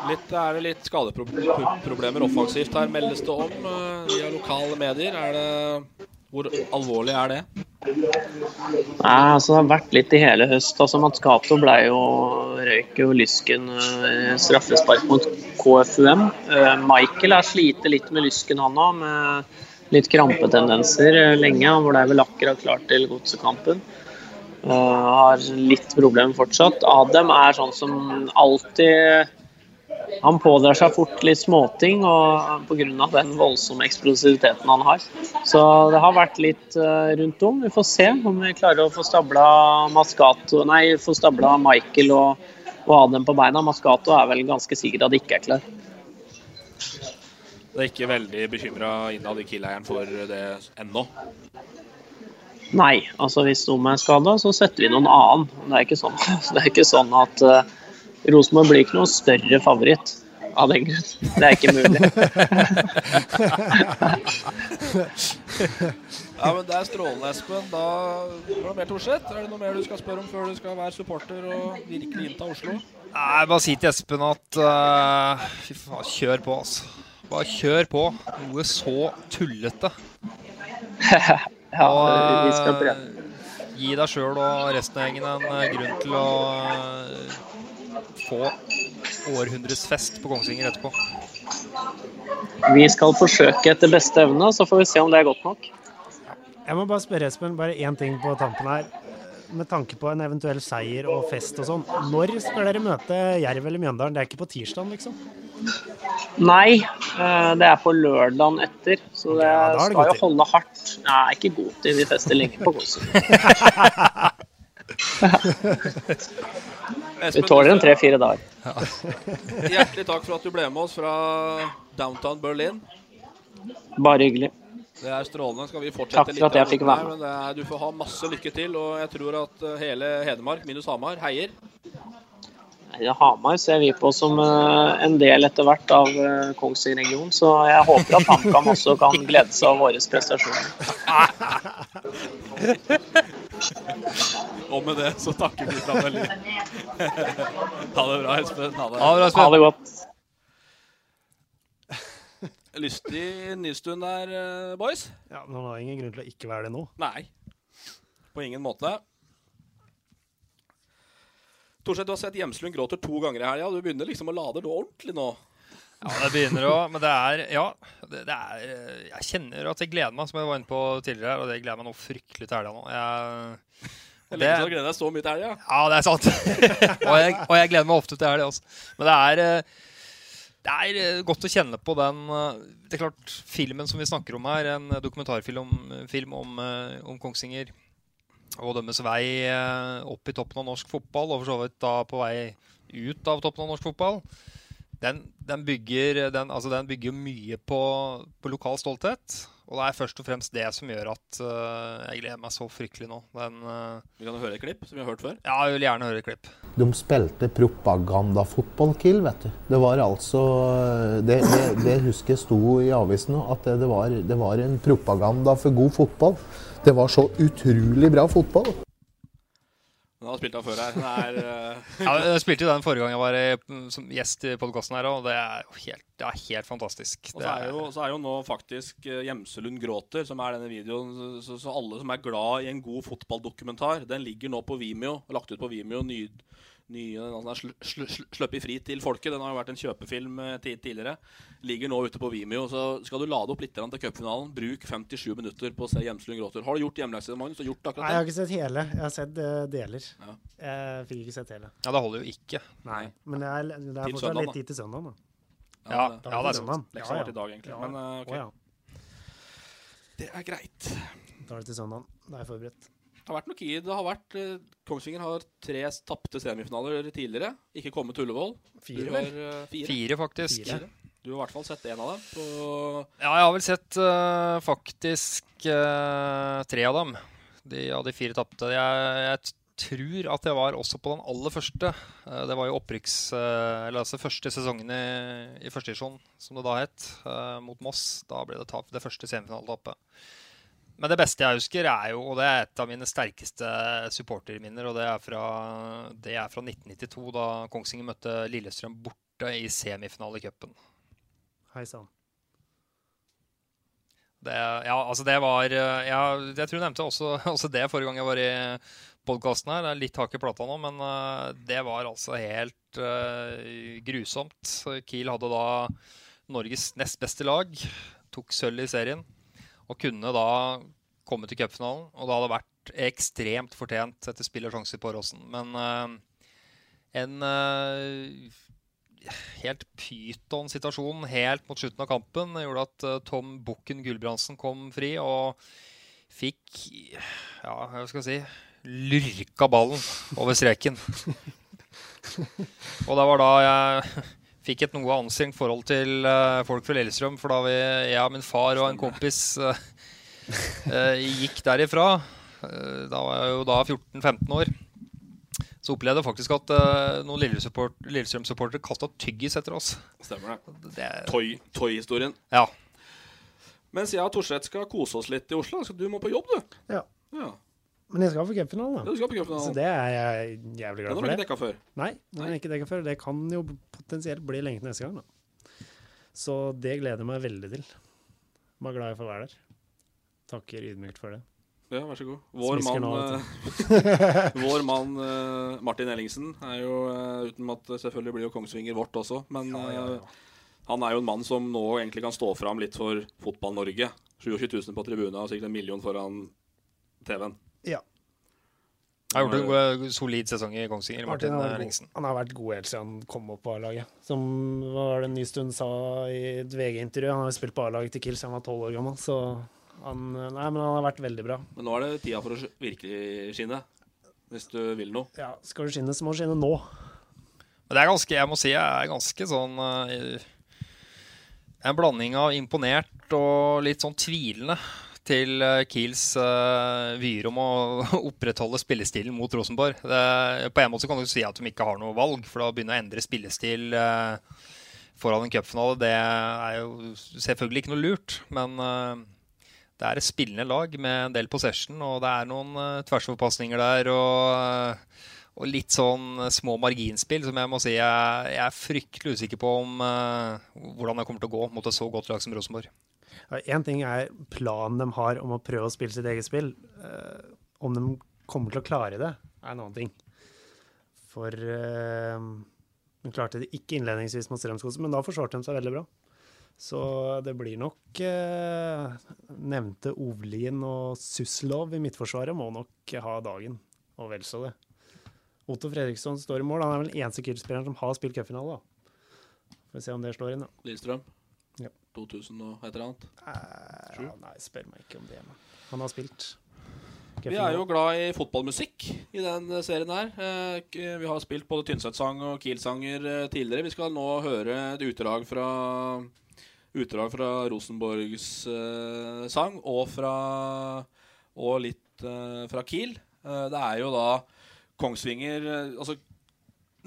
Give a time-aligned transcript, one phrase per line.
[0.04, 5.16] Litt, er det litt skadeproblemer offensivt her, meldes det om uh, via lokale medier.
[5.16, 7.42] Er det, hvor alvorlig er det?
[7.86, 10.80] Nei, altså Det har vært litt i hele høst.
[10.82, 12.00] altså Mats Cato ble jo
[12.58, 15.28] røyk jo lysken uh, straffespark mot
[15.60, 16.24] KFUM.
[16.50, 21.68] Uh, Michael har slitt litt med lysken, han òg, med litt krampetendenser uh, lenge.
[21.70, 23.84] Han ble vel akkurat klar til godsekampen.
[24.66, 26.82] har litt problemer fortsatt.
[26.88, 27.94] Adem er sånn som
[28.34, 29.30] alltid
[30.22, 33.08] han pådrar seg fort litt småting og pga.
[33.16, 35.04] den voldsomme eksplosiviteten han har.
[35.46, 37.62] Så det har vært litt uh, rundt om.
[37.64, 39.46] Vi får se om vi klarer å få stabla
[39.94, 42.44] Mascato, nei, få stabla Michael og,
[42.86, 43.64] og ha dem på beina.
[43.66, 45.70] Mascato er vel ganske sikker at de ikke er klar.
[47.74, 50.44] Det er ikke veldig bekymra innad i Kiel-eieren for det
[50.78, 51.08] ennå?
[52.78, 55.48] Nei, altså hvis noen er skada, så setter vi noen annen.
[55.68, 56.18] Det er ikke sånn,
[56.54, 57.64] det er ikke sånn at uh,
[58.32, 60.24] Rosenborg blir ikke noe større favoritt
[60.56, 61.08] av den grunn.
[61.36, 62.00] Det er ikke mulig.
[66.38, 67.64] ja, men Det er strålende, Espen.
[67.72, 67.86] Da
[68.62, 69.32] noe mer, Torseth?
[69.32, 72.24] Er det noe mer du skal spørre om før du skal være supporter og virkelig
[72.32, 72.74] innta Oslo?
[73.14, 75.34] Nei, Bare si til Espen at uh,
[75.66, 76.82] fy faen, kjør på, altså.
[77.32, 78.04] Bare kjør på.
[78.46, 78.98] Noe så
[79.34, 79.90] tullete.
[81.14, 82.96] ja, og, vi skal prøve.
[83.74, 86.28] Gi deg sjøl og resten av gjengen en uh, grunn til å
[88.28, 88.42] få
[89.34, 90.92] århundresfest på Kongsvinger etterpå.
[92.74, 95.70] Vi skal forsøke etter beste evne, så får vi se om det er godt nok.
[96.64, 98.86] Jeg må bare spørre Espen, bare én ting på tampen her.
[99.54, 103.68] Med tanke på en eventuell seier og fest og sånn, når skal dere møte Jerv
[103.70, 104.16] eller Mjøndalen?
[104.16, 105.18] Det er ikke på tirsdag, liksom?
[106.42, 109.04] Nei, eh, det er på lørdagen etter.
[109.14, 110.86] Så det, ja, det skal jo holde hardt.
[111.06, 112.00] Nei, ikke god til.
[112.00, 113.22] Vi fester lenge på Kongsvinger.
[117.34, 118.42] Vi tåler en tre-fire dager.
[119.70, 121.14] Hjertelig takk for at du ble med oss fra
[122.00, 122.82] downtown Berlin.
[123.98, 124.52] Bare hyggelig.
[125.04, 125.68] Det er strålende.
[125.68, 127.24] Skal vi fortsette Takk for at jeg fikk være med.
[127.28, 130.88] Er, du får ha masse lykke til, og jeg tror at eh, hele Hedmark, minus
[130.92, 131.50] Hamar, heier.
[133.20, 137.88] Hamar ser vi på som eh, en del etter hvert av uh, Kongsvinger-regionen, så jeg
[137.90, 140.66] håper at HamKam også kan glede seg av våre prestasjoner.
[144.74, 146.26] Og med det så takker vi fra Berlin.
[147.98, 148.74] ha det bra, Espen.
[148.78, 149.94] Ha det, ha det, ha det godt.
[152.82, 153.26] Lystig
[153.62, 155.12] nystund der, eh, boys.
[155.30, 156.88] Ja, men Man har ingen grunn til å ikke være det nå.
[157.02, 157.28] Nei.
[158.34, 158.96] På ingen måte.
[161.84, 163.70] Torseth, du har sett Hjemslund gråter to ganger i helga.
[163.70, 165.34] Du begynner liksom å lade ordentlig nå.
[166.04, 167.68] Ja, det begynner å Men det er Ja.
[168.04, 168.64] Det, det, er
[169.08, 171.80] Jeg kjenner at jeg gleder meg, som jeg var inne på tidligere, og det gleder
[171.80, 172.84] meg noe fryktelig til helga nå.
[172.92, 173.94] Jeg,
[174.34, 175.50] det lenge siden du gleder deg så mye til helga.
[175.64, 176.28] Ja, det er sant.
[177.10, 178.78] og, jeg, og, jeg, gleder meg ofte til helga også.
[179.00, 179.74] Men det er
[180.64, 182.20] det er godt å kjenne på den
[182.88, 185.74] Det er klart, filmen som vi snakker om her, en dokumentarfilm om,
[186.08, 186.62] film om,
[187.04, 187.74] om Kongsvinger
[188.62, 189.50] og deres vei
[190.06, 192.36] opp i toppen av norsk fotball, og for så vidt da på vei
[192.94, 194.22] ut av toppen av norsk fotball
[195.04, 197.82] den, den, bygger, den, altså den, bygger, mye på,
[198.40, 199.42] på, lokal stolthet.
[199.68, 202.68] Og det er først og fremst det som gjør at uh, jeg gleder meg så
[202.72, 203.22] fryktelig nå.
[203.36, 205.38] Den, uh, vi kan høre et klipp som vi har hørt før?
[205.40, 206.52] Ja, jeg vil gjerne høre et klipp.
[206.76, 209.50] De spilte propagandafotball, Kiel, vet du.
[209.72, 210.44] Det var altså
[211.26, 214.80] Det, det, det husker jeg sto i avisen at det, det, var, det var en
[214.84, 216.40] propaganda for god fotball.
[216.84, 218.74] Det var så utrolig bra fotball.
[220.24, 220.98] Den har spilt av før her.
[221.04, 221.96] Er, uh...
[222.00, 223.48] ja, jeg spilte jo den forrige gang jeg var i,
[223.92, 227.34] som gjest i podkasten her, og det er jo helt, det er helt fantastisk.
[227.34, 230.70] Og så er, jo, så er jo nå faktisk eh, Gjemselund gråter, som er denne
[230.72, 231.42] videoen.
[231.44, 235.18] Så, så, alle som er glad i en god fotballdokumentar, den ligger nå på Vimeo.
[235.36, 236.06] Lagt ut på Vimeo.
[236.08, 236.22] Ny,
[236.92, 239.32] nye den er sl sl sl Sluppet fri til folket.
[239.32, 241.16] Den har jo vært en kjøpefilm eh, tidligere.
[241.64, 242.66] Ligger nå ute på Vimeo.
[242.72, 246.42] Så skal du lade opp litt til cupfinalen, bruk 57 minutter på å se Hjemslund
[246.42, 246.66] gråter.
[246.68, 247.62] Har du gjort hjemmeleksa, Magnus?
[247.62, 248.06] Har gjort akkurat det?
[248.06, 248.86] Nei, jeg har ikke sett hele.
[248.92, 250.10] Jeg har sett uh, deler.
[250.24, 250.36] Ja.
[250.64, 251.72] Jeg fikk ikke sett hele.
[251.86, 252.64] Ja, det holder jo ikke.
[252.90, 255.16] Nei, men det er, det er fortsatt litt tid til søndag, da.
[255.84, 256.92] Ja, ja, det, ja, det er sant.
[256.96, 257.24] Leksa ja, ja.
[257.24, 257.80] vært i dag, egentlig.
[257.84, 258.36] Men uh, OK.
[258.40, 259.00] Oh,
[260.20, 260.92] det er greit.
[261.48, 262.06] Da er det til søndag.
[262.28, 262.92] Da er jeg forberedt.
[263.24, 267.54] Det har vært noe i Det har vært eh, Kongsvinger har tre tapte semifinaler tidligere.
[267.80, 268.58] Ikke kommet til Ullevål.
[268.84, 269.88] Fire, har, eh, fire.
[269.88, 270.68] Fire, faktisk.
[270.68, 270.90] Fire.
[271.24, 272.24] Du har i hvert fall sett en av dem.
[272.34, 272.46] På
[273.22, 277.14] Ja, jeg har vel sett uh, faktisk uh, tre av dem.
[277.64, 278.68] De av de fire tapte.
[278.74, 279.54] Jeg, jeg
[279.86, 281.94] tror at jeg var også på den aller første.
[282.28, 283.16] Uh, det var jo opprykks...
[283.40, 285.04] eller altså første sesongen i,
[285.64, 287.08] i første divisjon, som det da het,
[287.64, 288.26] mot Moss.
[288.28, 289.96] Da ble det tap, det første semifinaletapet.
[291.04, 293.70] Men det beste jeg husker, er jo, og det er et av mine sterkeste
[294.16, 295.42] supporterminner, og det er fra,
[296.16, 300.72] det er fra 1992, da Kongsvinger møtte Lillestrøm borte i semifinale i cupen.
[301.76, 302.08] Hei sann.
[304.48, 308.08] Det, ja, altså det var eh, ja, Jeg tror jeg nevnte også, også det forrige
[308.08, 308.50] gang jeg var i
[309.28, 309.84] podkasten her.
[309.84, 313.60] Det er litt hakk i plata nå, men eh, det var altså helt uh,
[314.08, 314.76] grusomt.
[315.04, 315.68] Kiel hadde da
[316.48, 317.76] Norges nest beste lag.
[318.32, 319.28] Tok sølv i serien.
[319.94, 320.50] Og kunne da
[321.28, 322.10] komme til cupfinalen.
[322.14, 325.42] Og det hadde vært ekstremt fortjent etter spill og sjanser på Åråsen.
[325.54, 326.10] Men uh,
[327.22, 328.28] en uh,
[329.62, 335.12] helt pyton-situasjon helt mot slutten av kampen gjorde at uh, Tom Bukken Gulbrandsen kom fri
[335.22, 335.60] og
[336.34, 336.60] fikk
[337.64, 338.40] Ja, hva skal jeg si
[338.84, 340.02] lurka ballen
[340.36, 340.98] over streken.
[343.08, 344.24] og det var da jeg
[344.64, 347.36] fikk et noe anstrengt forhold til eh, folk fra Lillestrøm.
[347.42, 347.74] For da vi,
[348.14, 349.82] jeg og min far og en kompis eh,
[350.92, 352.08] eh, gikk derifra,
[352.64, 354.72] eh, da var jeg jo da 14-15 år,
[355.84, 356.72] så opplevde jeg faktisk at
[357.28, 359.98] noen Lillestrøm-support- Lillestrøm-supportere kasta tyggis etter oss.
[360.24, 360.94] Stemmer det.
[360.96, 362.36] Det, Toy- Toy-historien.
[362.56, 362.66] ja.
[363.94, 366.48] Mens jeg og Torstvedt skal kose oss litt i Oslo, så du må på jobb,
[366.50, 366.78] du.
[366.96, 367.04] Ja.
[367.38, 367.52] Ja.
[368.14, 369.66] Men jeg skal på cupfinalen, Ja, du skal på cupfinalen.
[369.66, 371.44] Så det er jeg jævlig glad Den glad har du ikke det.
[371.48, 371.78] dekka før.
[371.98, 373.04] Nei, den jeg ikke dekka før.
[373.08, 373.64] Det kan jo
[373.98, 375.88] potensielt bli lenge til neste gang, da.
[376.34, 377.84] Så det gleder jeg meg veldig til.
[377.88, 379.58] Jeg Var glad jeg får være der.
[380.54, 381.42] Takker ydmykt for det.
[381.94, 382.40] Ja, vær så god.
[382.58, 388.34] Vår Smisker mann, eh, vår mann eh, Martin Ellingsen er jo eh, Uten at selvfølgelig
[388.34, 390.40] blir jo Kongsvinger vårt også, men eh,
[390.90, 394.10] han er jo en mann som nå egentlig kan stå fram litt for Fotball-Norge.
[394.42, 396.42] 27 000 på tribunen og sikkert en million foran
[397.30, 397.54] TV-en.
[397.88, 398.00] Ja.
[399.34, 402.06] Har gjort en god, solid sesong i Kongsvinger, Martin Martin Ellingsen.
[402.06, 402.16] god.
[402.20, 404.12] Han har vært god helt siden han kom opp på A-laget.
[404.22, 404.44] Som
[404.94, 405.88] var det en ny stund sa
[406.30, 408.86] i et VG-intervju, han har jo spilt på A-laget til Kiel siden han var tolv
[408.90, 409.40] år gammel, så
[410.04, 411.58] han, nei, men han har vært veldig bra.
[411.74, 413.82] Men nå er det tida for å virkelig skinne.
[414.54, 415.32] Hvis du vil noe.
[415.40, 416.74] Ja, skal du skinne, så må du skinne nå.
[417.88, 420.46] Men det er ganske, jeg må si, jeg er ganske sånn eh,
[421.84, 424.78] En blanding av imponert og litt sånn tvilende
[425.28, 427.70] til eh, Kiels uh, vyer om å
[428.30, 430.00] opprettholde spillestilen mot Rosenborg.
[430.04, 430.24] Det,
[430.76, 432.96] på en måte kan du si at de ikke har noe valg, for å begynne
[432.96, 434.40] å endre spillestil uh,
[435.20, 438.40] foran en cupfinale, det er jo selvfølgelig ikke noe lurt.
[438.54, 439.24] Men uh,
[440.00, 443.88] det er et spillende lag med en del possession, og det er noen uh, tversoverpasninger
[443.88, 444.12] der.
[444.14, 444.52] og...
[444.58, 449.60] eh, og litt sånn små marginspill som jeg må si jeg, jeg er fryktelig usikker
[449.62, 450.64] på om eh,
[450.98, 452.90] hvordan det kommer til å gå mot et så godt lag som Rosenborg.
[453.52, 456.72] Én ting er planen de har om å prøve å spille sitt eget spill.
[457.04, 458.04] Eh, om de
[458.50, 459.34] kommer til å klare det,
[459.64, 460.12] er en annen ting.
[461.34, 462.48] For eh,
[463.24, 466.06] de klarte det ikke innledningsvis mot Strømskose, men da forsvarte de seg veldig bra.
[466.80, 467.00] Så
[467.46, 469.28] det blir nok eh,
[469.62, 473.78] Nevnte Ovlin og Suslov i midtforsvaret må nok ha dagen,
[474.18, 474.74] og vel så det.
[475.70, 476.84] Otto Fredriksson står i mål.
[476.84, 478.80] Han er vel den eneste Kiel-spilleren som har spilt cupfinale.
[478.80, 479.78] da.
[479.94, 480.72] Får vi se om det slår inn, da.
[480.84, 481.24] Lillestrøm.
[482.14, 482.20] Ja.
[482.22, 483.24] 2000 og et eller annet.
[483.48, 485.40] Eh, ja, nei, spør meg ikke om det.
[485.42, 485.56] Men
[485.90, 486.52] han har spilt.
[487.44, 490.30] Vi er jo glad i fotballmusikk i den eh, serien her.
[490.38, 493.84] Eh, Vi har spilt både Tynset-sang og Kiel-sanger eh, tidligere.
[493.90, 495.66] Vi skal nå høre et utdrag fra
[496.94, 500.34] Utdrag fra Rosenborgs eh, sang og fra
[501.58, 503.16] Og litt eh, fra Kiel.
[503.44, 504.28] Eh, det er jo da
[505.02, 505.66] Kongsvinger
[505.98, 506.16] Altså,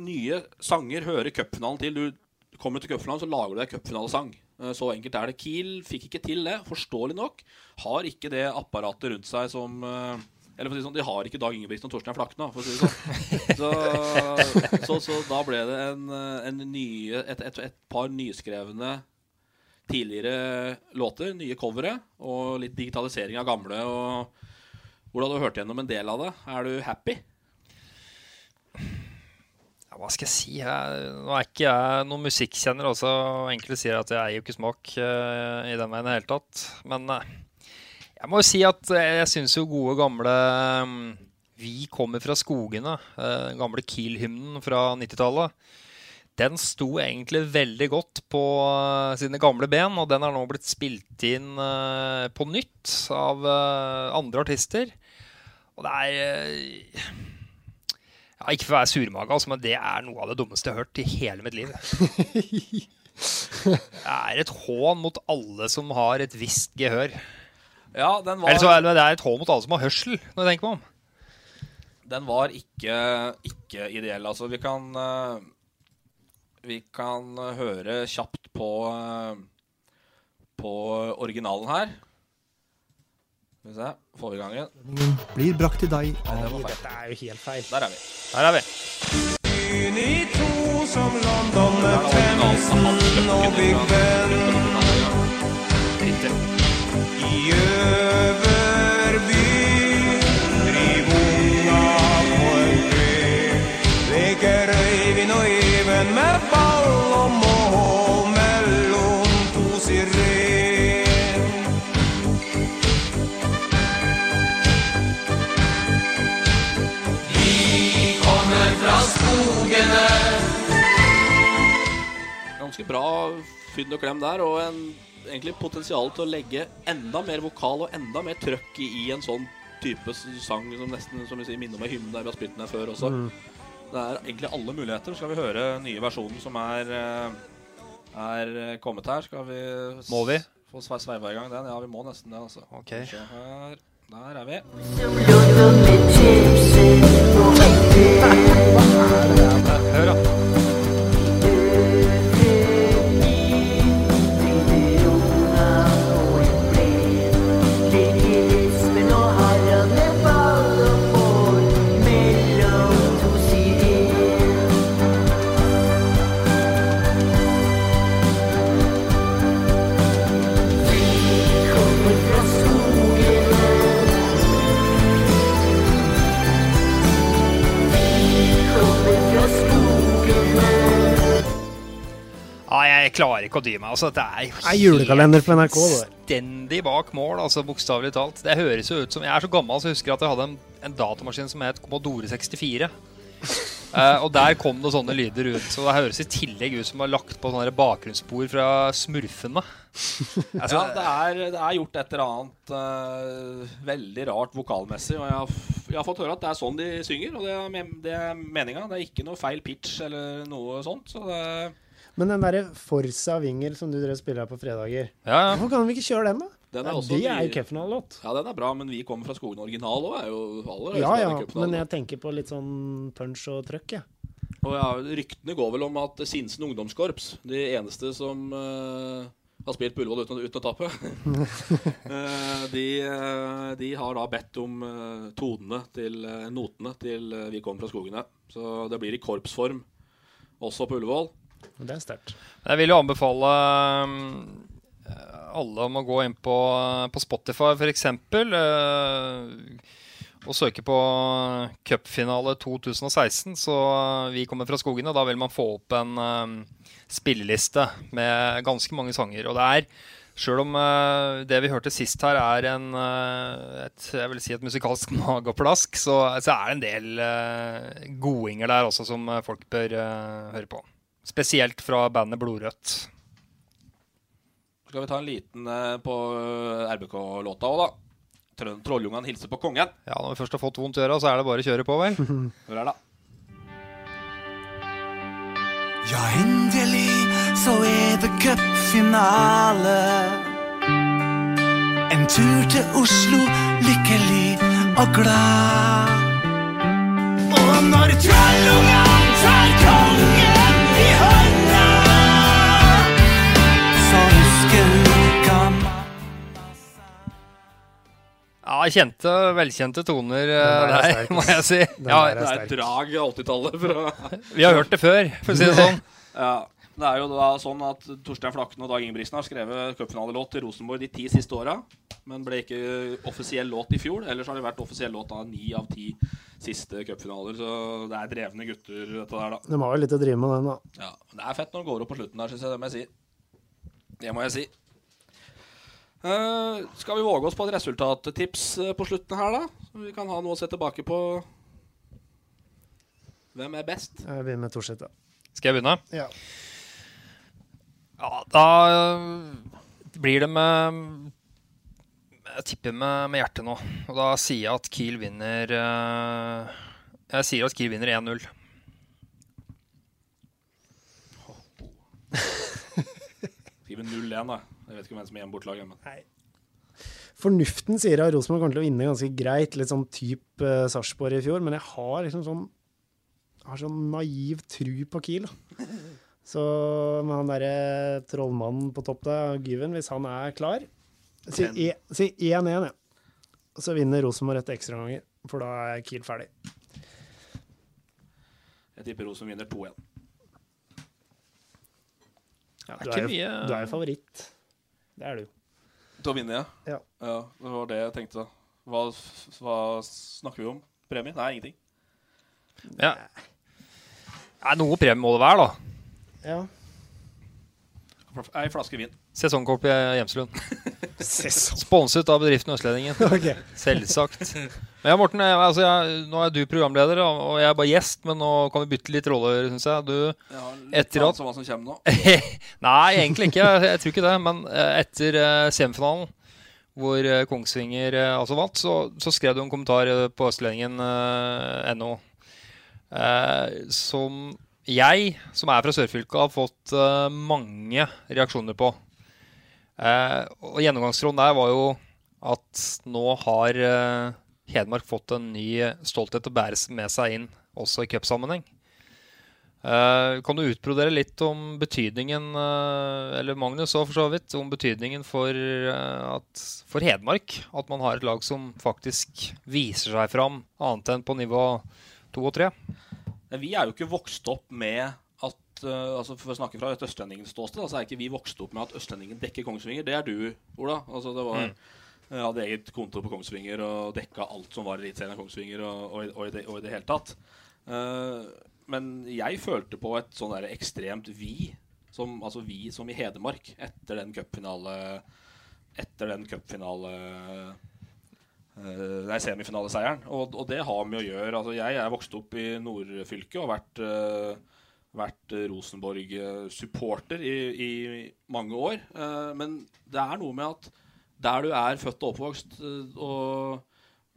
[0.02, 1.94] nye sanger hører cupfinalen til.
[1.94, 4.34] Du kommer til cupfinalen, så lager du deg cupfinalesang.
[4.60, 5.36] Eh, Så enkelt er det.
[5.42, 7.42] Kiel fikk ikke til det, forståelig nok.
[7.84, 10.24] Har ikke det apparatet rundt seg som eh,
[10.56, 12.64] Eller for å si sånn, de har ikke Dag Ingebrigtsen og Torstein Flakne, for å
[12.64, 12.94] si det sånn.
[13.60, 13.68] Så,
[14.86, 18.94] så, så da ble det en, eh, en nye, et, et, et par nyskrevne
[19.86, 23.78] tidligere låter, nye covere, og litt digitalisering av gamle.
[23.86, 26.32] og Hvordan du hørte gjennom en del av det?
[26.50, 27.14] Er du happy?
[29.96, 30.54] Hva skal jeg si?
[30.60, 32.90] Jeg, nå er ikke jeg noen musikkkjenner.
[32.90, 33.10] Også.
[33.52, 36.28] Enkelte sier at jeg eier jo ikke smak uh, i den veien i det hele
[36.28, 36.64] tatt.
[36.88, 37.30] Men uh,
[38.16, 40.34] jeg må jo si at jeg syns jo gode, gamle
[40.84, 40.98] um,
[41.60, 45.56] Vi kommer fra skogene, uh, gamle Kiel-hymnen fra 90-tallet,
[46.36, 48.42] den sto egentlig veldig godt på
[49.16, 51.56] sine gamle ben, og den har nå blitt spilt inn
[52.36, 54.92] på nytt av andre artister.
[55.80, 57.32] Og det er
[58.36, 60.76] ja, Ikke for å være surmage, altså, men det er noe av det dummeste jeg
[60.76, 61.72] har hørt i hele mitt liv.
[63.16, 67.14] Det er et hån mot alle som har et visst gehør.
[67.96, 70.18] Ja, den var, Eller så er det er et hån mot alle som har hørsel,
[70.36, 70.82] når jeg tenker meg om.
[72.12, 72.98] den var ikke,
[73.48, 74.28] ikke ideell.
[74.28, 75.38] Altså, vi kan eh,
[76.66, 79.40] Vi kan høre kjapt på eh,
[80.60, 80.74] På
[81.16, 81.96] originalen her.
[83.66, 83.92] Skal vi se.
[84.20, 84.68] Får vi i gang igjen?
[85.34, 86.70] Blir brakt til deg Nei, det av var feil.
[86.70, 87.64] Dette er jo helt feil.
[87.72, 87.96] Der er vi.
[88.30, 88.62] Der er vi.
[122.76, 123.32] Ganske bra
[123.72, 124.74] fynd og klem der, og en,
[125.30, 129.46] egentlig potensial til å legge enda mer vokal og enda mer trøkk i, en sånn
[129.80, 130.12] type
[130.44, 132.60] sang som nesten som vi sier, minner om en hymne der vi har spilt den
[132.66, 133.08] her før også.
[133.14, 133.30] Mm.
[133.94, 135.16] Det er egentlig alle muligheter.
[135.16, 137.32] Skal vi høre nye versjonen som er, eh,
[138.26, 138.52] er
[138.84, 139.24] kommet her?
[139.24, 139.56] Skal vi
[140.02, 140.36] s- Må vi?
[140.70, 141.64] få sve- sveiva i gang den?
[141.72, 142.60] Ja, vi må nesten det, altså.
[142.76, 142.92] Ok.
[142.92, 143.76] Skal se her.
[144.12, 144.60] Der er vi.
[149.96, 150.45] Hør, da.
[182.90, 183.92] Jeg klarer ikke å dy meg.
[183.94, 185.80] Altså, det er jo er julekalender på NRK,
[186.26, 188.42] fullstendig bak mål, altså bokstavelig talt.
[188.42, 190.48] Det høres jo ut som Jeg er så gammel, så jeg husker at jeg hadde
[190.50, 192.88] en, en datamaskin som het Commodore 64.
[193.94, 195.68] uh, og der kom det sånne lyder ut.
[195.70, 199.62] Så det høres i tillegg ut som det var lagt på sånne bakgrunnsspor fra Smurfene.
[200.58, 205.20] Altså, ja, det er, det er gjort et eller annet uh, veldig rart vokalmessig.
[205.20, 205.56] Og jeg har,
[205.86, 208.36] jeg har fått høre at det er sånn de synger, og det er, det er
[208.36, 208.88] meninga.
[208.90, 211.14] Det er ikke noe feil pitch eller noe sånt.
[211.14, 211.42] Så det
[212.16, 215.56] Men den derre Forsa Winger som du dere spiller på fredager, Ja, ja.
[215.56, 216.52] hvorfor kan vi ikke kjøre den, da?
[216.76, 218.18] Den er også det er jo cupfinalelåt.
[218.24, 221.30] Ja, den er bra, men vi kommer fra skogen original òg, er jo Ja ja,
[221.54, 224.04] men jeg tenker på litt sånn punch og trøkk, jeg.
[224.66, 224.86] Og ja,
[225.20, 229.28] Ryktene går vel om at Sinsen ungdomskorps, de eneste som uh,
[229.66, 234.60] har spilt på Ullevål uten, uten å tape, uh, de, uh, de har da bedt
[234.62, 234.82] om
[235.38, 238.26] tonene til notene til Vi kommer fra skogene.
[238.50, 239.84] Så det blir i korpsform
[240.66, 241.30] også på Ullevål.
[241.76, 242.34] Det er sterkt.
[242.64, 243.52] Jeg vil jo anbefale
[244.06, 244.16] um,
[245.56, 246.56] alle om å gå inn på,
[247.12, 248.06] på Spotify, f.eks.
[248.32, 249.54] Uh,
[250.46, 250.96] og søke på
[251.88, 253.56] cupfinale 2016.
[253.58, 253.76] Så
[254.32, 255.14] vi kommer fra skogene.
[255.16, 256.14] Da vil man få opp en
[257.10, 259.50] spilleliste med ganske mange sanger.
[259.50, 259.90] Og det er
[260.36, 264.52] Sjøl om uh, det vi hørte sist her er en, uh, et, jeg vil si
[264.52, 269.64] et musikalsk mageplask, så, så er det en del uh, godinger der også som folk
[269.72, 269.96] bør
[270.52, 270.82] høre på.
[271.26, 272.96] Spesielt fra bandet Blodrødt.
[274.86, 277.88] Skal vi ta en liten eh, på eh, RBK-låta òg, da.
[278.86, 279.90] Trollungene hilser på kongen.
[280.06, 281.84] Ja, Når vi først har fått vondt i øra, så er det bare å kjøre
[281.84, 282.16] på, vel?
[282.70, 282.94] Hør her, da.
[286.06, 287.10] Ja, endelig
[287.58, 289.98] så er det cupfinale.
[292.14, 293.42] En tur til Oslo,
[293.82, 294.72] lykkelig
[295.02, 296.14] og glad.
[297.58, 300.45] Og når trollungene tar kongen
[308.76, 311.78] Ja, kjente, velkjente toner eh, der er må jeg si.
[311.80, 313.76] Ja, er Det er et drag i 80-tallet.
[313.80, 316.00] fra- vi har hørt det før, for å si det sånn.
[316.36, 316.54] Ja,
[316.96, 320.64] det er jo da sånn at Torstein Flakken og Dag Ingebrigtsen har skrevet cupfinalelåt til
[320.64, 321.74] Rosenborg de ti siste åra,
[322.28, 322.78] men ble ikke
[323.28, 324.24] offisiell låt i fjor.
[324.28, 326.10] Ellers har det vært offisiell låt av ni av ti
[326.60, 327.56] siste cupfinaler.
[327.60, 327.68] Så
[328.10, 329.60] det er drevne gutter, dette der, da.
[329.68, 331.04] De har jo litt å drive med, den, da.
[331.04, 332.72] Ja, det er fett når det går opp på slutten der, syns jeg.
[332.74, 333.06] Det må jeg si.
[334.24, 334.66] Det må jeg si.
[336.24, 339.88] Eh, skal vi våge oss på et resultattips eh, på slutten her, da?
[339.90, 341.18] Så vi kan ha noe å se tilbake på.
[343.56, 344.22] Hvem er best?
[344.24, 345.10] Jeg begynner med Torstedt, da.
[345.56, 345.96] Skal jeg begynne?
[346.12, 346.26] Ja.
[348.16, 349.56] Ja, da øh,
[350.16, 351.00] blir det med
[352.46, 353.76] Jeg tipper med, med hjertet nå.
[354.08, 356.78] Og da sier jeg at Kiel vinner eh,
[357.34, 358.46] Jeg sier at Kiel vinner 1-0.
[363.84, 364.75] Skriver 0-1, da.
[364.86, 366.20] Jeg vet ikke hvem som er hjemme bortelaget, men Nei.
[367.36, 371.36] Fornuften sier at Rosenborg kommer til å vinne ganske greit, litt sånn type uh, Sarpsborg
[371.36, 372.62] i fjor, men jeg har liksom sånn
[373.66, 375.48] har sånn naiv tru på Kiel.
[375.48, 375.86] da.
[376.46, 376.62] Så
[377.26, 380.84] med han derre trollmannen på topp der, Gyven, hvis han er klar
[381.50, 381.74] Si Ten.
[381.74, 382.92] e- si 1-1, ja.
[383.76, 386.46] Og så vinner Rosenborg etter ekstraomganger, for da er Kiel ferdig.
[388.96, 390.04] jeg tipper Rosenborg vinner 2-1.
[392.86, 394.46] Ja, Det du, er jo, du er jo favoritt.
[395.16, 395.44] Det er du.
[396.20, 396.64] Til å vinne, ja.
[396.88, 397.00] Ja.
[397.24, 397.36] ja.
[397.62, 398.46] Det var det jeg tenkte.
[398.86, 399.02] Hva,
[399.64, 400.80] hva snakker vi om?
[401.10, 401.34] Premie?
[401.36, 401.76] Nei, ingenting.
[403.00, 403.14] Ja.
[404.64, 405.94] Nei, noe premie må det være, da.
[406.46, 406.58] Ja.
[408.60, 409.12] Ei flaske vin.
[409.36, 410.52] Sesongkort på Hjemselund.
[411.24, 411.80] Sesong.
[411.80, 413.16] Sponset av bedriften Østlendingen.
[413.32, 413.48] Ok.
[413.80, 414.52] Selvsagt.
[415.06, 418.40] Ja, Morten, jeg, altså jeg, nå er du programleder, og jeg er bare gjest, men
[418.42, 420.02] nå kan vi bytte litt roller, syns jeg.
[420.08, 420.16] Du,
[420.50, 422.14] ja, litt etter at hva som kommer nå.
[422.88, 423.60] Nei, egentlig ikke.
[423.62, 424.32] Jeg, jeg tror ikke det.
[424.42, 426.32] Men eh, etter eh, semifinalen,
[426.98, 432.08] hvor eh, Kongsvinger altså vant, så, så skrev du en kommentar på østlendingen.no
[433.14, 434.56] eh, som
[434.90, 438.90] jeg, som er fra sørfylket, har fått eh, mange reaksjoner på.
[440.02, 441.86] Eh, og gjennomgangstråden der var jo
[442.56, 443.80] at nå har
[444.70, 445.68] Hedmark fått en ny
[446.06, 447.46] stolthet å bære med seg inn,
[447.78, 448.64] også i cupsammenheng.
[449.86, 454.72] Uh, kan du utbrodere litt om betydningen, uh, eller Magnus òg for så vidt, om
[454.72, 460.32] betydningen for, uh, at, for Hedmark at man har et lag som faktisk viser seg
[460.32, 461.62] fram, annet enn på nivå
[462.34, 462.72] to og tre?
[463.54, 465.04] Vi er jo ikke vokst opp med
[465.46, 468.60] at eh, altså For å snakke fra et østlendingens ståsted, så er ikke vi vokst
[468.64, 470.06] opp med at østlendingen dekker Kongsvinger.
[470.06, 470.50] Det er du,
[470.80, 471.02] Ola.
[471.06, 471.74] Altså, det var, Mm.
[472.26, 476.04] Jeg hadde eget kontor på Kongsvinger og dekka alt som var Eliteserien av Kongsvinger, og,
[476.10, 477.34] og, og, i det, og i det hele tatt.
[477.86, 478.46] Uh,
[478.90, 481.70] men jeg følte på et sånn der ekstremt vi,
[482.14, 484.96] som, altså vi som i Hedmark, etter den cupfinale
[485.96, 487.84] Etter den cupfinale uh,
[488.76, 490.26] Nei, semifinaleseieren.
[490.28, 493.70] Og, og det har med å gjøre altså Jeg er vokst opp i nordfylket og
[493.70, 494.82] vært, uh,
[495.16, 497.90] vært eh, Rosenborg-supporter i, i
[498.52, 499.00] mange år.
[499.16, 500.90] Eh, men det er noe med at
[501.42, 503.84] der du er født og oppvokst, eh, og,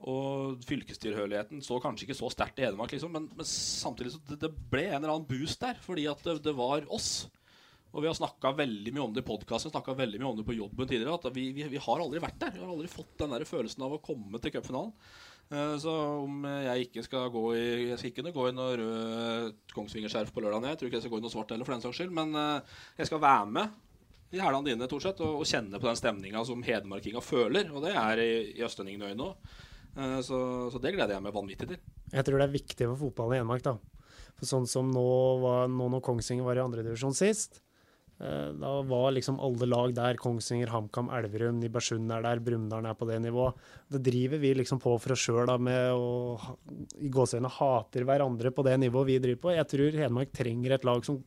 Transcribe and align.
og 0.10 0.64
fylkestilhørigheten 0.68 1.64
står 1.66 1.84
kanskje 1.84 2.08
ikke 2.08 2.20
så 2.20 2.30
sterkt 2.34 2.60
i 2.62 2.68
Hedmark, 2.68 2.94
liksom, 2.96 3.14
men, 3.16 3.28
men 3.36 3.48
samtidig 3.48 4.14
så 4.16 4.22
det, 4.30 4.40
det 4.46 4.54
ble 4.72 4.88
en 4.90 5.02
eller 5.02 5.16
annen 5.16 5.30
boost 5.30 5.62
der, 5.64 5.80
fordi 5.84 6.08
at 6.12 6.24
det, 6.28 6.40
det 6.46 6.56
var 6.58 6.88
oss. 6.92 7.28
Og 7.90 8.04
vi 8.04 8.10
har 8.10 8.14
snakka 8.14 8.52
veldig 8.54 8.92
mye 8.94 9.06
om 9.08 9.14
det 9.16 9.24
i 9.24 9.26
podkasten, 9.26 9.74
veldig 9.74 10.20
mye 10.22 10.30
om 10.30 10.38
det 10.38 10.46
på 10.46 10.54
jobben 10.54 10.86
tidligere. 10.86 11.16
At 11.18 11.34
vi, 11.34 11.48
vi, 11.56 11.66
vi 11.72 11.82
har 11.82 12.04
aldri 12.04 12.22
vært 12.22 12.38
der. 12.38 12.54
Vi 12.54 12.62
har 12.62 12.70
aldri 12.70 12.92
fått 12.92 13.16
den 13.18 13.34
der 13.34 13.48
følelsen 13.50 13.82
av 13.88 13.96
å 13.96 14.02
komme 14.04 14.38
til 14.44 14.54
cupfinalen. 14.54 14.94
Eh, 15.50 15.74
Så 15.82 15.96
om 16.22 16.44
jeg 16.46 16.86
ikke 16.86 17.04
skal 17.08 17.32
gå 17.34 17.44
i 17.58 17.66
Jeg 17.90 17.98
skal 17.98 18.12
ikke 18.12 18.36
gå 18.36 18.48
i 18.50 18.54
noe 18.54 18.78
rød 18.78 19.58
Kongsvinger-skjerf 19.74 20.30
på 20.36 20.44
lørdag. 20.46 20.70
Jeg 20.70 20.82
tror 20.82 20.92
ikke 20.92 21.00
jeg 21.00 21.08
skal 21.08 21.16
gå 21.16 21.22
i 21.22 21.26
noe 21.26 21.34
svart 21.34 21.54
heller, 21.56 21.66
for 21.66 21.74
den 21.74 21.86
saks 21.88 21.98
skyld. 21.98 22.14
Men 22.14 22.38
eh, 22.38 22.78
jeg 23.02 23.10
skal 23.10 23.24
være 23.26 23.50
med 23.58 23.80
i 24.32 24.42
hælene 24.42 24.72
dine 24.72 24.88
Torseth, 24.92 25.22
og, 25.26 25.42
og 25.42 25.50
kjenne 25.50 25.80
på 25.80 25.90
den 25.90 25.98
stemninga 26.00 26.46
som 26.46 26.62
hedmarkinga 26.66 27.24
føler. 27.24 27.72
Og 27.74 27.84
det 27.88 27.96
er 27.98 28.24
i, 28.26 28.30
i 28.60 28.64
Østlendingen-øyne 28.68 29.34
Uh, 29.98 30.20
Så, 30.22 30.38
så 30.70 30.78
det 30.78 30.94
gleder 30.94 31.16
jeg 31.16 31.24
meg 31.26 31.34
vanvittig 31.34 31.66
til. 31.72 31.80
Jeg 32.14 32.26
tror 32.26 32.38
det 32.38 32.46
er 32.46 32.54
viktig 32.54 32.86
for 32.92 33.00
fotballen 33.08 33.40
i 33.40 33.42
Hedmark, 33.42 33.64
da. 33.66 33.74
For 34.38 34.46
sånn 34.48 34.68
som 34.70 34.92
nå, 34.94 35.08
var, 35.42 35.66
nå 35.68 35.90
når 35.96 36.04
Kongsvinger 36.06 36.46
var 36.46 36.60
i 36.60 36.62
andredivisjon 36.62 37.18
sist, 37.18 37.58
eh, 38.22 38.52
da 38.54 38.74
var 38.88 39.10
liksom 39.18 39.42
alle 39.44 39.68
lag 39.68 39.96
der, 39.98 40.20
Kongsvinger, 40.22 40.70
HamKam, 40.72 41.10
Elverum, 41.18 41.58
Nibersund 41.60 42.14
er 42.14 42.22
der, 42.24 42.44
Brumunddal 42.46 42.86
er 42.86 43.00
på 43.02 43.10
det 43.10 43.18
nivået. 43.26 43.58
Det 43.92 44.04
driver 44.06 44.44
vi 44.46 44.54
liksom 44.62 44.80
på 44.80 44.94
for 45.02 45.18
oss 45.18 45.26
sjøl 45.26 45.52
med 45.58 45.90
å 45.98 46.38
i 47.02 47.10
gåsehudene 47.10 47.52
hater 47.58 48.06
hverandre 48.08 48.54
på 48.54 48.70
det 48.70 48.78
nivået 48.86 49.10
vi 49.10 49.20
driver 49.26 49.44
på. 49.48 49.56
Jeg 49.58 49.72
tror 49.74 50.02
Hedmark 50.06 50.32
trenger 50.38 50.78
et 50.78 50.88
lag 50.88 51.02
som, 51.04 51.20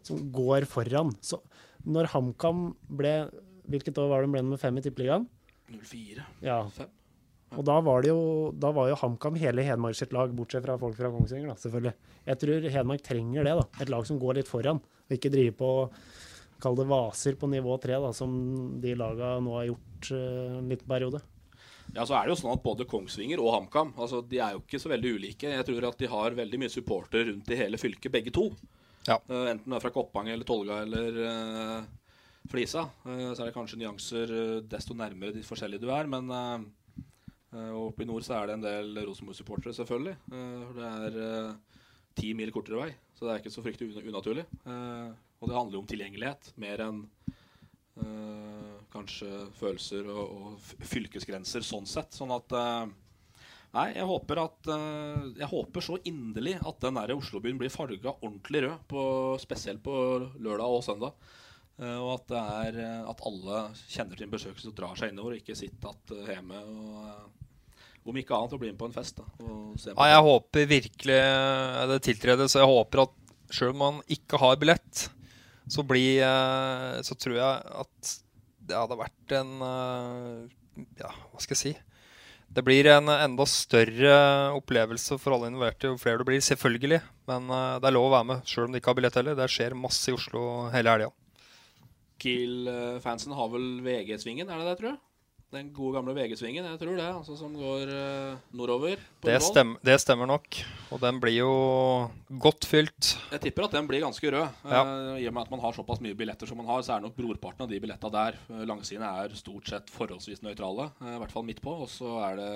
som 0.00 0.24
går 0.40 0.66
foran. 0.72 1.12
Så 1.20 1.44
når 1.86 2.12
HamKam 2.14 2.70
ble 2.98 3.16
Hvilket 3.66 3.96
år 3.98 4.06
var 4.10 4.22
det 4.22 4.28
de 4.28 4.34
ble 4.36 4.40
nummer 4.44 4.60
fem 4.62 4.76
i 4.78 4.82
Tippeligaen? 4.84 5.24
04. 5.74 6.22
Ja. 6.46 6.60
Fem. 6.70 6.92
Og 7.54 7.64
da 7.66 7.80
var 7.82 8.04
det 8.04 8.12
jo, 8.12 8.20
da 8.54 8.70
var 8.74 8.90
jo 8.90 8.98
HamKam 9.00 9.34
hele 9.38 9.64
Hedmark 9.66 9.96
sitt 9.98 10.14
lag, 10.14 10.30
bortsett 10.34 10.62
fra 10.62 10.76
folk 10.78 10.94
fra 10.98 11.10
Kongsvinger, 11.10 11.50
da, 11.50 11.56
selvfølgelig. 11.58 11.92
Jeg 12.26 12.40
tror 12.42 12.66
Hedmark 12.76 13.04
trenger 13.06 13.46
det, 13.46 13.54
da. 13.58 13.66
Et 13.82 13.90
lag 13.90 14.06
som 14.06 14.20
går 14.22 14.38
litt 14.38 14.50
foran, 14.50 14.78
og 14.82 15.16
ikke 15.16 15.32
driver 15.34 15.58
på 15.58 15.70
Kall 16.62 16.76
det 16.78 16.86
vaser 16.88 17.34
på 17.36 17.50
nivå 17.52 17.74
tre, 17.82 17.98
da, 18.00 18.12
som 18.16 18.30
de 18.80 18.94
laga 18.96 19.34
nå 19.44 19.58
har 19.58 19.66
gjort 19.68 20.12
eh, 20.16 20.54
en 20.56 20.70
liten 20.72 20.88
periode. 20.88 21.20
Ja, 21.92 22.06
så 22.08 22.16
er 22.16 22.24
det 22.24 22.32
jo 22.32 22.38
sånn 22.40 22.54
at 22.54 22.64
Både 22.64 22.86
Kongsvinger 22.88 23.40
og 23.42 23.52
HamKam 23.54 23.92
altså, 23.94 24.22
de 24.24 24.40
er 24.42 24.56
jo 24.56 24.62
ikke 24.64 24.80
så 24.82 24.90
veldig 24.90 25.12
ulike. 25.18 25.52
Jeg 25.52 25.66
tror 25.68 25.86
at 25.90 26.00
de 26.00 26.08
har 26.10 26.38
veldig 26.38 26.60
mye 26.62 26.72
supporter 26.72 27.28
rundt 27.28 27.52
i 27.52 27.60
hele 27.60 27.80
fylket, 27.80 28.12
begge 28.12 28.32
to. 28.34 28.48
Ja. 29.06 29.20
Eh, 29.28 29.50
enten 29.52 29.70
du 29.70 29.76
er 29.76 29.82
fra 29.82 29.92
Koppang 29.94 30.28
eller 30.32 30.46
Tolga 30.46 30.80
eller 30.82 31.20
eh, 31.26 31.84
Flisa. 32.50 32.86
Eh, 33.06 33.30
så 33.32 33.42
er 33.42 33.48
det 33.48 33.54
kanskje 33.54 33.78
nyanser 33.80 34.34
desto 34.66 34.96
nærmere 34.98 35.36
de 35.36 35.44
forskjellige 35.46 35.84
du 35.84 35.92
er. 35.94 36.10
Men 36.10 36.30
oppe 37.56 38.04
i 38.04 38.08
nord 38.08 38.26
så 38.26 38.36
er 38.36 38.50
det 38.50 38.56
en 38.56 38.66
del 38.66 38.98
Rosenborg-supportere, 39.06 39.72
selvfølgelig. 39.76 40.16
For 40.28 40.76
det 40.76 40.88
er 41.06 41.54
ti 42.18 42.32
mil 42.36 42.50
kortere 42.52 42.80
vei, 42.82 42.90
så 43.16 43.24
det 43.24 43.32
er 43.32 43.40
ikke 43.40 43.52
så 43.54 43.64
fryktelig 43.64 43.94
un 43.94 44.10
unaturlig. 44.10 44.44
Og 44.66 45.48
det 45.48 45.56
handler 45.56 45.78
jo 45.78 45.82
om 45.84 45.88
tilgjengelighet 45.88 46.50
mer 46.60 46.82
enn 46.84 47.00
kanskje 48.92 49.30
følelser 49.56 50.10
og, 50.12 50.58
fylkesgrenser 50.84 51.64
sånn 51.64 51.88
sett. 51.88 52.12
Sånn 52.18 52.34
at 52.34 52.52
Nei, 53.76 53.90
jeg 53.92 54.08
håper 54.08 54.40
at 54.40 54.68
eh, 54.72 55.24
Jeg 55.42 55.50
håper 55.50 55.84
så 55.84 55.98
inderlig 56.08 56.56
at 56.64 56.78
den 56.84 56.96
der 56.96 57.16
Oslobyen 57.16 57.58
blir 57.60 57.72
farga 57.72 58.14
ordentlig 58.14 58.64
rød, 58.64 58.76
på, 58.88 59.02
spesielt 59.42 59.82
på 59.84 59.96
lørdag 60.40 60.76
og 60.78 60.84
søndag. 60.86 61.16
Eh, 61.76 61.98
og 62.00 62.14
at 62.14 62.30
det 62.30 62.44
er 62.60 62.78
eh, 62.84 63.10
at 63.10 63.24
alle 63.28 63.64
kjenner 63.82 64.20
sin 64.20 64.32
besøkelse 64.32 64.70
og 64.70 64.78
drar 64.78 64.96
seg 64.96 65.12
innover, 65.12 65.36
og 65.36 65.42
ikke 65.42 65.58
sitter 65.58 66.22
hjemme. 66.32 66.62
Og, 66.62 67.42
om 68.06 68.20
ikke 68.20 68.36
annet 68.36 68.54
å 68.54 68.60
bli 68.62 68.70
med 68.70 68.78
på 68.78 68.86
en 68.86 68.94
fest. 68.94 69.18
da 69.18 69.26
og 69.42 69.76
se 69.82 69.92
på 69.92 69.98
Ja, 69.98 70.14
jeg 70.14 70.24
håper 70.28 70.68
virkelig 70.70 71.20
det 71.90 71.98
tiltredes. 72.06 72.54
Jeg 72.54 72.70
håper 72.70 73.02
at 73.02 73.16
sjøl 73.50 73.74
om 73.74 73.82
man 73.82 73.98
ikke 74.06 74.38
har 74.40 74.56
billett, 74.62 75.08
så, 75.66 75.82
blir, 75.82 76.22
så 77.02 77.16
tror 77.18 77.34
jeg 77.34 77.74
at 77.82 78.12
det 78.70 78.78
hadde 78.78 78.98
vært 79.00 79.34
en 79.34 79.52
Ja, 81.00 81.10
hva 81.10 81.42
skal 81.42 81.56
jeg 81.56 81.62
si? 81.64 81.74
Det 82.56 82.62
blir 82.64 82.86
en 82.88 83.10
enda 83.12 83.44
større 83.44 84.12
opplevelse 84.56 85.18
for 85.20 85.36
alle 85.36 85.50
involverte 85.50 85.90
jo 85.90 85.98
flere 86.00 86.22
det 86.22 86.28
blir, 86.30 86.40
selvfølgelig. 86.40 87.02
Men 87.28 87.50
eh, 87.52 87.74
det 87.82 87.90
er 87.90 87.94
lov 87.98 88.08
å 88.08 88.14
være 88.14 88.28
med 88.30 88.48
sjøl 88.48 88.70
om 88.70 88.72
de 88.72 88.80
ikke 88.80 88.94
har 88.94 88.96
billett 88.96 89.18
heller. 89.20 89.36
Det 89.36 89.48
skjer 89.52 89.76
masse 89.76 90.08
i 90.08 90.14
Oslo 90.16 90.44
hele 90.72 90.94
helga. 90.94 91.10
Kiel-fansen 92.24 93.34
har 93.36 93.50
vel 93.52 93.66
VG-svingen, 93.84 94.48
er 94.48 94.62
det 94.62 94.70
det, 94.70 94.76
tror 94.80 94.90
jeg? 94.94 95.00
Den 95.54 95.68
gode 95.72 95.94
gamle 95.94 96.12
VG-svingen, 96.16 96.66
jeg 96.66 96.78
tror 96.80 96.96
det. 96.98 97.06
Altså 97.06 97.36
Som 97.38 97.52
går 97.54 97.90
uh, 97.92 98.38
nordover. 98.56 98.98
på 99.20 99.28
Det, 99.28 99.36
Ullevål. 99.36 99.46
stem, 99.46 99.74
det 99.86 99.96
stemmer 100.02 100.26
nok. 100.26 100.58
Og 100.90 101.00
den 101.00 101.20
blir 101.22 101.36
jo 101.38 101.52
godt 102.42 102.66
fylt. 102.66 103.12
Jeg 103.30 103.44
tipper 103.44 103.68
at 103.68 103.76
den 103.78 103.86
blir 103.86 104.02
ganske 104.02 104.32
rød. 104.34 104.62
Ja. 104.66 104.82
Uh, 104.82 105.12
I 105.22 105.28
og 105.30 105.36
med 105.36 105.46
at 105.46 105.52
man 105.54 105.62
har 105.62 105.76
såpass 105.76 106.02
mye 106.02 106.18
billetter 106.18 106.50
som 106.50 106.58
man 106.58 106.66
har, 106.66 106.82
så 106.82 106.96
er 106.96 107.04
nok 107.06 107.14
brorparten 107.16 107.62
av 107.62 107.70
de 107.70 107.78
billettene 107.80 108.16
der. 108.18 108.40
Uh, 108.50 108.64
Langsidene 108.66 109.12
er 109.22 109.38
stort 109.38 109.70
sett 109.70 109.92
forholdsvis 109.94 110.42
nøytrale, 110.42 110.90
eh, 111.04 111.14
i 111.14 111.20
hvert 111.22 111.32
fall 111.36 111.46
midt 111.46 111.62
på. 111.62 111.76
Og 111.86 111.88
så 111.94 112.16
er 112.26 112.42
det 112.42 112.50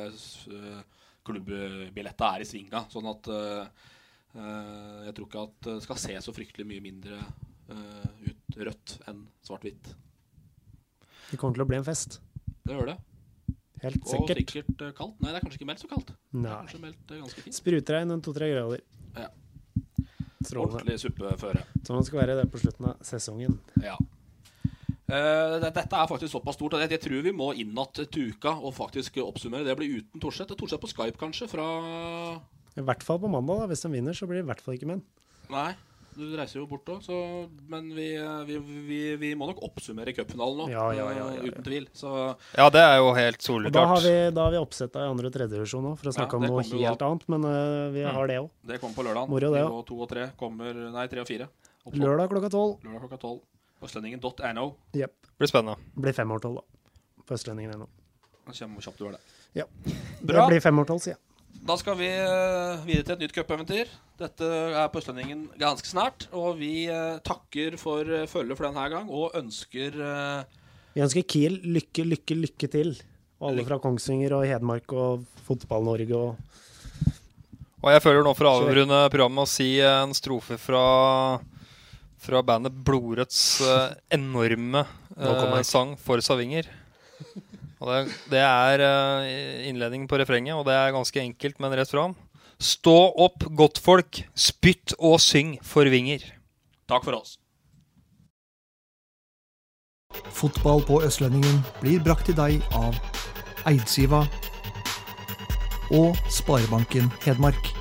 uh, 0.51 0.83
Klubbbilletta 1.27 2.35
er 2.35 2.45
i 2.45 2.49
svinga, 2.49 2.85
sånn 2.91 3.09
at 3.11 3.29
eh, 3.31 3.89
eh, 4.35 5.01
jeg 5.09 5.17
tror 5.17 5.29
ikke 5.29 5.45
at 5.47 5.69
det 5.69 5.77
skal 5.85 6.01
se 6.01 6.17
så 6.25 6.35
fryktelig 6.35 6.67
mye 6.69 6.85
mindre 6.85 7.19
eh, 7.21 8.31
ut 8.31 8.61
rødt 8.71 8.97
enn 9.11 9.27
svart-hvitt. 9.47 9.93
Det 11.31 11.39
kommer 11.39 11.59
til 11.59 11.65
å 11.67 11.69
bli 11.71 11.79
en 11.79 11.87
fest. 11.87 12.19
Det 12.71 12.77
gjør 12.79 12.91
det. 12.93 12.99
Helt 13.81 14.03
Og 14.05 14.11
sikkert. 14.13 14.41
sikkert 14.45 14.83
eh, 14.87 14.93
kaldt. 14.95 15.17
Nei, 15.19 15.33
det 15.33 15.39
er 15.41 15.45
kanskje 15.45 15.59
ikke 15.59 15.69
meldt 15.71 15.83
så 15.83 15.89
kaldt. 15.91 16.13
Nei. 16.37 16.53
kanskje 16.53 16.81
meldt 16.85 17.11
eh, 17.11 17.21
ganske 17.25 17.45
fint. 17.47 17.57
Sprutregn 17.57 18.15
en 18.15 18.23
to-tre 18.23 18.51
grader. 18.53 18.85
Ja. 19.17 19.29
Strålende. 20.45 20.79
Ordentlig 20.79 20.99
suppeføre. 21.03 21.65
Sånn 21.83 21.99
det 21.99 22.07
skal 22.09 22.21
være 22.23 22.37
det 22.39 22.47
på 22.53 22.61
slutten 22.63 22.91
av 22.93 23.03
sesongen. 23.05 23.59
Ja. 23.83 23.97
Uh, 25.11 25.57
dette 25.59 25.83
er 25.83 26.07
faktisk 26.07 26.31
såpass 26.31 26.55
stort 26.55 26.77
at 26.79 26.93
jeg 26.95 27.03
tror 27.03 27.25
vi 27.27 27.33
må 27.35 27.49
inn 27.59 27.73
igjen 27.75 28.07
til 28.15 28.31
uka 28.31 28.53
og 28.55 28.77
faktisk 28.77 29.19
oppsummere. 29.25 29.67
Det 29.67 29.75
blir 29.81 29.99
uten 29.99 30.23
Thorseth. 30.23 30.55
Thorseth 30.55 30.85
på 30.85 30.93
Skype, 30.93 31.19
kanskje, 31.19 31.49
fra 31.51 31.67
I 32.79 32.85
hvert 32.87 33.03
fall 33.03 33.19
på 33.19 33.33
mandag. 33.33 33.65
da. 33.65 33.71
Hvis 33.73 33.83
de 33.83 33.91
vinner, 33.97 34.15
så 34.15 34.29
blir 34.31 34.39
det 34.39 34.47
i 34.47 34.51
hvert 34.53 34.63
fall 34.63 34.79
ikke 34.79 34.93
menn. 34.93 35.03
Nei, 35.51 35.73
du 36.21 36.37
reiser 36.39 36.61
jo 36.61 36.67
bort 36.71 36.85
òg, 36.93 37.01
så 37.03 37.17
Men 37.73 37.89
vi, 37.97 38.07
eh, 38.21 38.45
vi, 38.49 38.59
vi, 38.87 38.99
vi 39.17 39.31
må 39.35 39.49
nok 39.51 39.63
oppsummere 39.67 40.13
cupfinalen 40.15 40.61
nå, 40.63 40.69
Ja, 40.71 40.85
ja, 40.93 41.07
ja, 41.11 41.17
ja, 41.17 41.29
ja. 41.39 41.43
uten 41.51 41.65
tvil. 41.67 41.89
Så 41.97 42.13
Ja, 42.57 42.69
det 42.71 42.81
er 42.85 42.97
jo 43.01 43.13
helt 43.17 43.41
soleklart. 43.43 43.73
da 43.73 43.87
har 43.87 44.01
vi, 44.05 44.15
da 44.37 44.45
har 44.47 44.51
vi 44.55 44.61
oppsetta 44.63 45.05
i 45.07 45.11
andre 45.11 45.27
og 45.31 45.35
tredjevisjon 45.39 45.89
òg, 45.93 45.99
for 45.99 46.11
å 46.11 46.13
Ja, 46.13 46.19
snakke 46.21 46.37
om 46.37 46.47
noe 46.47 46.63
helt 46.63 47.03
annet. 47.09 47.25
Men 47.29 47.45
uh, 47.45 47.91
vi 47.95 48.05
Mm. 48.05 48.15
har 48.15 48.27
det 48.29 48.39
òg. 48.41 48.51
det 48.67 48.81
kommer 48.81 48.95
på 48.95 49.05
lørdag. 49.09 49.29
Moro, 49.29 49.53
det 49.55 49.65
òg. 49.65 49.87
to 49.87 50.01
og 50.03 50.09
tre 50.09 50.31
kommer 50.39 50.75
Nei, 50.93 51.07
tre 51.09 51.21
og 51.21 51.27
fire. 51.27 51.49
Lørdag 51.91 52.29
klokka 52.31 52.51
tolv. 52.51 52.79
Lørdag 52.85 53.01
klokka 53.09 53.19
tolv. 53.19 53.41
Østlendingen.no. 53.83 54.75
Yep. 54.95 55.13
Blir 55.39 55.49
spennende. 55.49 55.77
Blir 55.97 56.13
fem 56.13 56.31
år 56.31 56.41
tolv, 56.45 56.57
da. 56.61 57.23
På 57.27 57.35
østlendingen.no. 57.35 57.87
Kommer 58.51 58.77
hvor 58.77 58.83
kjapt 58.85 58.99
du 58.99 59.07
er 59.07 59.13
det. 59.13 59.21
Ja. 59.55 59.65
Bra. 60.23 60.45
Det 60.45 60.49
blir 60.53 60.61
fem 60.61 60.79
år 60.79 60.87
tolv, 60.87 61.01
sier 61.01 61.15
jeg. 61.15 61.21
Da 61.61 61.77
skal 61.77 61.97
vi 61.99 62.09
eh, 62.09 62.85
videre 62.87 63.05
til 63.05 63.15
et 63.15 63.23
nytt 63.27 63.35
cupeventyr. 63.37 63.91
Dette 64.21 64.47
er 64.49 64.89
på 64.89 65.01
Østlendingen 65.01 65.45
ganske 65.61 65.89
snart. 65.89 66.25
Og 66.33 66.57
vi 66.61 66.87
eh, 66.89 67.19
takker 67.27 67.77
for 67.81 68.01
uh, 68.01 68.25
følget 68.31 68.57
for 68.57 68.69
denne 68.69 68.87
gang, 68.93 69.11
og 69.13 69.37
ønsker 69.37 69.99
eh, 70.01 70.57
Vi 70.97 71.05
ønsker 71.05 71.27
Kiel 71.29 71.61
lykke, 71.65 72.07
lykke, 72.09 72.39
lykke 72.47 72.71
til. 72.73 72.95
Og 73.41 73.51
alle 73.51 73.67
fra 73.69 73.81
Kongsvinger 73.81 74.35
og 74.39 74.47
Hedmark 74.49 74.93
og 74.97 75.29
Fotball-Norge 75.47 76.17
og 76.17 76.41
Og 77.81 77.93
jeg 77.93 78.05
føler 78.05 78.25
nå 78.25 78.35
for 78.37 78.49
å 78.49 78.57
avrunde 78.61 79.05
programmet 79.13 79.39
med 79.41 79.49
å 79.49 79.53
si 79.53 79.71
en 79.85 80.17
strofe 80.17 80.59
fra, 80.61 80.83
fra 82.21 82.43
bandet 82.45 82.77
Blodrødts 82.89 83.45
eh, 83.65 83.95
enorme 84.17 84.87
eh, 85.17 85.63
sang 85.65 85.97
'For 85.97 86.25
Savinger'. 86.25 86.69
Og 87.81 87.89
det, 87.89 88.01
det 88.29 88.41
er 88.45 88.83
eh, 88.85 89.69
innledningen 89.71 90.09
på 90.09 90.19
refrenget, 90.21 90.57
og 90.57 90.67
det 90.69 90.77
er 90.77 90.93
ganske 90.93 91.23
enkelt, 91.23 91.61
men 91.63 91.77
rett 91.79 91.93
fram. 91.93 92.17
Stå 92.61 92.97
opp, 93.25 93.47
godtfolk, 93.57 94.21
spytt 94.37 94.93
og 94.99 95.17
syng 95.25 95.57
for 95.65 95.89
vinger. 95.89 96.27
Takk 96.91 97.07
for 97.07 97.17
oss. 97.17 97.39
Fotball 100.37 100.85
på 100.85 101.01
Østlendingen 101.07 101.63
blir 101.81 102.03
brakt 102.05 102.29
til 102.29 102.37
deg 102.37 102.61
av 102.77 102.99
Eidsiva 103.71 104.27
og 105.95 106.19
Sparebanken 106.31 107.09
Hedmark. 107.25 107.80